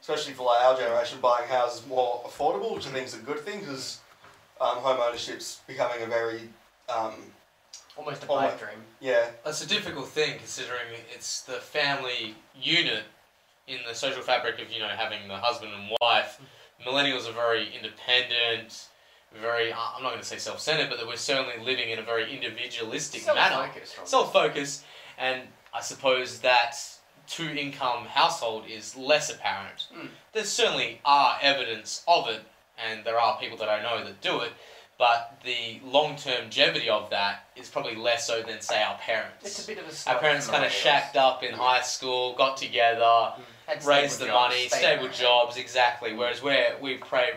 especially 0.00 0.34
for 0.34 0.46
like 0.46 0.62
our 0.64 0.76
generation, 0.76 1.18
buying 1.20 1.48
houses 1.48 1.84
more 1.88 2.22
affordable, 2.24 2.74
which 2.76 2.86
I 2.86 2.90
think 2.90 3.06
is 3.06 3.14
a 3.14 3.18
good 3.18 3.40
thing 3.40 3.58
because 3.58 3.98
um, 4.60 4.78
home 4.78 5.00
ownership's 5.00 5.62
becoming 5.66 6.00
a 6.02 6.06
very 6.06 6.42
um, 6.88 7.14
Almost 7.96 8.22
a 8.22 8.26
pipe 8.26 8.56
dream. 8.58 8.78
yeah 9.00 9.30
It's 9.44 9.62
a 9.64 9.68
difficult 9.68 10.06
thing 10.08 10.38
considering 10.38 10.86
it's 11.12 11.40
the 11.42 11.54
family 11.54 12.36
unit 12.54 13.02
in 13.66 13.78
the 13.86 13.94
social 13.94 14.22
fabric 14.22 14.60
of 14.60 14.70
you 14.70 14.78
know 14.78 14.88
having 14.88 15.28
the 15.28 15.36
husband 15.36 15.72
and 15.72 15.96
wife. 16.00 16.40
Millennials 16.86 17.28
are 17.28 17.32
very 17.32 17.68
independent, 17.74 18.88
very 19.40 19.72
uh, 19.72 19.76
I'm 19.96 20.02
not 20.02 20.10
going 20.10 20.20
to 20.20 20.26
say 20.26 20.38
self-centered, 20.38 20.88
but 20.88 20.98
that 20.98 21.06
we're 21.06 21.16
certainly 21.16 21.64
living 21.64 21.90
in 21.90 21.98
a 21.98 22.02
very 22.02 22.32
individualistic 22.32 23.26
manner, 23.26 23.70
Self-focused. 24.04 24.84
and 25.18 25.42
I 25.74 25.80
suppose 25.80 26.40
that 26.40 26.76
two-income 27.26 28.04
household 28.06 28.64
is 28.68 28.96
less 28.96 29.30
apparent. 29.32 29.88
Mm. 29.94 30.08
There 30.32 30.44
certainly 30.44 31.00
are 31.04 31.38
evidence 31.42 32.04
of 32.06 32.28
it, 32.28 32.42
and 32.86 33.04
there 33.04 33.18
are 33.18 33.38
people 33.38 33.56
that 33.58 33.68
I 33.68 33.82
know 33.82 34.04
that 34.04 34.20
do 34.20 34.40
it. 34.40 34.52
But 34.98 35.42
the 35.44 35.80
long-term 35.84 36.44
longevity 36.44 36.88
of 36.88 37.10
that 37.10 37.48
is 37.54 37.68
probably 37.68 37.96
less 37.96 38.26
so 38.26 38.42
than 38.42 38.62
say 38.62 38.82
our 38.82 38.96
parents. 38.96 39.44
It's 39.44 39.64
a 39.64 39.66
bit 39.66 39.78
of 39.78 39.84
a 39.84 40.10
Our 40.10 40.18
parents 40.18 40.46
kind 40.46 40.64
of 40.64 40.72
shacked 40.72 41.16
up 41.18 41.42
in 41.42 41.52
high 41.52 41.82
school, 41.82 42.34
got 42.34 42.56
together, 42.56 43.34
Had 43.36 43.44
raised 43.68 44.14
stable 44.14 44.18
the 44.18 44.26
jobs, 44.26 44.54
money, 44.54 44.68
stable 44.68 44.96
stable 44.96 45.08
jobs, 45.14 45.56
exactly. 45.56 46.14
Whereas 46.14 46.42
we're, 46.42 46.76
we 46.80 46.96
pray, 46.98 47.30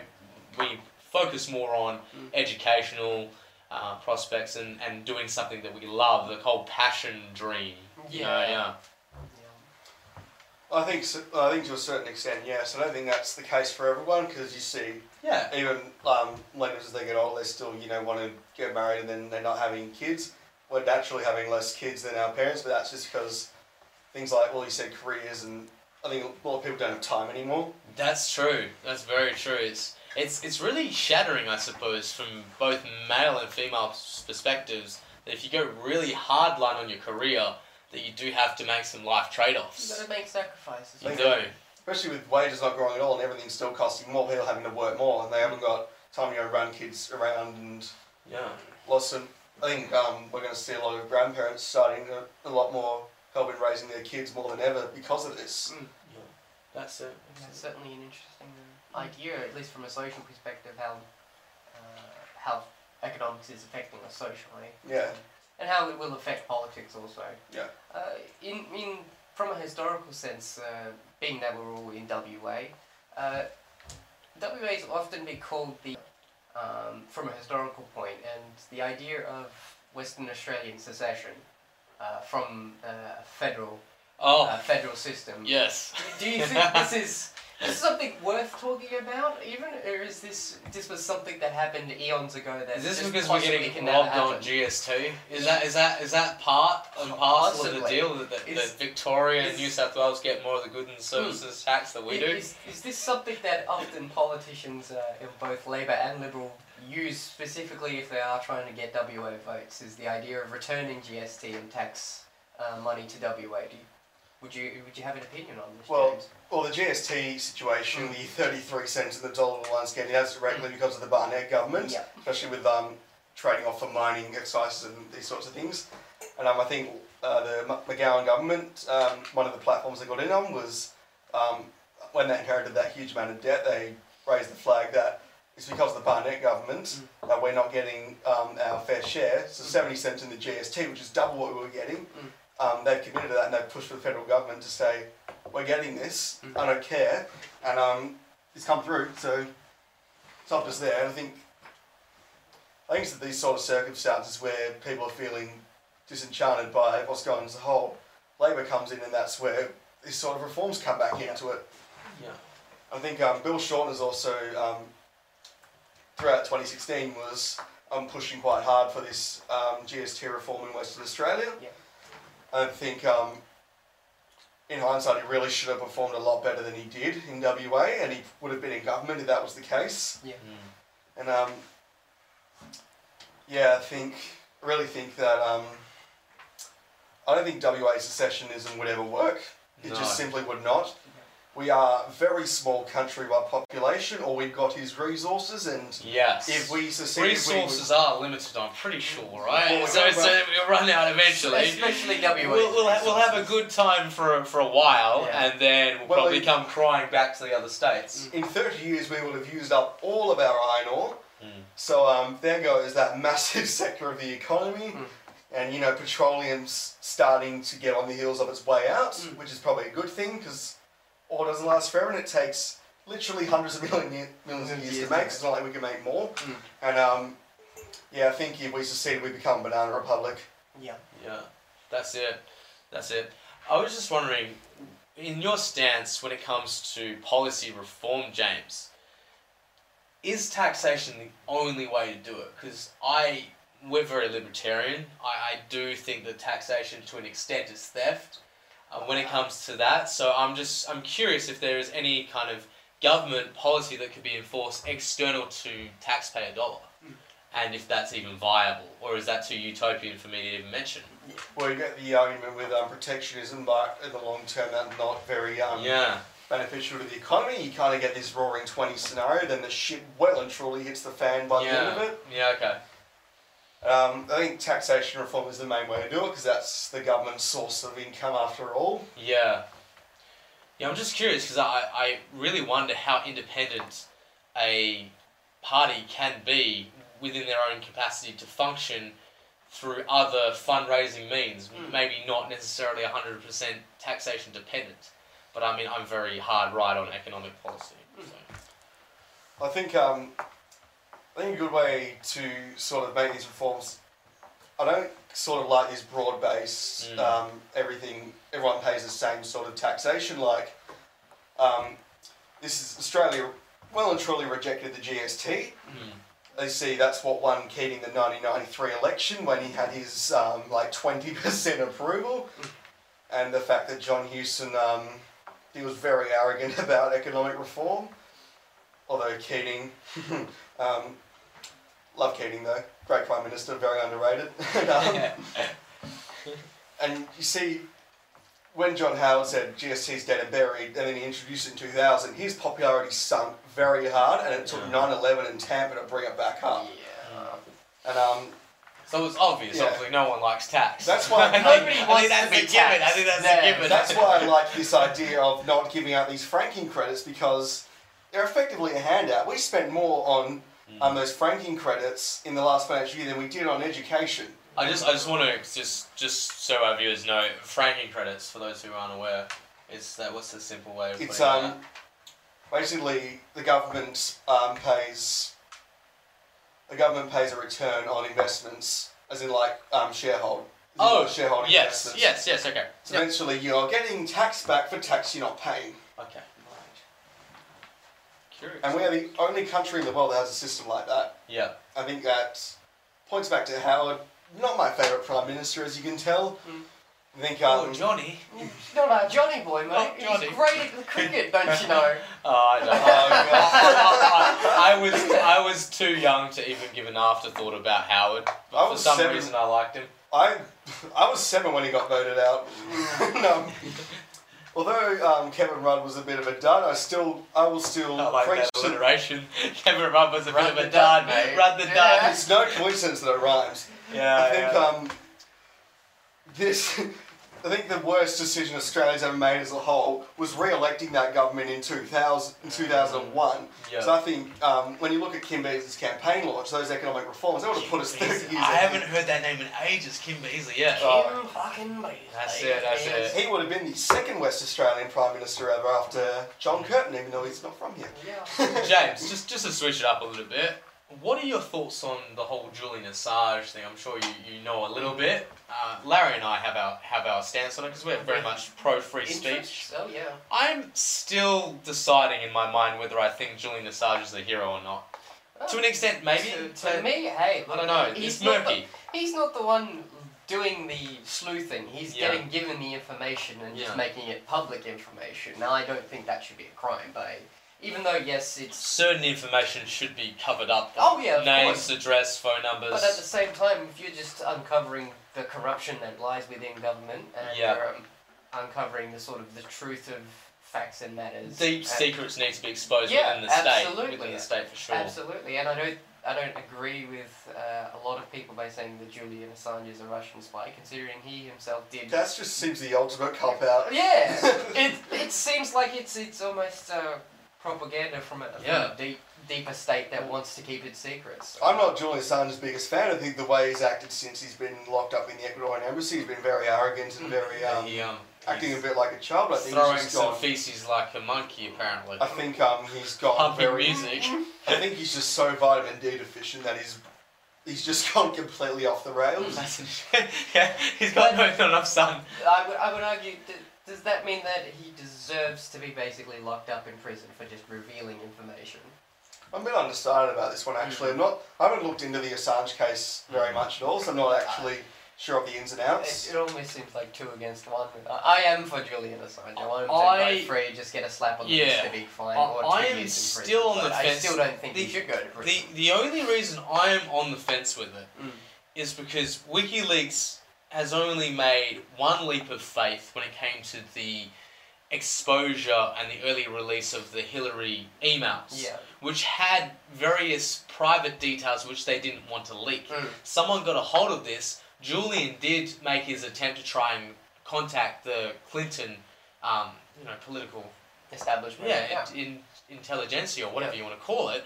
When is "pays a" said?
377.30-377.56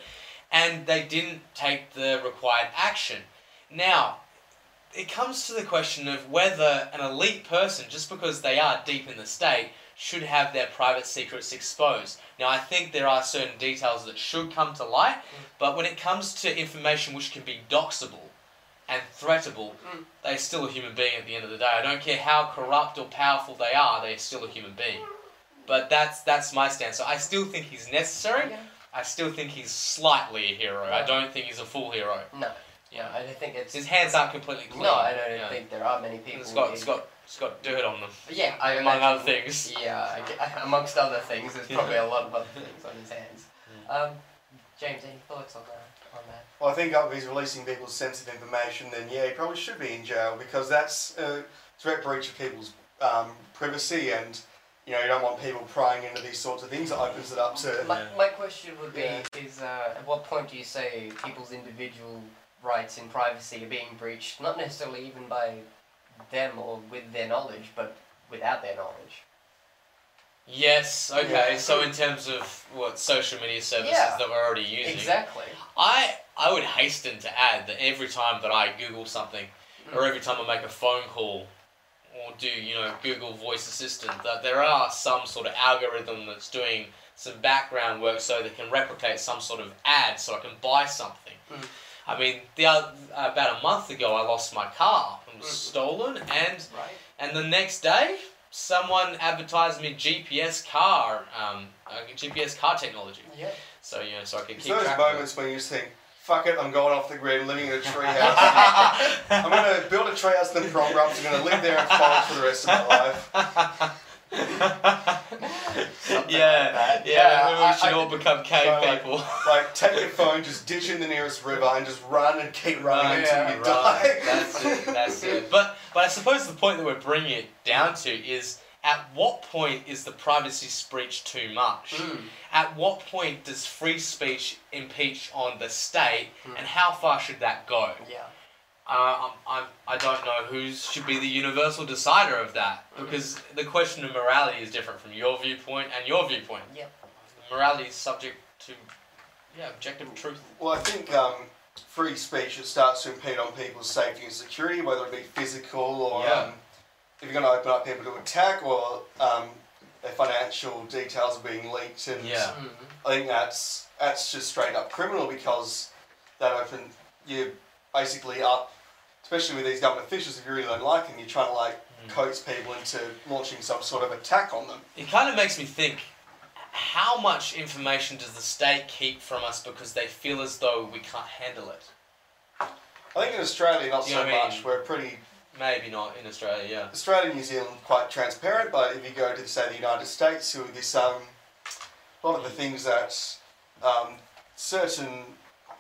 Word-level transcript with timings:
and 0.51 0.87
they 0.87 1.03
didn't 1.05 1.43
take 1.55 1.93
the 1.93 2.21
required 2.25 2.69
action. 2.77 3.23
Now, 3.71 4.21
it 4.95 5.11
comes 5.11 5.47
to 5.47 5.53
the 5.55 5.63
question 5.63 6.09
of 6.09 6.31
whether 6.31 6.89
an 6.93 7.01
elite 7.01 7.45
person, 7.49 7.87
just 7.89 8.09
because 8.11 8.41
they 8.43 8.59
are 8.59 8.83
deep 8.85 9.11
in 9.11 9.17
the 9.17 9.27
state, 9.27 9.71
should 9.97 10.23
have 10.25 10.53
their 10.53 10.67
private 10.67 11.07
secrets 11.07 11.53
exposed. 11.53 12.21
Now, 12.39 12.49
I 12.49 12.59
think 12.59 12.93
there 12.93 13.07
are 13.09 13.23
certain 13.23 13.57
details 13.59 14.05
that 14.07 14.19
should 14.19 14.53
come 14.53 14.75
to 14.75 14.85
light, 14.85 15.19
but 15.59 15.77
when 15.77 15.87
it 15.87 15.97
comes 15.97 16.35
to 16.43 16.59
information 16.59 17.15
which 17.15 17.31
can 17.33 17.43
be 17.43 17.61
doxable 17.71 18.29
and 18.89 19.01
threatable, 19.19 19.73
Mm. 19.93 20.05
they're 20.23 20.39
still 20.39 20.67
a 20.67 20.71
human 20.71 20.95
being 20.95 21.15
at 21.17 21.27
the 21.27 21.35
end 21.37 21.45
of 21.45 21.51
the 21.51 21.59
day. 21.59 21.71
I 21.73 21.81
don't 21.83 22.03
care 22.03 22.19
how 22.19 22.51
corrupt 22.55 22.99
or 22.99 23.05
powerful 23.07 23.55
they 23.55 23.73
are, 23.73 24.03
they're 24.03 24.19
still 24.19 24.45
a 24.45 24.49
human 24.49 24.73
being. 24.75 25.05
But 25.67 25.89
that's 25.89 26.21
that's 26.23 26.53
my 26.53 26.69
stance. 26.69 26.99
So 26.99 27.05
I 27.07 27.17
still 27.17 27.45
think 27.47 27.67
he's 27.67 27.91
necessary. 27.91 28.51
Yeah. 28.51 28.61
I 28.93 29.03
still 29.03 29.33
think 29.33 29.51
he's 29.51 29.71
slightly 29.71 30.45
a 30.53 30.55
hero. 30.57 30.85
I 30.93 31.03
don't 31.07 31.33
think 31.33 31.47
he's 31.47 31.59
a 31.59 31.65
full 31.65 31.91
hero. 31.91 32.21
No. 32.39 32.51
Yeah, 32.95 33.09
I 33.13 33.23
don't 33.23 33.37
think 33.39 33.57
it's. 33.57 33.75
His 33.75 33.87
hands 33.87 34.15
aren't 34.15 34.31
completely 34.33 34.65
clean. 34.71 34.85
No, 34.85 34.95
I 34.95 35.13
don't 35.13 35.39
Yeah. 35.39 35.49
think 35.49 35.69
there 35.71 35.85
are 35.85 36.01
many 36.01 36.19
people. 36.19 36.43
It's 36.43 36.53
got 36.53 36.73
it's 36.73 36.85
got 36.85 37.07
it's 37.25 37.39
got 37.39 37.63
dirt 37.63 37.85
on 37.85 38.01
them. 38.01 38.11
Yeah, 38.31 38.55
I 38.61 38.75
among 38.75 38.97
imagine- 38.99 39.03
other 39.21 39.23
things. 39.25 39.73
Yeah, 39.81 40.01
I 40.01 40.21
ge- 40.21 40.63
amongst 40.65 40.97
other 40.97 41.19
things, 41.21 41.55
there's 41.55 41.67
probably 41.69 41.97
a 41.97 42.07
lot 42.07 42.25
of 42.25 42.35
other 42.35 42.47
things 42.55 42.85
on 42.85 42.93
his 43.01 43.11
hands. 43.11 43.45
Um, 43.89 44.11
James, 44.79 45.03
any 45.05 45.19
thoughts 45.29 45.57
on 45.57 45.63
that? 45.65 46.19
On 46.19 46.25
that? 46.29 46.45
Well, 46.61 46.71
I 46.71 46.75
think 46.75 46.93
if 46.93 47.13
he's 47.13 47.27
releasing 47.27 47.65
people's 47.65 47.93
sensitive 47.95 48.35
information, 48.35 48.91
then 48.93 49.09
yeah, 49.11 49.27
he 49.27 49.33
probably 49.33 49.57
should 49.57 49.79
be 49.81 49.93
in 49.95 50.05
jail 50.05 50.37
because 50.39 50.69
that's 50.69 51.17
a 51.19 51.45
direct 51.83 52.05
breach 52.05 52.29
of 52.29 52.39
people's 52.39 52.73
um, 53.01 53.33
privacy, 53.55 54.13
and 54.13 54.41
you 54.87 54.93
know 54.93 55.01
you 55.01 55.09
don't 55.09 55.23
want 55.23 55.41
people 55.41 55.63
prying 55.63 56.05
into 56.05 56.23
these 56.23 56.39
sorts 56.39 56.63
of 56.63 56.69
things. 56.71 56.93
It 56.93 56.99
opens 56.99 57.33
it 57.33 57.39
up 57.39 57.57
to 57.57 57.85
My, 57.89 58.05
my 58.17 58.29
question 58.29 58.79
would 58.81 58.95
be: 58.95 59.01
Yeah. 59.01 59.23
Is 59.37 59.61
uh, 59.61 59.95
at 59.97 60.07
what 60.07 60.23
point 60.25 60.49
do 60.51 60.57
you 60.57 60.65
say 60.65 61.11
people's 61.25 61.51
individual 61.51 62.23
rights 62.65 62.99
in 62.99 63.09
privacy 63.09 63.65
are 63.65 63.69
being 63.69 63.97
breached? 63.99 64.41
Not 64.41 64.57
necessarily 64.57 65.07
even 65.07 65.27
by 65.29 65.55
them 66.31 66.59
or 66.59 66.81
with 66.91 67.13
their 67.13 67.29
knowledge, 67.29 67.71
but 67.77 67.97
without 68.31 68.63
their 68.63 68.77
knowledge. 68.77 69.23
Yes. 70.47 71.11
Okay. 71.15 71.53
Yeah. 71.53 71.59
So 71.59 71.83
in 71.83 71.93
terms 71.93 72.29
of 72.29 72.43
what 72.75 72.99
social 72.99 73.41
media 73.41 73.63
services 73.63 73.93
Yeah. 73.97 74.17
that 74.19 74.29
we're 74.29 74.45
already 74.45 74.63
using, 74.63 74.95
Exactly. 74.95 75.45
I 75.77 76.19
I 76.37 76.53
would 76.53 76.65
hasten 76.65 77.19
to 77.21 77.39
add 77.41 77.67
that 77.69 77.77
every 77.81 78.09
time 78.09 78.43
that 78.43 78.51
I 78.51 78.73
Google 78.73 79.07
something, 79.07 79.47
Mm. 79.89 79.97
or 79.97 80.05
every 80.07 80.21
time 80.21 80.41
I 80.41 80.57
make 80.57 80.65
a 80.65 80.69
phone 80.69 81.05
call, 81.05 81.47
or 82.15 82.33
do 82.39 82.49
you 82.49 82.75
know 82.75 82.95
Google 83.03 83.33
Voice 83.35 83.69
Assistant, 83.69 84.23
that 84.23 84.43
there 84.43 84.63
are 84.63 84.91
some 84.91 85.27
sort 85.27 85.47
of 85.47 85.55
algorithm 85.57 86.27
that's 86.27 86.49
doing 86.51 86.93
some 87.17 87.41
background 87.41 88.03
work 88.03 88.21
so 88.21 88.43
they 88.43 88.51
can 88.51 88.71
replicate 88.71 89.21
some 89.21 89.41
sort 89.41 89.61
of 89.61 89.73
ad, 89.85 90.19
so 90.19 90.35
I 90.37 90.41
can 90.41 90.57
buy 90.61 90.87
something. 90.87 91.35
Mm. 91.51 91.67
I 92.07 92.19
mean, 92.19 92.41
the 92.57 92.67
oth- 92.67 92.89
about 93.15 93.61
a 93.61 93.63
month 93.63 93.91
ago, 93.91 94.15
I 94.15 94.23
lost 94.23 94.55
my 94.55 94.67
car. 94.67 95.19
It 95.33 95.39
was 95.41 95.47
Mm. 95.49 95.53
stolen, 95.71 96.17
and 96.19 96.59
Right. 96.77 96.99
and 97.19 97.35
the 97.35 97.43
next 97.45 97.81
day, 97.81 98.19
someone 98.51 99.17
advertised 99.21 99.81
me 99.81 99.95
GPS 99.95 100.63
car, 100.63 101.25
um, 101.39 101.69
uh, 101.87 101.93
GPS 102.17 102.55
car 102.57 102.77
technology. 102.79 103.23
Yeah. 103.37 103.49
So 103.81 104.01
you 104.01 104.13
know, 104.19 104.25
so 104.25 104.39
I 104.39 104.43
can 104.43 104.57
It's 104.57 104.65
keep 104.65 104.75
those 104.75 104.85
track 104.85 104.99
of 104.99 105.07
it. 105.07 105.13
moments 105.13 105.37
when 105.37 105.49
you 105.49 105.57
just 105.57 105.71
think, 105.71 105.89
"Fuck 106.23 106.47
it, 106.47 106.59
I'm 106.59 106.71
going 106.73 106.93
off 106.97 107.09
the 107.09 107.17
grid, 107.17 107.47
living 107.47 107.67
in 107.69 107.73
a 107.73 107.81
treehouse. 107.93 109.31
I'm 109.31 109.51
going 109.51 109.83
to 109.83 109.89
build 109.89 110.07
a 110.09 110.13
treehouse 110.13 110.55
in 110.55 110.63
the 110.63 110.69
prom 110.69 110.87
I'm 110.89 110.95
going 111.23 111.37
to 111.39 111.43
live 111.43 111.63
there 111.63 111.79
and 111.79 111.89
forest 111.89 112.29
for 112.29 112.35
the 112.35 112.43
rest 112.43 112.65
of 112.65 112.69
my 112.69 112.87
life." 112.87 114.01
Yeah, 116.29 116.29
yeah, 116.29 117.03
Yeah, 117.05 117.71
we 117.71 117.77
should 117.77 117.89
I 117.89 117.93
all 117.93 118.09
become 118.09 118.43
cave 118.45 118.65
so, 118.65 118.81
like, 118.81 119.03
people. 119.03 119.23
Like, 119.47 119.75
take 119.75 119.99
your 120.01 120.09
phone, 120.11 120.43
just 120.43 120.67
ditch 120.67 120.91
in 120.91 121.01
the 121.01 121.07
nearest 121.07 121.45
river, 121.45 121.65
and 121.65 121.85
just 121.87 122.01
run 122.09 122.41
and 122.41 122.53
keep 122.53 122.83
running 122.83 123.05
Right, 123.05 123.19
until 123.21 123.37
yeah, 123.37 123.51
you 123.51 123.57
right. 123.57 123.65
die. 123.65 124.19
That's 124.25 124.65
it. 124.65 124.87
That's 124.87 125.23
it. 125.25 125.51
But 125.55 125.77
but 125.93 126.05
I 126.05 126.09
suppose 126.09 126.47
the 126.47 126.55
point 126.55 126.79
that 126.79 126.87
we're 126.87 127.01
bringing 127.01 127.33
it 127.33 127.47
down 127.65 127.95
to 127.97 128.11
is 128.11 128.59
at 128.83 129.01
what 129.15 129.43
point 129.43 129.83
is 129.87 130.05
the 130.05 130.13
privacy 130.13 130.69
breach 130.91 131.25
too 131.25 131.53
much? 131.55 131.95
Mm. 131.97 132.19
At 132.53 132.77
what 132.77 133.01
point 133.07 133.45
does 133.45 133.65
free 133.65 133.99
speech 133.99 134.59
impeach 134.73 135.31
on 135.35 135.59
the 135.59 135.69
state, 135.71 136.29
Mm. 136.47 136.59
and 136.59 136.67
how 136.67 136.93
far 136.93 137.19
should 137.21 137.41
that 137.41 137.67
go? 137.67 137.93
Yeah. 138.11 138.25
Uh, 138.87 139.31
I'm, 139.49 139.65
I'm, 139.89 139.99
don't 139.99 140.25
know 140.27 140.45
who 140.47 140.71
should 140.71 141.07
be 141.07 141.19
the 141.19 141.27
universal 141.27 141.87
decider 141.87 142.37
of 142.37 142.53
that 142.55 142.85
Mm. 142.99 143.07
because 143.07 143.37
the 143.57 143.65
question 143.65 144.05
of 144.05 144.13
morality 144.13 144.59
is 144.63 144.71
different 144.71 145.01
from 145.01 145.13
your 145.13 145.39
viewpoint 145.41 145.89
and 145.99 146.07
your 146.07 146.29
viewpoint. 146.29 146.63
Yep. 146.77 146.93
Morality 147.51 147.85
is 147.89 147.95
subject 147.95 148.37
to 148.67 148.73
yeah 149.59 149.71
objective 149.71 150.15
truth. 150.15 150.39
Well, 150.61 150.75
I 150.75 150.79
think 150.79 151.13
um, 151.15 151.35
free 151.89 152.15
speech 152.17 152.59
it 152.59 152.67
starts 152.67 153.03
to 153.05 153.13
impede 153.15 153.39
on 153.39 153.53
people's 153.53 153.91
safety 153.91 154.25
and 154.25 154.33
security, 154.33 154.81
whether 154.83 155.07
it 155.07 155.13
be 155.13 155.19
physical 155.41 155.81
or 155.81 156.25
Yeah. 156.25 156.33
um, 156.43 156.53
if 157.21 157.33
you're 157.33 157.33
going 157.33 157.45
to 157.45 157.51
open 157.59 157.71
up 157.71 157.87
people 157.87 158.05
to 158.05 158.19
attack 158.19 158.63
or 158.65 159.03
um, 159.19 159.49
their 160.03 160.13
financial 160.13 160.85
details 160.85 161.39
are 161.39 161.49
being 161.49 161.73
leaked. 161.73 162.07
And 162.09 162.23
Yeah. 162.25 162.53
Mm. 162.61 162.69
I 163.07 163.09
think 163.15 163.29
that's 163.29 163.87
that's 163.99 164.31
just 164.31 164.49
straight 164.49 164.75
up 164.77 164.91
criminal 164.93 165.27
because 165.27 165.91
that 166.39 166.53
open 166.53 166.81
you 167.27 167.53
basically 167.99 168.43
up, 168.43 168.73
especially 169.23 169.57
with 169.57 169.65
these 169.65 169.81
government 169.81 170.07
officials. 170.07 170.39
If 170.39 170.45
you 170.47 170.53
really 170.53 170.65
don't 170.67 170.83
like 170.83 171.07
them, 171.09 171.19
you're 171.19 171.29
trying 171.29 171.49
to 171.49 171.55
like 171.55 171.77
Mm. 172.05 172.11
coax 172.11 172.41
people 172.41 172.75
into 172.75 173.01
launching 173.31 173.63
some 173.63 173.81
sort 173.83 174.05
of 174.05 174.13
attack 174.13 174.53
on 174.53 174.69
them. 174.69 174.79
It 174.95 175.09
kind 175.09 175.27
of 175.31 175.37
makes 175.37 175.59
me 175.59 175.65
think 175.65 176.01
how 176.73 177.17
much 177.19 177.55
information 177.55 178.19
does 178.19 178.33
the 178.33 178.43
state 178.43 178.89
keep 178.89 179.23
from 179.23 179.43
us 179.43 179.63
because 179.63 179.95
they 179.95 180.07
feel 180.07 180.43
as 180.43 180.59
though 180.59 180.85
we 180.93 180.99
can't 180.99 181.25
handle 181.27 181.71
it? 181.71 181.83
I 182.61 182.67
think 183.23 183.37
in 183.37 183.41
Australia, 183.41 183.89
not 183.91 184.07
You 184.07 184.15
so 184.17 184.27
much. 184.27 184.55
mean? 184.57 184.65
We're 184.65 184.81
pretty 184.83 185.19
Maybe 185.59 185.89
not 185.89 186.17
in 186.21 186.27
Australia, 186.27 186.67
yeah. 186.69 186.89
Australia 186.93 187.27
and 187.31 187.37
New 187.39 187.45
Zealand 187.45 187.77
quite 187.85 188.11
transparent, 188.11 188.73
but 188.73 188.97
if 188.97 189.05
you 189.05 189.11
go 189.13 189.37
to 189.37 189.47
say 189.47 189.69
the 189.69 189.77
United 189.77 190.07
States, 190.07 190.53
who 190.53 190.65
this 190.75 190.97
um, 190.97 191.23
a 192.25 192.27
lot 192.27 192.37
of 192.37 192.43
the 192.43 192.51
things 192.51 192.83
that 192.83 193.17
um, 193.81 194.17
certain 194.57 195.25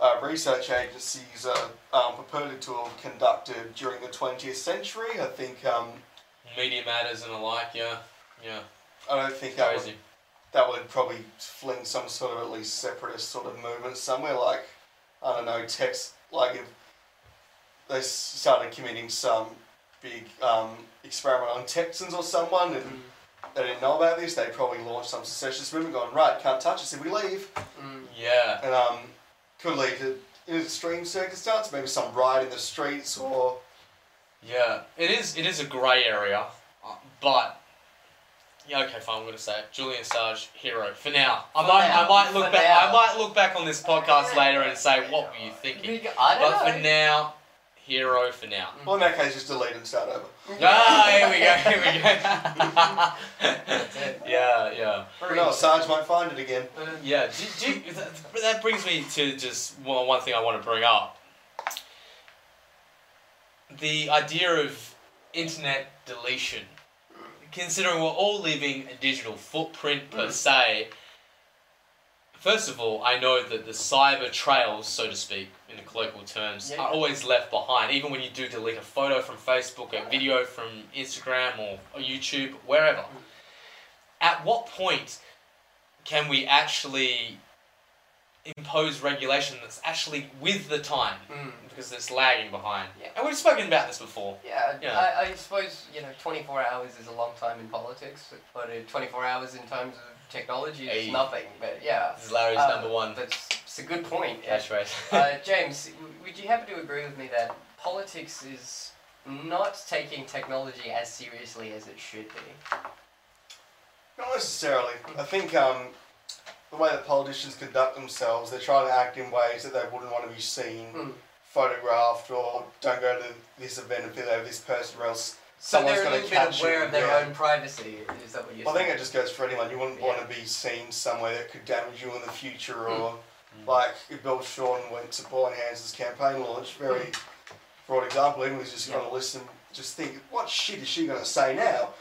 uh, 0.00 0.20
research 0.22 0.70
agencies 0.70 1.46
are 1.46 1.70
um, 1.92 2.16
purported 2.16 2.60
to 2.62 2.72
have 2.72 2.96
conducted 3.00 3.74
during 3.74 4.00
the 4.00 4.08
20th 4.08 4.54
century, 4.54 5.20
I 5.20 5.26
think 5.26 5.64
um, 5.64 5.88
Media 6.56 6.82
matters 6.84 7.22
and 7.22 7.32
the 7.32 7.38
like, 7.38 7.68
yeah. 7.74 7.98
Yeah. 8.44 8.60
I 9.10 9.20
don't 9.20 9.34
think 9.34 9.56
that 9.56 9.74
would, 9.76 9.94
that 10.52 10.68
would 10.68 10.88
probably 10.88 11.18
fling 11.38 11.84
some 11.84 12.08
sort 12.08 12.36
of 12.36 12.42
at 12.42 12.50
least 12.50 12.74
separatist 12.76 13.28
sort 13.28 13.46
of 13.46 13.56
movement 13.62 13.96
somewhere. 13.96 14.34
Like 14.34 14.64
I 15.22 15.36
don't 15.36 15.46
know, 15.46 15.64
text 15.66 16.14
like 16.30 16.56
if 16.56 16.74
they 17.88 18.00
started 18.00 18.72
committing 18.72 19.08
some 19.08 19.46
big 20.02 20.26
um, 20.42 20.70
experiment 21.02 21.50
on 21.50 21.66
Texans 21.66 22.14
or 22.14 22.22
someone 22.22 22.74
and 22.74 22.84
they 23.54 23.62
didn't 23.62 23.80
know 23.80 23.96
about 23.96 24.18
this, 24.18 24.34
they 24.34 24.46
probably 24.52 24.78
launched 24.78 25.10
some 25.10 25.24
secessionist 25.24 25.72
movement 25.72 25.94
going, 25.94 26.14
right, 26.14 26.38
can't 26.40 26.60
touch 26.60 26.80
us 26.80 26.92
if 26.92 27.04
we 27.04 27.10
leave. 27.10 27.50
Mm. 27.80 28.02
Yeah. 28.18 28.60
And 28.62 28.74
um, 28.74 28.98
could 29.64 29.78
lead 29.78 29.96
to, 29.98 30.18
in 30.46 30.60
extreme 30.60 31.04
circumstance, 31.04 31.72
maybe 31.72 31.86
some 31.86 32.14
riot 32.14 32.44
in 32.44 32.50
the 32.50 32.58
streets 32.58 33.18
or. 33.18 33.56
Yeah, 34.46 34.82
it 34.98 35.10
is. 35.10 35.36
It 35.38 35.46
is 35.46 35.58
a 35.60 35.64
grey 35.64 36.04
area, 36.04 36.44
uh, 36.84 36.96
but 37.22 37.62
yeah, 38.68 38.82
okay, 38.84 39.00
fine. 39.00 39.20
I'm 39.20 39.24
gonna 39.24 39.38
say 39.38 39.58
it. 39.60 39.64
Julian 39.72 40.02
Assange, 40.02 40.48
hero 40.52 40.92
for 40.92 41.08
now. 41.10 41.46
I 41.56 41.62
For 41.62 41.68
might, 41.72 41.88
now, 41.88 42.04
I 42.04 42.08
might 42.08 42.34
look 42.34 42.46
for 42.46 42.52
back. 42.52 42.64
now. 42.64 42.88
I 42.88 42.92
might 42.92 43.16
look 43.18 43.34
back 43.34 43.56
on 43.56 43.64
this 43.64 43.82
podcast 43.82 44.36
later 44.36 44.60
and 44.60 44.76
say, 44.76 45.10
what 45.10 45.30
were 45.30 45.46
you 45.46 45.50
thinking? 45.50 46.06
I 46.20 46.38
don't 46.38 46.52
But 46.52 46.66
know. 46.66 46.72
for 46.74 46.78
now, 46.82 47.34
hero 47.84 48.30
for 48.32 48.46
now. 48.46 48.70
Well, 48.86 48.94
in 48.96 49.00
that 49.02 49.16
case, 49.16 49.34
just 49.34 49.46
delete 49.48 49.74
and 49.76 49.86
start 49.86 50.08
over. 50.08 50.24
Ah, 50.62 51.08
here 51.10 51.28
we 51.30 51.38
go. 51.38 51.52
Here 51.54 51.78
we 51.78 51.84
go. 52.02 52.08
yeah, 54.26 54.70
yeah, 54.72 55.04
Who 55.22 55.34
knows, 55.34 55.58
Sarge 55.58 55.86
might 55.88 56.04
find 56.04 56.30
it 56.32 56.38
again. 56.38 56.66
yeah. 57.02 57.30
Do, 57.60 57.74
do, 57.82 57.92
that, 57.92 58.10
that 58.42 58.60
brings 58.62 58.84
me 58.86 59.04
to 59.12 59.36
just 59.36 59.78
one, 59.80 60.06
one 60.06 60.20
thing 60.22 60.34
I 60.34 60.40
want 60.42 60.60
to 60.60 60.66
bring 60.68 60.84
up. 60.84 61.18
the 63.80 64.08
idea 64.10 64.62
of 64.64 64.94
internet 65.32 65.86
deletion, 66.06 66.62
considering 67.52 68.00
we're 68.00 68.06
all 68.08 68.40
leaving 68.40 68.86
a 68.88 68.94
digital 69.00 69.34
footprint 69.34 70.10
per 70.10 70.26
Mm. 70.28 70.32
se, 70.32 70.88
first 72.44 72.68
of 72.68 72.78
all, 72.78 73.02
I 73.02 73.18
know 73.18 73.42
that 73.42 73.64
the 73.64 73.72
cyber 73.72 74.30
trails, 74.30 74.86
so 74.86 75.08
to 75.08 75.16
speak, 75.16 75.48
in 75.70 75.76
the 75.76 75.82
colloquial 75.82 76.24
terms, 76.24 76.70
Yeah, 76.70 76.82
are 76.82 76.90
always 76.90 77.24
left 77.24 77.50
behind. 77.50 77.90
Even 77.90 78.12
when 78.12 78.20
you 78.20 78.28
do 78.28 78.48
delete 78.48 78.76
a 78.76 78.82
photo 78.82 79.22
from 79.22 79.36
Facebook, 79.36 79.94
a 79.94 80.08
video 80.10 80.44
from 80.44 80.68
Instagram 80.94 81.58
or, 81.58 81.78
or 81.94 82.00
YouTube, 82.00 82.52
wherever. 82.66 83.06
At 84.20 84.44
what 84.44 84.66
point 84.66 85.20
can 86.04 86.28
we 86.28 86.44
actually 86.44 87.38
impose 88.58 89.00
regulation 89.00 89.56
that's 89.62 89.80
actually 89.82 90.26
with 90.38 90.68
the 90.68 90.78
time? 90.78 91.18
Mm. 91.30 91.52
because 91.70 91.90
it's 91.92 92.10
lagging 92.10 92.50
behind. 92.50 92.88
Yeah. 93.00 93.08
And 93.16 93.26
we've 93.26 93.36
spoken 93.36 93.66
about 93.66 93.88
this 93.88 93.98
before. 93.98 94.36
Yeah. 94.44 94.78
I, 94.92 95.30
I 95.30 95.34
suppose 95.34 95.86
you 95.94 96.02
know 96.02 96.10
24 96.20 96.64
hours 96.66 96.92
is 97.00 97.06
a 97.08 97.12
long 97.12 97.30
time 97.40 97.58
in 97.58 97.68
politics, 97.68 98.32
but 98.52 98.68
uh, 98.68 98.86
24 98.86 99.24
hours 99.24 99.54
in 99.54 99.62
terms 99.62 99.96
of 99.96 100.13
technology 100.44 100.88
is 100.88 101.04
Hey. 101.06 101.10
nothing. 101.12 101.44
But 101.60 101.80
yeah, 101.82 102.12
This 102.16 102.26
is 102.26 102.32
Larry's 102.32 102.58
Uh, 102.58 102.68
number 102.68 102.88
one 102.88 103.14
that's 103.14 103.48
it's 103.62 103.78
a 103.78 103.82
good 103.82 104.04
point. 104.04 104.40
yeah. 104.44 104.58
catchphrase. 104.58 104.92
uh, 105.12 105.38
James, 105.44 105.90
would 106.24 106.36
you 106.38 106.48
happen 106.48 106.66
to 106.74 106.80
agree 106.80 107.04
with 107.04 107.16
me 107.16 107.28
that 107.28 107.54
politics 107.78 108.44
is 108.44 108.90
not 109.26 109.80
taking 109.88 110.26
technology 110.26 110.90
as 110.90 111.08
seriously 111.12 111.72
as 111.72 111.86
it 111.88 111.98
should 111.98 112.28
be? 112.28 112.46
Not 114.18 114.28
necessarily. 114.34 114.94
I 115.18 115.22
think 115.24 115.54
um, 115.54 115.88
the 116.70 116.76
way 116.76 116.90
that 116.90 117.06
politicians 117.06 117.54
conduct 117.56 117.94
themselves, 117.96 118.50
they're 118.50 118.60
trying 118.60 118.86
to 118.88 118.92
act 118.94 119.16
in 119.16 119.30
ways 119.30 119.62
that 119.64 119.72
they 119.72 119.84
wouldn't 119.92 120.10
want 120.12 120.24
to 120.28 120.34
be 120.34 120.40
seen, 120.40 120.86
Hmm. 120.92 121.10
photographed, 121.44 122.30
or 122.30 122.64
don't 122.80 123.00
go 123.00 123.18
to 123.20 123.28
this 123.58 123.78
event 123.78 124.04
if 124.06 124.14
they 124.16 124.22
have 124.22 124.44
this 124.44 124.60
person, 124.60 125.00
or 125.00 125.06
else 125.06 125.36
So 125.66 125.78
someone's 125.78 125.96
they're 125.96 126.06
a 126.06 126.10
going 126.10 126.22
little 126.22 126.28
to 126.28 126.34
bit 126.34 126.44
catch 126.44 126.60
aware 126.60 126.78
you. 126.80 126.84
of 126.84 126.92
their 126.92 127.06
yeah. 127.06 127.26
own 127.26 127.34
privacy. 127.34 127.96
Is 128.26 128.32
that 128.34 128.44
what 128.46 128.54
you're 128.54 128.66
saying? 128.66 128.76
I 128.76 128.78
think 128.84 128.94
it 128.94 128.98
just 128.98 129.14
goes 129.14 129.30
for 129.30 129.46
anyone. 129.46 129.70
You 129.70 129.78
wouldn't 129.78 129.98
want 129.98 130.20
to 130.20 130.26
be 130.26 130.44
seen 130.44 130.90
somewhere 130.92 131.32
that 131.38 131.50
could 131.50 131.64
damage 131.64 132.02
you 132.02 132.14
in 132.14 132.20
the 132.20 132.30
future, 132.30 132.74
Hmm. 132.74 133.00
or 133.02 133.14
Mm. 133.62 133.66
like 133.66 133.94
if 134.10 134.22
Bill 134.22 134.42
Shorten 134.42 134.90
went 134.90 135.10
to 135.12 135.22
Pauline 135.22 135.54
Hanson's 135.54 135.92
campaign 135.92 136.42
launch, 136.42 136.72
very 136.74 137.10
broad 137.86 138.04
example, 138.04 138.42
everyone's 138.42 138.72
just 138.72 138.88
Yeah. 138.88 138.96
going 138.96 139.08
to 139.08 139.14
listen, 139.14 139.40
just 139.72 139.94
think, 139.96 140.20
what 140.30 140.50
shit 140.50 140.80
is 140.80 140.88
she 140.88 141.06
going 141.06 141.20
to 141.20 141.24
say 141.24 141.54
now? 141.54 141.94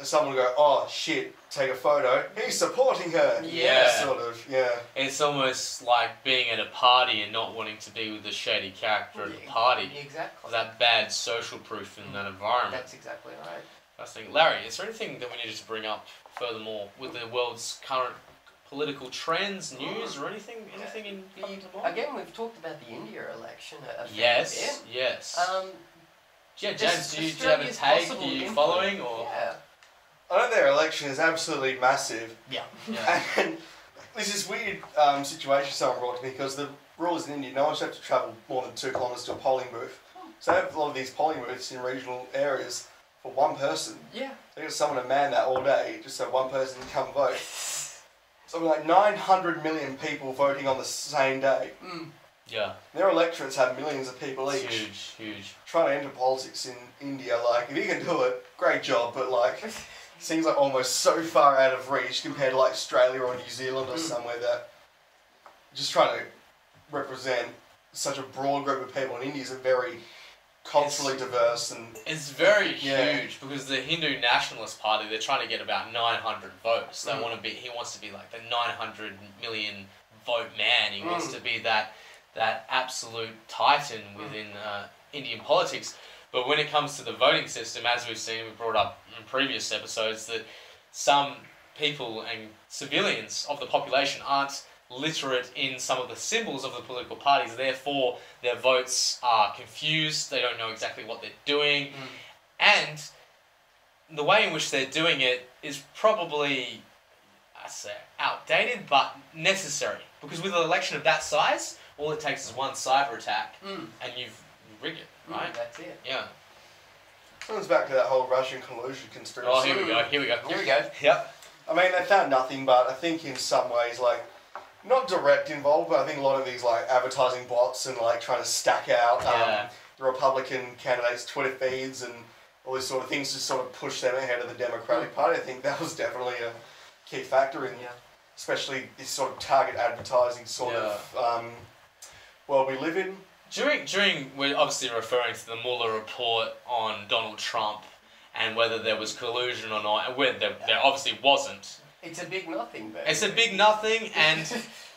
And 0.00 0.06
someone 0.06 0.34
will 0.34 0.42
go, 0.42 0.54
oh 0.56 0.88
shit, 0.90 1.34
take 1.50 1.70
a 1.70 1.74
photo. 1.74 2.24
He's 2.42 2.56
supporting 2.58 3.12
her. 3.12 3.42
Yeah. 3.44 3.90
Sort 4.02 4.16
of, 4.16 4.46
yeah. 4.50 4.70
It's 4.96 5.20
almost 5.20 5.84
like 5.84 6.24
being 6.24 6.48
at 6.48 6.58
a 6.58 6.64
party 6.72 7.20
and 7.20 7.30
not 7.34 7.54
wanting 7.54 7.76
to 7.76 7.92
be 7.92 8.10
with 8.10 8.22
the 8.22 8.30
shady 8.30 8.70
character 8.70 9.24
at 9.24 9.32
the 9.38 9.46
party. 9.46 9.90
Exactly. 10.00 10.50
That 10.52 10.78
bad 10.78 11.12
social 11.12 11.58
proof 11.58 11.98
in 11.98 12.14
that 12.14 12.26
environment. 12.26 12.72
That's 12.72 12.94
exactly 12.94 13.34
right. 13.42 13.60
I 13.98 14.06
think, 14.06 14.32
Larry, 14.32 14.64
is 14.66 14.78
there 14.78 14.86
anything 14.86 15.18
that 15.18 15.28
we 15.30 15.36
needed 15.36 15.54
to 15.54 15.66
bring 15.66 15.84
up 15.84 16.06
furthermore 16.38 16.88
with 16.98 17.12
the 17.12 17.28
world's 17.28 17.78
current 17.86 18.14
political 18.70 19.10
trends, 19.10 19.78
news, 19.78 20.16
or 20.16 20.30
anything? 20.30 20.56
Anything 20.74 21.04
in 21.04 21.24
coming 21.38 21.60
to? 21.60 21.84
Again, 21.84 22.16
we've 22.16 22.32
talked 22.32 22.58
about 22.58 22.80
the 22.80 22.90
India 22.90 23.26
election 23.36 23.76
a, 23.98 24.04
a 24.04 24.06
fair 24.06 24.16
Yes, 24.16 24.82
yes. 24.90 25.38
Um, 25.50 25.66
yeah, 26.56 26.72
James, 26.72 27.14
do 27.14 27.22
you, 27.22 27.32
do 27.32 27.44
you 27.44 27.50
have 27.50 27.60
a 27.60 27.68
Australia's 27.68 27.76
take? 27.76 28.08
possible 28.08 28.24
Are 28.30 28.32
you 28.32 28.50
following 28.52 29.00
or? 29.00 29.28
yeah. 29.30 29.52
I 30.30 30.38
know 30.38 30.50
their 30.50 30.68
election 30.68 31.10
is 31.10 31.18
absolutely 31.18 31.78
massive. 31.80 32.36
Yeah. 32.50 32.64
Yeah. 32.90 33.22
And 33.36 33.58
this 34.16 34.34
is 34.34 34.48
weird 34.48 34.78
um, 35.00 35.24
situation 35.24 35.72
someone 35.72 35.98
brought 36.00 36.16
to 36.18 36.22
me 36.24 36.30
because 36.30 36.56
the 36.56 36.68
rules 36.98 37.26
in 37.28 37.34
India, 37.34 37.52
no 37.52 37.64
one 37.64 37.74
should 37.74 37.86
have 37.88 37.94
to 37.96 38.02
travel 38.02 38.34
more 38.48 38.62
than 38.62 38.74
two 38.74 38.90
kilometres 38.90 39.24
to 39.24 39.32
a 39.32 39.36
polling 39.36 39.66
booth. 39.72 39.98
So 40.40 40.52
they 40.52 40.58
have 40.60 40.74
a 40.74 40.78
lot 40.78 40.88
of 40.88 40.94
these 40.94 41.10
polling 41.10 41.42
booths 41.42 41.70
in 41.72 41.80
regional 41.82 42.26
areas 42.34 42.88
for 43.22 43.32
one 43.32 43.56
person. 43.56 43.96
Yeah. 44.14 44.32
They 44.54 44.62
get 44.62 44.72
someone 44.72 45.02
to 45.02 45.08
man 45.08 45.30
that 45.32 45.44
all 45.44 45.62
day 45.62 46.00
just 46.02 46.16
so 46.16 46.30
one 46.30 46.50
person 46.50 46.80
can 46.80 47.04
come 47.04 47.12
vote. 47.14 47.36
Something 48.46 48.68
like 48.68 48.86
900 48.86 49.62
million 49.62 49.96
people 49.96 50.32
voting 50.32 50.66
on 50.66 50.78
the 50.78 50.84
same 50.84 51.40
day. 51.40 51.70
Mm. 51.84 52.08
Yeah, 52.48 52.72
Their 52.94 53.10
electorates 53.10 53.54
have 53.54 53.78
millions 53.78 54.08
of 54.08 54.18
people 54.18 54.50
it's 54.50 54.64
each. 54.64 54.74
huge, 54.74 55.14
huge. 55.18 55.54
Trying 55.66 55.86
to 55.86 55.94
enter 55.94 56.08
politics 56.08 56.66
in 56.66 56.74
India, 57.00 57.40
like, 57.48 57.70
if 57.70 57.76
you 57.76 57.84
can 57.84 58.04
do 58.04 58.22
it, 58.22 58.44
great 58.56 58.82
job, 58.82 59.14
but 59.14 59.30
like, 59.30 59.62
seems 60.20 60.46
like 60.46 60.56
almost 60.58 60.96
so 60.96 61.22
far 61.22 61.56
out 61.58 61.72
of 61.72 61.90
reach 61.90 62.22
compared 62.22 62.52
to 62.52 62.58
like 62.58 62.72
Australia 62.72 63.20
or 63.22 63.34
New 63.34 63.48
Zealand 63.48 63.88
or 63.90 63.94
Mm. 63.96 63.98
somewhere 63.98 64.38
that 64.38 64.68
just 65.74 65.92
trying 65.92 66.18
to 66.18 66.24
represent 66.90 67.48
such 67.92 68.18
a 68.18 68.22
broad 68.22 68.64
group 68.64 68.82
of 68.86 68.94
people 68.94 69.16
in 69.16 69.22
India 69.22 69.42
is 69.42 69.50
a 69.50 69.56
very 69.56 70.00
culturally 70.64 71.16
diverse 71.16 71.70
and 71.70 71.96
It's 72.06 72.28
very 72.28 72.74
Yeah. 72.76 73.12
huge 73.20 73.40
because 73.40 73.66
the 73.66 73.76
Hindu 73.80 74.20
Nationalist 74.20 74.78
Party 74.80 75.08
they're 75.08 75.18
trying 75.18 75.40
to 75.40 75.46
get 75.48 75.60
about 75.60 75.90
900 75.92 76.52
votes. 76.62 77.02
They 77.02 77.12
Mm. 77.12 77.22
want 77.22 77.34
to 77.36 77.40
be. 77.40 77.50
He 77.50 77.70
wants 77.70 77.92
to 77.94 78.00
be 78.00 78.10
like 78.10 78.30
the 78.30 78.40
900 78.42 79.18
million 79.40 79.88
vote 80.26 80.54
man. 80.56 80.92
He 80.92 81.02
wants 81.02 81.28
Mm. 81.28 81.34
to 81.34 81.40
be 81.40 81.58
that 81.60 81.94
that 82.34 82.64
absolute 82.68 83.34
titan 83.48 84.14
within 84.14 84.56
uh, 84.56 84.86
Indian 85.12 85.40
politics. 85.40 85.94
But 86.32 86.46
when 86.46 86.58
it 86.58 86.68
comes 86.68 86.96
to 86.98 87.04
the 87.04 87.12
voting 87.12 87.48
system, 87.48 87.84
as 87.86 88.06
we've 88.06 88.18
seen, 88.18 88.44
we 88.44 88.50
brought 88.52 88.76
up 88.76 89.02
in 89.18 89.24
previous 89.24 89.72
episodes 89.72 90.26
that 90.26 90.42
some 90.92 91.34
people 91.76 92.22
and 92.22 92.48
civilians 92.68 93.46
of 93.48 93.58
the 93.60 93.66
population 93.66 94.22
aren't 94.26 94.64
literate 94.90 95.50
in 95.54 95.78
some 95.78 95.98
of 95.98 96.08
the 96.08 96.16
symbols 96.16 96.64
of 96.64 96.74
the 96.74 96.82
political 96.82 97.16
parties. 97.16 97.54
Therefore, 97.56 98.18
their 98.42 98.56
votes 98.56 99.18
are 99.22 99.54
confused. 99.54 100.30
They 100.30 100.40
don't 100.40 100.58
know 100.58 100.70
exactly 100.70 101.04
what 101.04 101.20
they're 101.22 101.30
doing. 101.44 101.86
Mm. 101.88 101.92
And 102.60 103.02
the 104.16 104.24
way 104.24 104.46
in 104.46 104.52
which 104.52 104.70
they're 104.70 104.90
doing 104.90 105.20
it 105.20 105.48
is 105.62 105.82
probably, 105.96 106.82
I 107.64 107.68
say, 107.68 107.92
outdated 108.18 108.80
but 108.88 109.16
necessary. 109.34 110.02
Because 110.20 110.42
with 110.42 110.54
an 110.54 110.62
election 110.62 110.96
of 110.96 111.04
that 111.04 111.22
size, 111.22 111.78
all 111.96 112.10
it 112.12 112.20
takes 112.20 112.48
is 112.50 112.56
one 112.56 112.72
cyber 112.72 113.16
attack 113.16 113.54
Mm. 113.64 113.86
and 114.02 114.12
you've 114.16 114.42
rigged 114.82 114.98
it, 114.98 115.06
Mm, 115.30 115.36
right? 115.36 115.54
That's 115.54 115.78
it. 115.78 116.00
Yeah. 116.04 116.24
comes 117.46 117.66
back 117.66 117.86
to 117.88 117.92
that 117.94 118.06
whole 118.06 118.28
Russian 118.28 118.60
collusion 118.62 119.08
conspiracy. 119.12 119.50
Oh, 119.52 119.62
here 119.62 119.76
we 119.76 119.86
go. 119.86 120.02
Here 120.04 120.20
we 120.20 120.26
go. 120.26 120.36
Here 120.48 120.58
we 120.58 120.64
go. 120.66 120.80
Yep. 121.02 121.34
I 121.68 121.74
mean, 121.74 121.92
they 121.92 122.04
found 122.04 122.30
nothing, 122.30 122.64
but 122.66 122.88
I 122.88 122.92
think 122.92 123.24
in 123.24 123.36
some 123.36 123.70
ways, 123.72 123.98
like, 124.00 124.20
not 124.84 125.08
direct 125.08 125.50
involved, 125.50 125.88
but 125.90 126.00
I 126.00 126.06
think 126.06 126.18
a 126.18 126.22
lot 126.22 126.38
of 126.40 126.46
these, 126.46 126.62
like, 126.62 126.86
advertising 126.88 127.46
bots 127.48 127.86
and, 127.86 127.96
like, 127.98 128.20
trying 128.20 128.40
to 128.42 128.48
stack 128.48 128.88
out 128.88 129.20
um, 129.26 129.32
Yeah. 129.40 129.68
the 129.98 130.04
Republican 130.04 130.74
candidates' 130.78 131.24
Twitter 131.26 131.50
feeds 131.50 132.02
and 132.02 132.14
all 132.64 132.74
these 132.74 132.86
sort 132.86 133.02
of 133.02 133.08
things 133.08 133.32
to 133.32 133.38
sort 133.38 133.60
of 133.62 133.72
push 133.72 134.00
them 134.00 134.14
ahead 134.16 134.40
of 134.40 134.48
the 134.48 134.54
Democratic 134.54 135.14
Party. 135.14 135.36
I 135.36 135.40
think 135.40 135.62
that 135.62 135.80
was 135.80 135.94
definitely 135.94 136.34
a 136.44 136.52
key 137.08 137.22
factor 137.22 137.66
in, 137.66 137.74
Yeah. 137.80 137.88
especially 138.36 138.88
this 138.96 139.08
sort 139.08 139.32
of 139.32 139.38
target 139.38 139.76
advertising 139.76 140.46
sort 140.46 140.74
of 140.76 141.16
um, 141.16 141.50
world 142.46 142.68
we 142.68 142.76
live 142.78 142.96
in. 142.96 143.16
During 143.50 143.84
during 143.84 144.30
we're 144.36 144.56
obviously 144.56 144.90
referring 144.94 145.34
to 145.34 145.46
the 145.46 145.56
Mueller 145.56 145.92
report 145.92 146.48
on 146.68 147.06
Donald 147.08 147.38
Trump 147.38 147.82
and 148.34 148.54
whether 148.54 148.78
there 148.78 148.96
was 148.96 149.12
collusion 149.12 149.72
or 149.72 149.82
not, 149.82 150.08
and 150.08 150.16
where 150.16 150.32
there, 150.38 150.54
there 150.66 150.78
obviously 150.82 151.18
wasn't. 151.22 151.80
It's 152.02 152.22
a 152.22 152.26
big 152.26 152.48
nothing, 152.48 152.90
but 152.90 153.02
It's 153.06 153.22
a 153.22 153.28
big 153.28 153.54
nothing, 153.54 154.10
and 154.14 154.40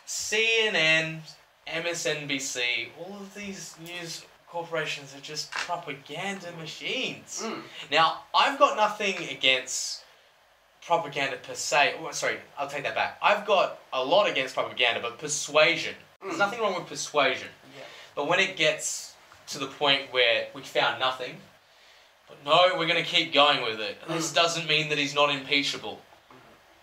CNN, 0.06 1.20
MSNBC, 1.68 2.90
all 3.00 3.16
of 3.20 3.34
these 3.34 3.76
news 3.84 4.24
corporations 4.48 5.16
are 5.16 5.20
just 5.22 5.50
propaganda 5.52 6.52
machines. 6.60 7.42
Mm. 7.44 7.62
Now, 7.92 8.20
I've 8.36 8.60
got 8.60 8.78
nothing 8.78 9.16
against 9.30 10.04
propaganda 10.86 11.38
per 11.38 11.56
se. 11.56 11.96
Oh, 12.00 12.12
sorry, 12.12 12.38
I'll 12.58 12.68
take 12.70 12.84
that 12.84 12.94
back. 12.94 13.18
I've 13.22 13.48
got 13.48 13.80
a 13.92 14.04
lot 14.04 14.30
against 14.30 14.54
propaganda, 14.54 15.02
but 15.02 15.18
persuasion. 15.18 15.96
There's 16.22 16.36
Mm. 16.36 16.40
nothing 16.40 16.60
wrong 16.62 16.76
with 16.76 16.86
persuasion. 16.88 17.48
Yeah. 18.16 18.22
But 18.24 18.28
when 18.30 18.40
it 18.40 18.56
gets 18.58 19.14
to 19.48 19.60
the 19.60 19.68
point 19.68 20.12
where 20.12 20.48
we 20.54 20.62
found 20.62 21.00
nothing, 21.00 21.38
but 22.28 22.38
no, 22.46 22.78
we're 22.78 22.88
going 22.88 23.04
to 23.04 23.10
keep 23.10 23.34
going 23.34 23.62
with 23.62 23.80
it. 23.80 23.98
This 24.08 24.32
Mm. 24.32 24.36
doesn't 24.36 24.68
mean 24.68 24.90
that 24.90 24.98
he's 24.98 25.14
not 25.14 25.30
impeachable. 25.30 26.02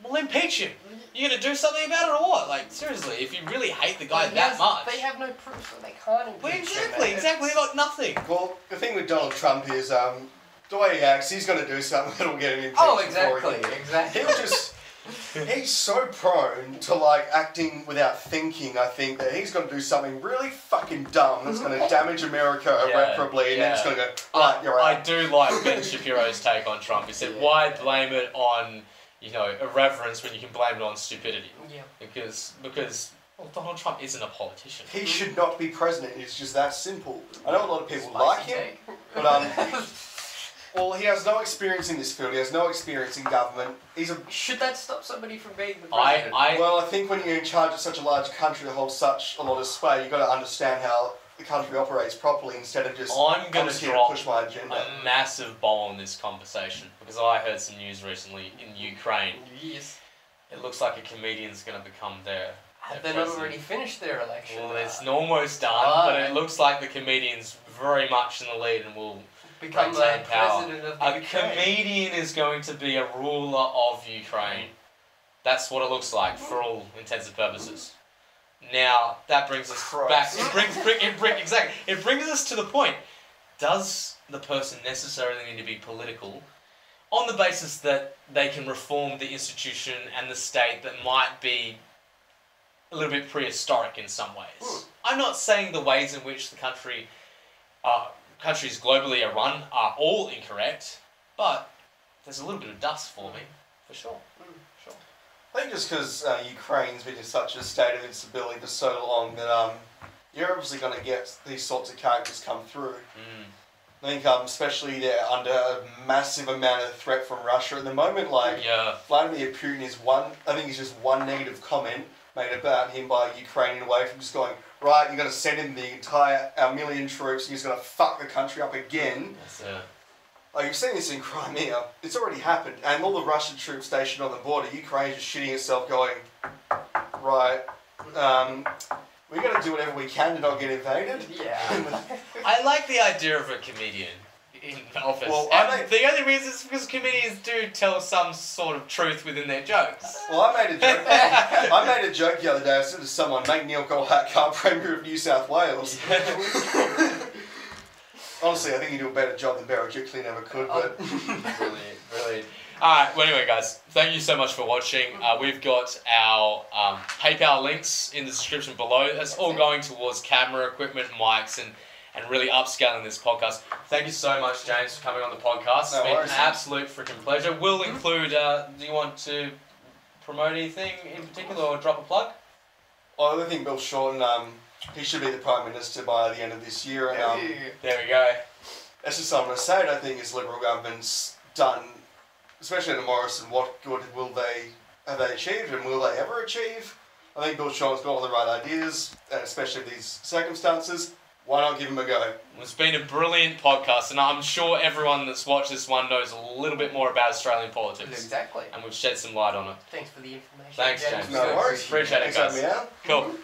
Well, 0.03 0.15
impeach 0.17 0.61
him. 0.61 0.73
You're 1.15 1.29
going 1.29 1.41
to 1.41 1.47
do 1.49 1.55
something 1.55 1.85
about 1.87 2.09
it 2.09 2.13
or 2.23 2.29
what? 2.29 2.49
Like, 2.49 2.67
seriously, 2.71 3.17
if 3.17 3.35
you 3.35 3.41
really 3.51 3.69
hate 3.71 3.99
the 3.99 4.07
guy 4.07 4.27
that 4.27 4.35
yes, 4.35 4.59
much. 4.59 4.87
They 4.87 5.01
have 5.01 5.19
no 5.19 5.31
proof, 5.33 5.75
so 5.77 5.83
they 5.83 5.95
can't 6.05 6.29
impeach 6.29 6.43
well, 6.43 6.53
him. 6.53 6.63
exactly, 6.63 7.07
It's- 7.09 7.17
exactly. 7.19 7.49
They 7.49 7.55
got 7.55 7.77
nothing. 7.77 8.17
Well, 8.29 8.57
the 8.71 8.77
thing 8.77 8.95
with 8.95 9.09
Donald 9.09 9.33
Trump 9.33 9.69
is 9.71 9.91
um, 9.91 10.31
the 10.71 10.79
way 10.79 10.97
he 10.97 11.03
acts, 11.03 11.29
he's 11.31 11.45
going 11.47 11.59
to 11.59 11.67
do 11.67 11.83
something 11.83 12.15
that'll 12.19 12.39
get 12.39 12.55
him 12.59 12.65
impeached. 12.65 12.81
Oh, 12.81 12.97
before 12.97 13.03
he- 13.03 13.57
exactly, 13.57 13.79
exactly. 13.79 14.21
He'll 14.23 14.37
just. 14.37 14.70
He's 15.55 15.71
so 15.71 16.07
prone 16.07 16.79
to 16.81 16.95
like 16.95 17.27
acting 17.33 17.85
without 17.87 18.21
thinking. 18.23 18.79
I 18.79 18.87
think 18.87 19.19
that 19.19 19.33
he's 19.33 19.51
going 19.53 19.69
to 19.69 19.75
do 19.75 19.81
something 19.81 20.21
really 20.21 20.51
fucking 20.51 21.05
dumb 21.13 21.45
that's 21.45 21.61
going 21.61 21.79
to 21.81 21.89
damage 21.89 22.23
America. 22.23 22.77
Yeah, 22.89 23.09
irreparably, 23.09 23.53
and 23.55 23.63
then 23.63 23.73
it's 23.73 23.83
going 23.85 23.97
to 23.97 24.03
go 24.03 24.39
right. 24.41 24.61
You're 24.63 24.81
I 24.81 25.01
do 25.01 25.27
like 25.29 25.65
Ben 25.65 25.83
Shapiro's 25.91 26.41
take 26.43 26.67
on 26.67 26.81
Trump. 26.81 27.07
He 27.07 27.13
said, 27.13 27.35
Yeah. 27.37 27.43
"Why 27.43 27.71
blame 27.83 28.13
it 28.13 28.31
on, 28.35 28.83
you 29.21 29.33
know, 29.33 29.55
irreverence 29.61 30.23
when 30.23 30.33
you 30.35 30.41
can 30.41 30.51
blame 30.53 30.77
it 30.77 30.83
on 30.83 30.97
stupidity?" 30.97 31.51
Yeah. 31.73 31.83
Because 31.99 32.55
because 32.63 33.13
well, 33.39 33.49
Donald 33.55 33.77
Trump 33.79 34.03
isn't 34.03 34.23
a 34.23 34.27
politician. 34.29 34.87
He 34.93 35.07
should 35.07 35.37
not 35.37 35.59
be 35.59 35.69
president. 35.69 36.15
It's 36.17 36.39
just 36.39 36.55
that 36.55 36.75
simple. 36.75 37.23
I 37.47 37.53
know 37.53 37.65
a 37.65 37.67
lot 37.67 37.83
of 37.83 37.89
people 37.89 38.13
like 38.13 38.41
him. 38.43 38.59
take. 38.59 38.97
But 39.15 39.25
um, 39.27 39.47
well, 40.75 40.93
he 40.93 41.05
has 41.05 41.25
no 41.27 41.41
experience 41.41 41.91
in 41.91 41.97
this 41.99 42.13
field. 42.13 42.33
He 42.33 42.39
has 42.39 42.53
no 42.53 42.69
experience 42.69 43.17
in 43.17 43.25
government. 43.25 43.77
He's 43.97 44.11
a 44.11 44.19
Should 44.31 44.61
that 44.61 44.77
stop 44.77 45.05
somebody 45.05 45.39
from 45.39 45.53
being 45.57 45.77
the 45.83 45.89
president? 45.89 46.35
I, 46.35 46.57
well. 46.59 46.79
I 46.79 46.85
think 46.85 47.11
when 47.11 47.21
you're 47.25 47.39
in 47.39 47.45
charge 47.45 47.73
of 47.73 47.81
such 47.81 47.99
a 47.99 48.03
large 48.03 48.31
country 48.31 48.67
that 48.67 48.75
holds 48.75 48.95
such 48.95 49.37
a 49.39 49.43
lot 49.43 49.59
of 49.59 49.67
sway, 49.67 50.03
you've 50.03 50.11
got 50.11 50.25
to 50.25 50.31
understand 50.31 50.83
how 50.83 51.15
the 51.39 51.45
country 51.45 51.79
operates 51.79 52.15
properly 52.15 52.57
instead 52.59 52.85
of 52.87 52.95
just 52.97 53.13
I'm 53.17 53.47
I'm 53.47 53.51
gonna 53.51 53.73
here 53.73 53.89
to 53.91 53.95
drop 53.95 54.11
push 54.11 54.27
my 54.27 54.43
agenda. 54.43 54.75
a 54.75 55.05
massive 55.05 55.59
bomb 55.61 55.93
on 55.93 55.97
this 55.99 56.17
conversation 56.17 56.89
because 57.01 57.17
I 57.17 57.39
heard 57.39 57.59
some 57.61 57.79
news 57.79 58.05
recently 58.05 58.53
in 58.65 58.77
Ukraine. 58.77 59.37
yes. 59.63 59.99
It 60.53 60.61
looks 60.63 60.81
like 60.81 60.99
a 60.99 61.03
comedian's 61.03 61.63
going 61.63 61.79
to 61.79 61.85
become 61.85 62.15
their. 62.25 62.51
Have 62.81 63.05
they 63.05 63.15
not 63.15 63.29
already 63.29 63.57
finished 63.57 64.01
their 64.01 64.21
election? 64.21 64.65
Well, 64.65 64.75
it's 64.77 65.01
almost 65.07 65.61
done, 65.61 65.71
Ah. 65.73 66.07
but 66.11 66.21
it 66.23 66.35
looks 66.35 66.59
like 66.59 66.81
the 66.81 66.89
comedian's 66.89 67.57
very 67.81 68.09
much 68.09 68.41
in 68.43 68.49
the 68.49 68.57
lead 68.61 68.83
and 68.83 68.97
will. 68.97 69.23
Become 69.61 69.93
the 69.93 70.01
retain 70.01 70.25
power. 70.25 70.65
president 70.65 70.85
of 70.85 70.99
the 70.99 71.05
A 71.05 71.21
Ukraine. 71.21 71.53
comedian 71.53 72.13
is 72.15 72.33
going 72.33 72.63
to 72.63 72.75
be 72.75 72.97
a 72.97 73.07
ruler 73.17 73.71
of 73.91 74.07
Ukraine. 74.09 74.67
That's 75.45 75.71
what 75.71 75.83
it 75.83 75.91
looks 75.91 76.13
like 76.13 76.39
for 76.39 76.63
all 76.63 76.87
intents 76.99 77.27
and 77.27 77.37
purposes. 77.37 77.93
Now 78.73 79.19
that 79.29 79.49
brings 79.49 79.71
us 79.71 79.95
back. 80.09 80.33
It 80.35 80.53
brings, 80.53 80.77
bring, 80.83 80.99
it 81.01 81.19
bring, 81.19 81.39
exactly. 81.39 81.73
It 81.87 82.03
brings 82.03 82.29
us 82.29 82.45
to 82.51 82.57
the 82.57 82.65
point. 82.65 82.95
Does 83.59 84.17
the 84.29 84.39
person 84.39 84.79
necessarily 84.85 85.41
need 85.51 85.59
to 85.59 85.67
be 85.67 85.77
political, 85.77 86.43
on 87.11 87.27
the 87.27 87.33
basis 87.33 87.79
that 87.79 88.17
they 88.33 88.49
can 88.49 88.67
reform 88.67 89.19
the 89.19 89.29
institution 89.29 89.95
and 90.19 90.31
the 90.31 90.37
state 90.37 90.81
that 90.83 90.93
might 91.05 91.41
be 91.41 91.77
a 92.93 92.97
little 92.97 93.11
bit 93.11 93.29
prehistoric 93.29 93.99
in 93.99 94.09
some 94.09 94.35
ways? 94.35 94.47
Hmm. 94.61 94.85
I'm 95.05 95.19
not 95.19 95.37
saying 95.37 95.73
the 95.73 95.81
ways 95.81 96.15
in 96.15 96.21
which 96.21 96.51
the 96.51 96.57
country, 96.57 97.09
uh, 97.85 98.09
countries 98.43 98.81
globally 98.81 99.27
are 99.27 99.35
run 99.35 99.63
are 99.73 99.95
all 99.99 100.29
incorrect, 100.29 101.01
but 101.37 101.71
there's 102.25 102.41
a 102.41 102.45
little 102.45 102.61
bit 102.61 102.71
of 102.71 102.81
dust 102.81 103.13
forming 103.13 103.47
for 103.87 103.95
sure. 103.95 104.17
Sure. 104.85 104.95
I 105.55 105.61
think 105.61 105.73
just 105.73 105.91
because 105.91 106.25
uh, 106.25 106.43
Ukraine's 106.49 107.03
been 107.03 107.17
in 107.17 107.25
such 107.25 107.57
a 107.57 107.63
state 107.63 107.97
of 107.97 108.05
instability 108.05 108.61
for 108.61 108.67
so 108.67 109.05
long 109.07 109.35
that 109.37 109.49
um, 109.51 109.73
you're 110.35 110.51
obviously 110.51 110.79
going 110.79 110.97
to 110.97 111.05
get 111.05 111.37
these 111.47 111.63
sorts 111.63 111.91
of 111.91 111.97
characters 111.97 112.43
come 112.45 112.63
through. 112.65 112.95
Mm. 112.95 113.45
I 114.03 114.07
think, 114.07 114.25
um, 114.25 114.47
especially 114.47 114.99
they're 114.99 115.25
under 115.27 115.51
a 115.51 115.83
massive 116.07 116.49
amount 116.49 116.85
of 116.85 116.95
threat 116.95 117.27
from 117.27 117.45
Russia 117.45 117.77
at 117.77 117.85
the 117.85 117.93
moment. 117.93 118.31
Like 118.31 118.65
Yeah. 118.65 118.97
Vladimir 119.09 119.53
Putin 119.53 119.83
is 119.83 119.97
one. 119.97 120.31
I 120.47 120.55
think 120.55 120.69
it's 120.69 120.79
just 120.79 120.95
one 121.01 121.27
negative 121.27 121.61
comment 121.61 122.05
made 122.37 122.53
about 122.53 122.91
him 122.91 123.09
by 123.09 123.31
Ukrainian 123.39 123.85
away 123.85 124.07
from 124.07 124.21
just 124.21 124.35
going 124.35 124.53
right. 124.81 125.07
You're 125.09 125.17
going 125.17 125.29
to 125.29 125.35
send 125.35 125.59
in 125.59 125.75
the 125.75 125.93
entire 125.93 126.53
our 126.57 126.75
million 126.75 127.07
troops. 127.09 127.45
and 127.47 127.53
He's 127.53 127.63
going 127.63 127.77
to 127.77 127.83
fuck 127.85 128.21
the 128.21 128.27
country 128.27 128.63
up 128.63 128.75
again. 128.75 129.37
That's 129.41 129.63
uh, 129.63 129.81
Like 130.55 130.67
you've 130.67 130.77
seen 130.77 130.95
this 130.95 131.13
in 131.13 131.21
Crimea. 131.21 131.85
It's 132.03 132.17
already 132.17 132.41
happened, 132.41 132.77
and 132.85 133.03
all 133.05 133.13
the 133.21 133.27
Russian 133.27 133.57
troops 133.57 133.87
stationed 133.87 134.25
on 134.25 134.31
the 134.31 134.39
border. 134.39 134.69
Ukraine's 134.73 135.17
just 135.17 135.27
shitting 135.27 135.49
itself, 135.55 135.89
going 135.89 136.17
right. 137.23 137.61
Um, 138.17 138.67
we're 139.31 139.43
going 139.43 139.55
to 139.55 139.63
do 139.63 139.71
whatever 139.73 139.97
we 139.97 140.07
can 140.07 140.35
to 140.35 140.41
not 140.41 140.59
get 140.59 140.71
invaded. 140.73 141.25
Yeah. 141.31 141.59
I 142.45 142.63
like 142.65 142.89
the 142.89 143.01
idea 143.01 143.39
of 143.39 143.49
a 143.49 143.59
comedian 143.59 144.09
in 144.63 144.77
office. 145.03 145.29
Well, 145.29 145.49
I 145.53 145.69
like- 145.69 145.89
the 145.91 146.05
only 146.11 146.23
reason 146.25 146.49
is 146.49 146.63
because 146.63 146.87
comedians 146.87 147.39
do 147.43 147.69
tell 147.73 148.01
some 148.01 148.33
sort 148.33 148.77
of 148.77 148.87
truth 148.89 149.25
within 149.25 149.49
their 149.49 149.63
jokes. 149.65 150.19
Well, 150.31 150.41
I 150.43 150.65
made 150.67 150.77
a 150.77 150.79
joke. 150.79 151.07
I 151.07 151.85
made 152.01 152.09
a 152.09 152.13
joke 152.13 152.41
the 152.41 152.53
other 152.55 152.65
day. 152.65 152.79
I 152.79 152.83
said 152.83 153.01
to 153.01 153.07
someone, 153.07 153.43
"Make 153.49 153.67
Neil 153.67 153.85
Goldhacker 153.85 154.53
Premier 154.55 154.97
of 154.97 155.03
New 155.03 155.17
South 155.17 155.49
Wales." 155.49 155.99
Honestly, 158.43 158.73
I 158.75 158.79
think 158.79 158.93
you 158.93 158.99
do 158.99 159.09
a 159.09 159.13
better 159.13 159.37
job 159.37 159.59
than 159.59 159.67
Berejiklian 159.67 160.25
ever 160.25 160.41
could. 160.43 160.69
But 160.69 160.97
brilliant, 160.99 161.99
brilliant. 162.11 162.47
Alright, 162.81 163.15
well, 163.15 163.27
anyway, 163.27 163.47
guys, 163.47 163.81
thank 163.91 164.15
you 164.15 164.21
so 164.21 164.39
much 164.39 164.55
for 164.55 164.67
watching. 164.67 165.09
Uh, 165.23 165.37
we've 165.39 165.61
got 165.61 166.01
our 166.11 166.65
um, 166.75 166.97
PayPal 167.21 167.63
links 167.63 168.11
in 168.15 168.25
the 168.25 168.31
description 168.31 168.75
below. 168.75 169.11
That's 169.15 169.37
all 169.37 169.53
going 169.53 169.83
towards 169.83 170.23
camera 170.23 170.67
equipment, 170.67 171.09
mics, 171.09 171.63
and, 171.63 171.73
and 172.21 172.31
really 172.31 172.49
upscaling 172.49 173.05
this 173.05 173.19
podcast. 173.19 173.61
Thank 173.89 174.07
you 174.07 174.13
so 174.13 174.41
much, 174.41 174.67
James, 174.67 174.97
for 174.97 175.03
coming 175.05 175.23
on 175.23 175.31
the 175.31 175.37
podcast. 175.37 175.83
It's 175.83 175.93
No 175.95 176.03
been 176.05 176.15
worries. 176.15 176.31
an 176.31 176.37
absolute 176.39 176.89
freaking 176.89 177.19
pleasure. 177.25 177.57
We'll 177.59 177.83
include, 177.83 178.35
uh, 178.35 178.67
do 178.79 178.85
you 178.87 178.93
want 178.93 179.17
to 179.19 179.51
promote 180.25 180.53
anything 180.53 180.93
in 181.17 181.27
particular 181.27 181.63
or 181.63 181.79
drop 181.79 181.99
a 181.99 182.03
plug? 182.03 182.33
well, 183.19 183.39
I 183.41 183.45
think 183.45 183.65
Bill 183.65 183.77
Shorten, 183.79 184.23
um, 184.23 184.53
he 184.95 185.05
should 185.05 185.21
be 185.21 185.31
the 185.31 185.37
Prime 185.39 185.69
Minister 185.71 186.03
by 186.03 186.31
the 186.33 186.43
end 186.43 186.53
of 186.55 186.65
this 186.65 186.87
year, 186.87 187.11
and 187.11 187.21
um, 187.23 187.39
There 187.83 188.01
we 188.03 188.09
go. 188.09 188.33
that's 189.05 189.19
just 189.19 189.29
something 189.29 189.51
I'm 189.51 189.57
to 189.57 189.61
say. 189.63 189.77
I 189.77 189.83
don't 189.85 190.01
think 190.01 190.21
his 190.21 190.33
Liberal 190.35 190.59
government's 190.59 191.37
done, 191.55 191.85
especially 192.63 192.95
under 192.95 193.05
Morrison. 193.05 193.51
What 193.51 193.83
good 193.85 194.01
will 194.17 194.31
they 194.31 194.69
have 195.07 195.19
they 195.19 195.35
achieved, 195.35 195.75
and 195.75 195.85
will 195.85 196.01
they 196.01 196.17
ever 196.19 196.41
achieve? 196.43 196.97
I 197.37 197.45
think 197.45 197.59
Bill 197.59 197.69
Shorten's 197.71 198.03
got 198.05 198.11
all 198.13 198.23
the 198.23 198.31
right 198.31 198.63
ideas, 198.65 199.15
and 199.31 199.43
especially 199.43 199.83
in 199.83 199.91
these 199.91 200.07
circumstances. 200.23 201.13
Why 201.51 201.63
not 201.63 201.81
give 201.81 201.89
him 201.89 201.99
a 201.99 202.07
go? 202.07 202.33
It's 202.61 202.75
been 202.75 202.95
a 202.95 203.05
brilliant 203.05 203.59
podcast, 203.59 204.13
and 204.13 204.21
I'm 204.21 204.41
sure 204.41 204.79
everyone 204.81 205.27
that's 205.27 205.45
watched 205.45 205.71
this 205.73 205.89
one 205.89 206.09
knows 206.09 206.31
a 206.31 206.61
little 206.61 206.79
bit 206.79 206.93
more 206.93 207.11
about 207.11 207.31
Australian 207.31 207.73
politics. 207.73 208.09
exactly. 208.09 208.67
And 208.73 208.85
we've 208.85 208.95
shed 208.95 209.19
some 209.19 209.35
light 209.35 209.57
on 209.57 209.67
it. 209.67 209.77
Thanks 209.91 210.11
for 210.11 210.21
the 210.21 210.35
information. 210.35 210.75
Thanks, 210.75 211.11
James. 211.11 211.29
No 211.29 211.57
worries. 211.57 211.85
Appreciate 211.85 212.19
it, 212.19 212.35
guys. 212.37 212.37
having 212.37 212.63
me 212.63 212.69
out. 212.69 212.93
Cool. 213.03 213.35